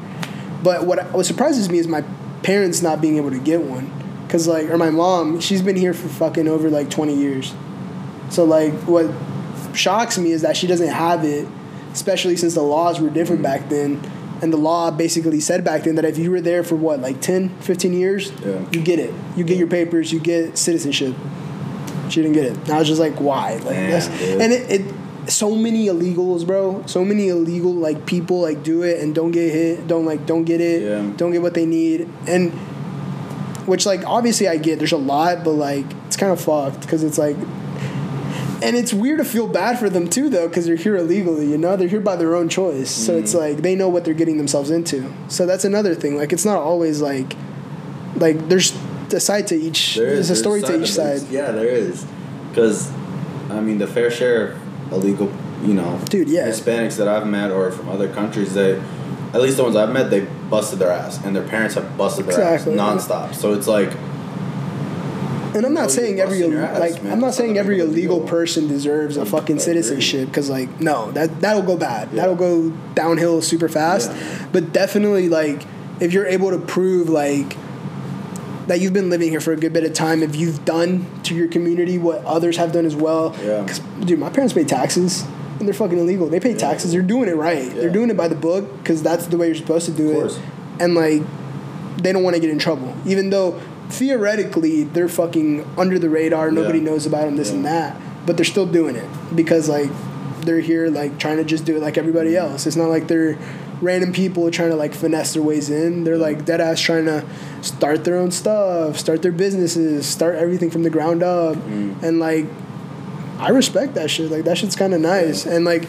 But 0.63 0.85
what 0.85 1.11
what 1.13 1.25
surprises 1.25 1.69
me 1.69 1.77
is 1.79 1.87
my 1.87 2.03
parents 2.43 2.81
not 2.81 3.01
being 3.01 3.17
able 3.17 3.31
to 3.31 3.39
get 3.39 3.61
one, 3.61 3.91
because 4.27 4.47
like 4.47 4.69
or 4.69 4.77
my 4.77 4.89
mom, 4.89 5.39
she's 5.39 5.61
been 5.61 5.75
here 5.77 5.93
for 5.93 6.07
fucking 6.07 6.47
over 6.47 6.69
like 6.69 6.89
twenty 6.89 7.15
years. 7.15 7.53
So 8.29 8.43
like 8.45 8.73
what 8.87 9.09
shocks 9.75 10.17
me 10.17 10.31
is 10.31 10.41
that 10.43 10.55
she 10.57 10.67
doesn't 10.67 10.87
have 10.89 11.23
it, 11.23 11.47
especially 11.91 12.35
since 12.35 12.53
the 12.53 12.61
laws 12.61 12.99
were 12.99 13.09
different 13.09 13.41
Mm. 13.41 13.45
back 13.45 13.69
then. 13.69 14.01
And 14.43 14.51
the 14.51 14.57
law 14.57 14.91
basically 14.91 15.39
said 15.39 15.63
back 15.63 15.83
then 15.83 15.95
that 15.95 16.03
if 16.05 16.17
you 16.17 16.29
were 16.29 16.41
there 16.41 16.63
for 16.63 16.75
what, 16.75 16.99
like 16.99 17.21
10, 17.21 17.49
15 17.61 17.93
years, 17.93 18.31
Yeah. 18.45 18.59
you 18.73 18.81
get 18.81 18.99
it. 18.99 19.13
You 19.37 19.43
get 19.45 19.57
your 19.57 19.67
papers, 19.67 20.11
you 20.11 20.19
get 20.19 20.57
citizenship. 20.57 21.15
She 22.09 22.21
didn't 22.21 22.33
get 22.33 22.45
it. 22.45 22.57
And 22.57 22.69
I 22.71 22.79
was 22.79 22.87
just 22.89 22.99
like, 22.99 23.15
why? 23.21 23.53
Like 23.55 23.63
Damn, 23.75 23.91
that's, 23.91 24.07
dude. 24.09 24.41
and 24.41 24.51
it, 24.53 24.69
it 24.81 24.93
so 25.31 25.55
many 25.55 25.85
illegals, 25.87 26.45
bro. 26.45 26.83
So 26.87 27.05
many 27.05 27.29
illegal 27.29 27.73
like 27.73 28.05
people 28.05 28.41
like 28.41 28.61
do 28.63 28.83
it 28.83 29.01
and 29.01 29.15
don't 29.15 29.31
get 29.31 29.51
hit, 29.53 29.87
don't 29.87 30.03
like 30.05 30.25
don't 30.25 30.43
get 30.43 30.59
it, 30.59 30.81
Yeah. 30.83 31.09
don't 31.15 31.31
get 31.31 31.41
what 31.41 31.53
they 31.53 31.65
need. 31.65 32.09
And 32.27 32.51
which 33.65 33.85
like 33.85 34.05
obviously 34.05 34.49
I 34.49 34.57
get 34.57 34.77
there's 34.79 34.91
a 34.91 34.97
lot, 34.97 35.45
but 35.45 35.51
like 35.53 35.85
it's 36.07 36.17
kind 36.17 36.33
of 36.33 36.41
fucked 36.41 36.81
because 36.81 37.01
it's 37.03 37.17
like 37.17 37.37
and 38.63 38.75
it's 38.75 38.93
weird 38.93 39.19
to 39.19 39.25
feel 39.25 39.47
bad 39.47 39.77
for 39.77 39.89
them 39.89 40.09
too 40.09 40.29
though 40.29 40.47
because 40.47 40.65
they're 40.65 40.75
here 40.75 40.95
illegally 40.95 41.45
you 41.45 41.57
know 41.57 41.75
they're 41.75 41.87
here 41.87 41.99
by 41.99 42.15
their 42.15 42.33
own 42.35 42.47
choice 42.49 42.89
so 42.89 43.13
Mm-hmm. 43.13 43.23
it's 43.23 43.33
like 43.33 43.57
they 43.57 43.75
know 43.75 43.89
what 43.89 44.05
they're 44.05 44.13
getting 44.13 44.37
themselves 44.37 44.69
into 44.71 45.11
so 45.27 45.45
that's 45.45 45.65
another 45.65 45.93
thing 45.95 46.15
like 46.17 46.31
it's 46.33 46.45
not 46.45 46.57
always 46.57 47.01
like 47.01 47.35
like 48.15 48.47
there's 48.49 48.73
a 49.13 49.19
side 49.19 49.45
to 49.47 49.55
each 49.55 49.95
There 49.95 50.07
is 50.07 50.27
there's 50.27 50.29
a 50.31 50.35
story 50.35 50.61
to 50.61 50.81
each 50.81 50.91
side 50.91 51.21
Yeah, 51.29 51.51
there 51.51 51.67
is. 51.67 52.03
Because, 52.49 52.91
I 53.49 53.59
mean, 53.61 53.77
the 53.77 53.85
fair 53.87 54.09
share 54.09 54.53
of 54.53 54.91
illegal, 54.93 55.31
you 55.63 55.73
know, 55.75 55.99
Dude, 56.09 56.29
yeah. 56.29 56.47
Hispanics 56.47 56.97
that 56.97 57.07
I've 57.07 57.27
met 57.27 57.51
or 57.51 57.71
from 57.71 57.89
other 57.89 58.11
countries, 58.11 58.53
they, 58.55 58.79
at 59.33 59.41
least 59.41 59.57
the 59.57 59.63
ones 59.63 59.75
I've 59.75 59.91
met, 59.91 60.09
they 60.11 60.21
busted 60.49 60.79
their 60.79 60.91
ass, 60.91 61.23
and 61.23 61.35
their 61.35 61.47
parents 61.47 61.75
have 61.75 61.95
busted 61.97 62.25
their 62.25 62.53
Exactly. 62.55 62.73
ass 62.79 63.07
nonstop. 63.07 63.35
So 63.35 63.53
it's 63.53 63.67
like, 63.67 63.91
and 65.55 65.65
i'm 65.65 65.73
not 65.73 65.91
saying 65.91 66.19
every 66.19 66.43
ass, 66.43 66.79
like 66.79 67.01
man. 67.03 67.13
i'm 67.13 67.19
not 67.19 67.33
saying 67.33 67.57
every 67.57 67.79
illegal 67.79 68.21
person 68.21 68.67
deserves 68.67 69.17
a 69.17 69.25
fucking 69.25 69.59
citizenship 69.59 70.27
because 70.27 70.49
like 70.49 70.79
no 70.79 71.11
that 71.11 71.41
that'll 71.41 71.61
go 71.63 71.77
bad. 71.77 72.09
Yeah. 72.11 72.21
that'll 72.21 72.35
go 72.35 72.69
downhill 72.95 73.41
super 73.41 73.69
fast. 73.69 74.11
Yeah. 74.11 74.47
but 74.51 74.73
definitely 74.73 75.29
like 75.29 75.65
if 75.99 76.11
you're 76.13 76.25
able 76.27 76.49
to 76.51 76.59
prove 76.59 77.09
like 77.09 77.55
that 78.67 78.79
you've 78.79 78.93
been 78.93 79.09
living 79.09 79.29
here 79.29 79.41
for 79.41 79.51
a 79.51 79.57
good 79.57 79.73
bit 79.73 79.83
of 79.83 79.93
time 79.93 80.23
if 80.23 80.35
you've 80.35 80.63
done 80.65 81.05
to 81.23 81.35
your 81.35 81.47
community 81.49 81.97
what 81.97 82.23
others 82.25 82.57
have 82.57 82.71
done 82.71 82.85
as 82.85 82.95
well 82.95 83.35
Yeah. 83.43 83.65
'Cause, 83.65 83.79
dude 84.05 84.19
my 84.19 84.29
parents 84.29 84.53
pay 84.53 84.63
taxes 84.63 85.23
and 85.59 85.67
they're 85.67 85.73
fucking 85.73 85.99
illegal. 85.99 86.27
They 86.27 86.39
pay 86.39 86.51
Yeah. 86.51 86.57
taxes. 86.57 86.91
They're 86.93 87.01
doing 87.03 87.29
it 87.29 87.35
right. 87.35 87.73
They're 87.75 87.89
doing 87.91 88.09
it 88.09 88.17
by 88.17 88.27
the 88.27 88.35
book 88.35 88.65
because 88.81 89.03
that's 89.03 89.27
the 89.27 89.37
way 89.37 89.45
you're 89.47 89.55
supposed 89.55 89.85
to 89.85 89.91
do 89.91 90.19
Of 90.21 90.31
it. 90.31 90.39
and 90.79 90.95
like 90.95 91.21
they 92.01 92.11
don't 92.11 92.23
want 92.23 92.35
to 92.35 92.39
get 92.41 92.49
in 92.49 92.57
trouble. 92.57 92.93
Even 93.05 93.29
though 93.29 93.55
theoretically 93.93 94.83
they're 94.83 95.07
fucking 95.09 95.65
under 95.77 95.97
the 95.99 96.09
radar 96.09 96.51
nobody 96.51 96.79
Yeah. 96.79 96.85
knows 96.85 97.05
about 97.05 97.25
them 97.25 97.35
this 97.37 97.51
and 97.51 97.63
that 97.65 97.99
but 98.25 98.35
they're 98.37 98.45
still 98.45 98.65
doing 98.65 98.95
it 98.95 99.07
because 99.35 99.69
like 99.69 99.89
they're 100.41 100.59
here 100.59 100.89
like 100.89 101.17
trying 101.19 101.37
to 101.37 101.43
just 101.43 101.63
do 101.65 101.75
it 101.77 101.81
like 101.81 101.97
everybody 101.97 102.35
else 102.35 102.65
it's 102.67 102.75
not 102.75 102.89
like 102.89 103.07
they're 103.07 103.37
random 103.81 104.11
people 104.13 104.49
trying 104.51 104.69
to 104.69 104.75
like 104.75 104.93
finesse 104.93 105.33
their 105.33 105.43
ways 105.43 105.69
in 105.69 106.03
they're 106.05 106.17
like 106.17 106.45
dead 106.45 106.59
ass 106.61 106.79
trying 106.81 107.05
to 107.05 107.23
start 107.61 108.03
their 108.03 108.17
own 108.17 108.31
stuff 108.31 108.97
start 108.97 109.21
their 109.21 109.31
businesses 109.31 110.05
start 110.05 110.35
everything 110.35 110.69
from 110.69 110.83
the 110.83 110.89
ground 110.89 111.21
up 111.23 111.55
Mm. 111.57 112.01
and 112.03 112.19
like 112.19 112.45
I 113.39 113.49
respect 113.49 113.95
that 113.95 114.09
shit. 114.09 114.31
Like 114.31 114.45
that 114.45 114.57
shit's 114.57 114.75
kind 114.75 114.93
of 114.93 115.01
nice, 115.01 115.45
and 115.45 115.65
like 115.65 115.85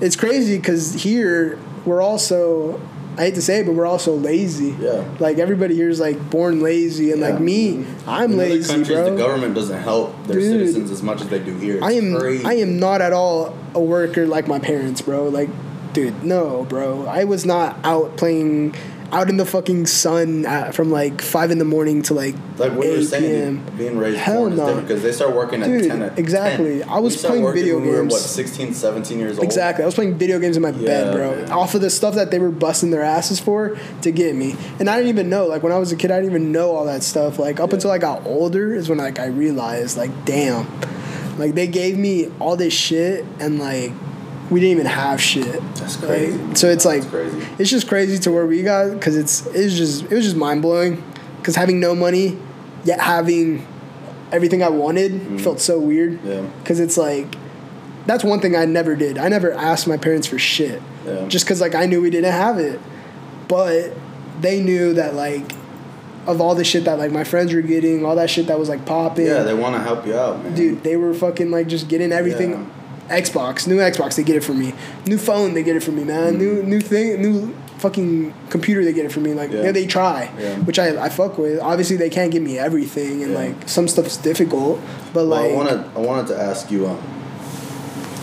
it's 0.00 0.16
crazy 0.16 0.56
because 0.56 0.94
here 0.94 1.56
we're 1.84 2.00
also. 2.02 2.80
I 3.16 3.22
hate 3.22 3.34
to 3.36 3.42
say 3.42 3.60
it, 3.60 3.66
but 3.66 3.72
we're 3.72 3.86
also 3.86 4.14
lazy. 4.14 4.76
Yeah. 4.78 5.08
Like 5.18 5.38
everybody 5.38 5.74
here 5.74 5.88
is 5.88 5.98
like 5.98 6.30
born 6.30 6.60
lazy, 6.60 7.12
and 7.12 7.20
like 7.20 7.40
me, 7.40 7.86
I'm 8.06 8.32
in 8.32 8.38
other 8.38 8.48
lazy, 8.50 8.68
countries, 8.68 8.88
bro. 8.98 9.10
the 9.10 9.16
government 9.16 9.54
doesn't 9.54 9.80
help 9.82 10.14
their 10.24 10.38
Dude. 10.38 10.52
citizens 10.52 10.90
as 10.90 11.02
much 11.02 11.22
as 11.22 11.28
they 11.28 11.38
do 11.38 11.56
here. 11.56 11.76
It's 11.76 11.84
I 11.84 11.92
am 11.92 12.18
crazy. 12.18 12.44
I 12.44 12.54
am 12.54 12.78
not 12.78 13.00
at 13.00 13.12
all 13.14 13.56
a 13.74 13.80
worker 13.80 14.26
like 14.26 14.48
my 14.48 14.58
parents, 14.58 15.00
bro. 15.00 15.28
Like, 15.28 15.48
dude, 15.94 16.24
no, 16.24 16.64
bro. 16.64 17.06
I 17.06 17.24
was 17.24 17.46
not 17.46 17.78
out 17.84 18.18
playing 18.18 18.74
out 19.12 19.28
in 19.28 19.36
the 19.36 19.46
fucking 19.46 19.86
sun 19.86 20.44
at, 20.46 20.74
from 20.74 20.90
like 20.90 21.20
five 21.22 21.50
in 21.50 21.58
the 21.58 21.64
morning 21.64 22.02
to 22.02 22.14
like 22.14 22.34
Like 22.58 22.72
what 22.72 22.86
you 22.86 22.92
were 22.94 22.98
8 22.98 23.04
saying, 23.04 23.62
p.m. 23.64 23.76
being 23.76 23.98
raised 23.98 24.18
Hell 24.18 24.50
no. 24.50 24.80
because 24.80 25.02
they 25.02 25.12
start 25.12 25.34
working 25.34 25.62
at 25.62 25.68
Dude, 25.68 25.88
10. 25.88 26.02
At 26.02 26.18
exactly. 26.18 26.80
10. 26.80 26.88
I 26.88 26.98
was 26.98 27.16
playing 27.24 27.44
video 27.52 27.76
when 27.76 27.84
We 27.84 27.90
were, 27.92 28.02
what, 28.02 28.10
games. 28.10 28.24
16, 28.24 28.74
17 28.74 29.18
years 29.18 29.38
old? 29.38 29.44
Exactly. 29.44 29.82
I 29.82 29.86
was 29.86 29.94
playing 29.94 30.14
video 30.18 30.38
games 30.40 30.56
in 30.56 30.62
my 30.62 30.72
bed, 30.72 31.14
bro. 31.14 31.36
man. 31.36 31.52
Off 31.52 31.74
of 31.74 31.80
the 31.82 31.90
stuff 31.90 32.14
that 32.16 32.30
they 32.30 32.38
were 32.38 32.50
busting 32.50 32.90
their 32.90 33.02
asses 33.02 33.38
for 33.38 33.78
to 34.02 34.10
get 34.10 34.34
me. 34.34 34.56
And 34.80 34.90
I 34.90 34.96
didn't 34.96 35.10
even 35.10 35.28
know. 35.30 35.46
Like 35.46 35.62
when 35.62 35.72
I 35.72 35.78
was 35.78 35.92
a 35.92 35.96
kid, 35.96 36.10
I 36.10 36.16
didn't 36.20 36.30
even 36.30 36.50
know 36.52 36.72
all 36.74 36.84
that 36.86 37.02
stuff. 37.02 37.38
Like 37.38 37.60
up 37.60 37.70
Yeah. 37.70 37.74
until 37.76 37.90
I 37.92 37.98
got 37.98 38.26
older 38.26 38.74
is 38.74 38.88
when 38.88 38.98
like 38.98 39.18
I 39.18 39.26
realized, 39.26 39.96
like, 39.96 40.24
damn. 40.24 40.66
Like 41.38 41.54
they 41.54 41.66
gave 41.68 41.96
me 41.98 42.30
all 42.40 42.56
this 42.56 42.72
shit 42.72 43.24
and 43.40 43.58
like 43.58 43.92
we 44.50 44.60
didn't 44.60 44.72
even 44.72 44.86
have 44.86 45.20
shit. 45.20 45.60
That's 45.76 45.96
crazy. 45.96 46.36
Like, 46.38 46.56
so 46.56 46.68
it's 46.68 46.84
like 46.84 47.08
crazy. 47.08 47.46
it's 47.58 47.70
just 47.70 47.88
crazy 47.88 48.18
to 48.18 48.32
where 48.32 48.46
we 48.46 48.62
got 48.62 48.92
because 48.92 49.16
it's 49.16 49.46
it's 49.46 49.74
just 49.74 50.04
it 50.04 50.12
was 50.12 50.24
just 50.24 50.36
mind 50.36 50.62
blowing 50.62 51.02
because 51.38 51.56
having 51.56 51.80
no 51.80 51.94
money 51.94 52.38
yet 52.84 53.00
having 53.00 53.66
everything 54.32 54.62
I 54.62 54.68
wanted 54.68 55.12
mm-hmm. 55.12 55.38
felt 55.38 55.60
so 55.60 55.78
weird 55.78 56.22
Yeah. 56.24 56.42
because 56.62 56.80
it's 56.80 56.96
like 56.96 57.36
that's 58.06 58.22
one 58.22 58.40
thing 58.40 58.54
I 58.54 58.64
never 58.64 58.94
did. 58.94 59.18
I 59.18 59.28
never 59.28 59.52
asked 59.52 59.88
my 59.88 59.96
parents 59.96 60.26
for 60.26 60.38
shit. 60.38 60.80
Yeah. 61.04 61.26
just 61.28 61.44
because 61.44 61.60
like 61.60 61.74
I 61.74 61.86
knew 61.86 62.00
we 62.00 62.10
didn't 62.10 62.32
have 62.32 62.58
it, 62.58 62.80
but 63.48 63.92
they 64.40 64.60
knew 64.60 64.94
that 64.94 65.14
like 65.14 65.52
of 66.26 66.40
all 66.40 66.54
the 66.54 66.64
shit 66.64 66.84
that 66.84 66.98
like 66.98 67.12
my 67.12 67.24
friends 67.24 67.54
were 67.54 67.62
getting, 67.62 68.04
all 68.04 68.16
that 68.16 68.28
shit 68.30 68.48
that 68.48 68.58
was 68.58 68.68
like 68.68 68.84
popping. 68.84 69.26
Yeah, 69.26 69.42
they 69.42 69.54
want 69.54 69.76
to 69.76 69.80
help 69.80 70.06
you 70.06 70.16
out, 70.16 70.42
man. 70.42 70.54
dude, 70.54 70.82
they 70.82 70.96
were 70.96 71.14
fucking 71.14 71.50
like 71.50 71.68
just 71.68 71.88
getting 71.88 72.12
everything. 72.12 72.70
Xbox, 73.08 73.66
new 73.66 73.76
Xbox, 73.78 74.16
they 74.16 74.22
get 74.24 74.36
it 74.36 74.44
for 74.44 74.54
me. 74.54 74.74
New 75.06 75.18
phone, 75.18 75.54
they 75.54 75.62
get 75.62 75.76
it 75.76 75.82
for 75.82 75.92
me, 75.92 76.04
man. 76.04 76.38
New 76.38 76.62
new 76.62 76.80
thing, 76.80 77.20
new 77.22 77.54
fucking 77.78 78.32
computer, 78.50 78.84
they 78.84 78.92
get 78.92 79.04
it 79.04 79.12
for 79.12 79.20
me. 79.20 79.32
Like 79.34 79.50
Mm. 79.50 79.54
Yeah. 79.54 79.62
yeah, 79.64 79.72
they 79.72 79.86
try, 79.86 80.30
Yeah. 80.40 80.56
which 80.60 80.78
I 80.78 81.04
I 81.04 81.08
fuck 81.08 81.38
with. 81.38 81.60
Obviously, 81.60 81.96
they 81.96 82.10
can't 82.10 82.30
give 82.32 82.42
me 82.42 82.58
everything, 82.58 83.22
and 83.22 83.32
Yeah. 83.32 83.38
like 83.38 83.54
some 83.68 83.86
stuff's 83.88 84.16
difficult. 84.16 84.80
But 85.12 85.26
Well, 85.28 85.42
like, 85.42 85.50
I 85.52 85.54
wanted 85.54 85.80
I 85.96 86.00
wanted 86.00 86.26
to 86.28 86.40
ask 86.40 86.70
you. 86.70 86.86
Um, 86.86 86.98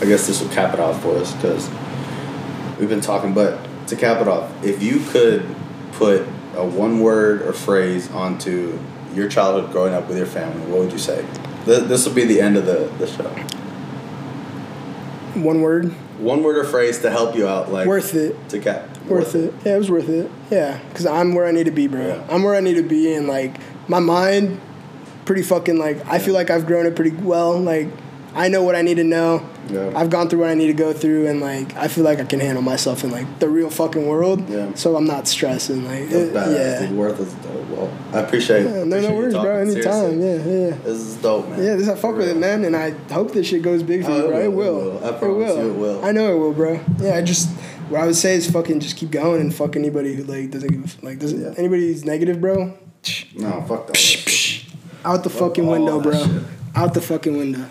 I 0.02 0.06
guess 0.06 0.26
this 0.26 0.40
will 0.42 0.48
cap 0.50 0.74
it 0.74 0.80
off 0.80 1.00
for 1.02 1.16
us 1.16 1.32
because 1.32 1.68
we've 2.78 2.88
been 2.88 3.00
talking. 3.00 3.32
But 3.32 3.58
to 3.88 3.96
cap 3.96 4.20
it 4.20 4.28
off, 4.28 4.50
if 4.64 4.82
you 4.82 5.00
could 5.10 5.46
put 5.92 6.22
a 6.56 6.64
one 6.64 7.00
word 7.00 7.42
or 7.42 7.52
phrase 7.52 8.10
onto 8.10 8.78
your 9.14 9.28
childhood 9.28 9.70
growing 9.72 9.94
up 9.94 10.08
with 10.08 10.16
your 10.18 10.26
family, 10.26 10.60
what 10.70 10.80
would 10.80 10.92
you 10.92 10.98
say? 10.98 11.24
Th- 11.64 11.84
This 11.84 12.04
will 12.06 12.12
be 12.14 12.24
the 12.24 12.40
end 12.40 12.56
of 12.56 12.66
the, 12.66 12.90
the 12.98 13.06
show. 13.06 13.30
One 15.34 15.60
word, 15.62 15.86
One 16.18 16.42
word 16.42 16.56
or 16.56 16.64
phrase 16.64 16.98
to 17.00 17.10
help 17.10 17.34
you 17.36 17.46
out, 17.48 17.72
like 17.72 17.86
worth 17.86 18.14
it. 18.14 18.36
to 18.50 18.58
cap. 18.60 18.88
Worth 19.06 19.34
it. 19.34 19.52
Yeah, 19.64 19.74
it 19.74 19.78
was 19.78 19.90
worth 19.90 20.08
it. 20.08 20.30
Yeah, 20.50 20.78
because 20.88 21.06
I'm 21.06 21.34
where 21.34 21.46
I 21.46 21.50
need 21.50 21.64
to 21.64 21.70
be, 21.72 21.86
bro. 21.88 22.06
Yeah. 22.06 22.26
I'm 22.30 22.42
where 22.42 22.54
I 22.54 22.60
need 22.60 22.74
to 22.74 22.82
be, 22.82 23.12
and 23.14 23.26
like 23.26 23.56
my 23.88 23.98
mind, 23.98 24.60
pretty 25.24 25.42
fucking 25.42 25.76
like 25.78 26.04
I 26.06 26.18
feel 26.18 26.34
like 26.34 26.50
I've 26.50 26.66
grown 26.66 26.86
it 26.86 26.94
pretty 26.96 27.10
well. 27.16 27.58
Like 27.58 27.88
I 28.34 28.48
know 28.48 28.62
what 28.62 28.74
I 28.74 28.82
need 28.82 28.96
to 28.96 29.04
know. 29.04 29.48
Yeah. 29.70 29.92
I've 29.96 30.10
gone 30.10 30.28
through 30.28 30.40
what 30.40 30.50
I 30.50 30.54
need 30.54 30.66
to 30.66 30.72
go 30.74 30.92
through, 30.92 31.26
and 31.28 31.40
like 31.40 31.74
I 31.76 31.88
feel 31.88 32.04
like 32.04 32.18
I 32.20 32.24
can 32.24 32.40
handle 32.40 32.62
myself 32.62 33.02
in 33.04 33.10
like 33.10 33.38
the 33.38 33.48
real 33.48 33.70
fucking 33.70 34.06
world. 34.06 34.48
Yeah. 34.50 34.74
So 34.74 34.96
I'm 34.96 35.06
not 35.06 35.26
stressing. 35.28 35.84
Like 35.86 36.10
it- 36.10 36.34
yeah. 36.34 36.80
dude. 36.86 36.96
Worth 36.96 37.20
is 37.20 37.32
dope. 37.34 37.68
Well, 37.68 37.92
I 38.12 38.18
appreciate. 38.20 38.64
Yeah, 38.64 38.84
no, 38.84 38.96
appreciate 38.98 39.08
no 39.08 39.14
worries, 39.14 39.34
bro. 39.34 39.56
Anytime. 39.58 40.20
Seriously. 40.20 40.52
Yeah, 40.52 40.66
yeah. 40.68 40.76
This 40.84 40.98
is 40.98 41.16
dope, 41.16 41.48
man. 41.48 41.62
Yeah, 41.64 41.76
this 41.76 41.88
I 41.88 41.94
fuck 41.96 42.16
with 42.16 42.28
it, 42.28 42.36
man, 42.36 42.64
and 42.64 42.76
I 42.76 42.90
hope 43.12 43.32
this 43.32 43.46
shit 43.48 43.62
goes 43.62 43.82
big 43.82 44.04
for 44.04 44.10
Oh, 44.10 44.16
you, 44.16 44.24
it 44.24 44.28
bro. 44.28 44.40
It 44.40 44.52
will, 44.52 44.74
will. 44.74 44.96
it 44.96 45.00
will. 45.00 45.04
I 45.14 45.18
promise 45.18 45.56
you 45.56 45.70
it 45.70 45.74
will. 45.78 46.04
I 46.04 46.12
know 46.12 46.34
it 46.34 46.38
will, 46.38 46.52
bro. 46.52 46.80
Yeah, 46.98 47.16
I 47.16 47.22
just 47.22 47.48
what 47.88 48.00
I 48.02 48.06
would 48.06 48.16
say 48.16 48.34
is 48.34 48.50
fucking 48.50 48.80
just 48.80 48.96
keep 48.96 49.10
going 49.10 49.40
and 49.40 49.54
fuck 49.54 49.76
anybody 49.76 50.14
who 50.14 50.24
like 50.24 50.50
doesn't 50.50 50.68
give 50.70 51.02
like 51.02 51.18
doesn't 51.20 51.40
Yeah. 51.40 51.54
anybody 51.56 51.86
who's 51.88 52.04
negative, 52.04 52.40
bro. 52.40 52.76
No, 53.36 53.62
fuck 53.68 53.86
that. 53.88 54.60
Out 55.04 55.22
the 55.24 55.30
fucking 55.30 55.66
window, 55.66 56.00
bro. 56.00 56.12
shit. 56.12 56.42
Out 56.74 56.94
the 56.94 57.00
fucking 57.00 57.36
window. 57.36 57.66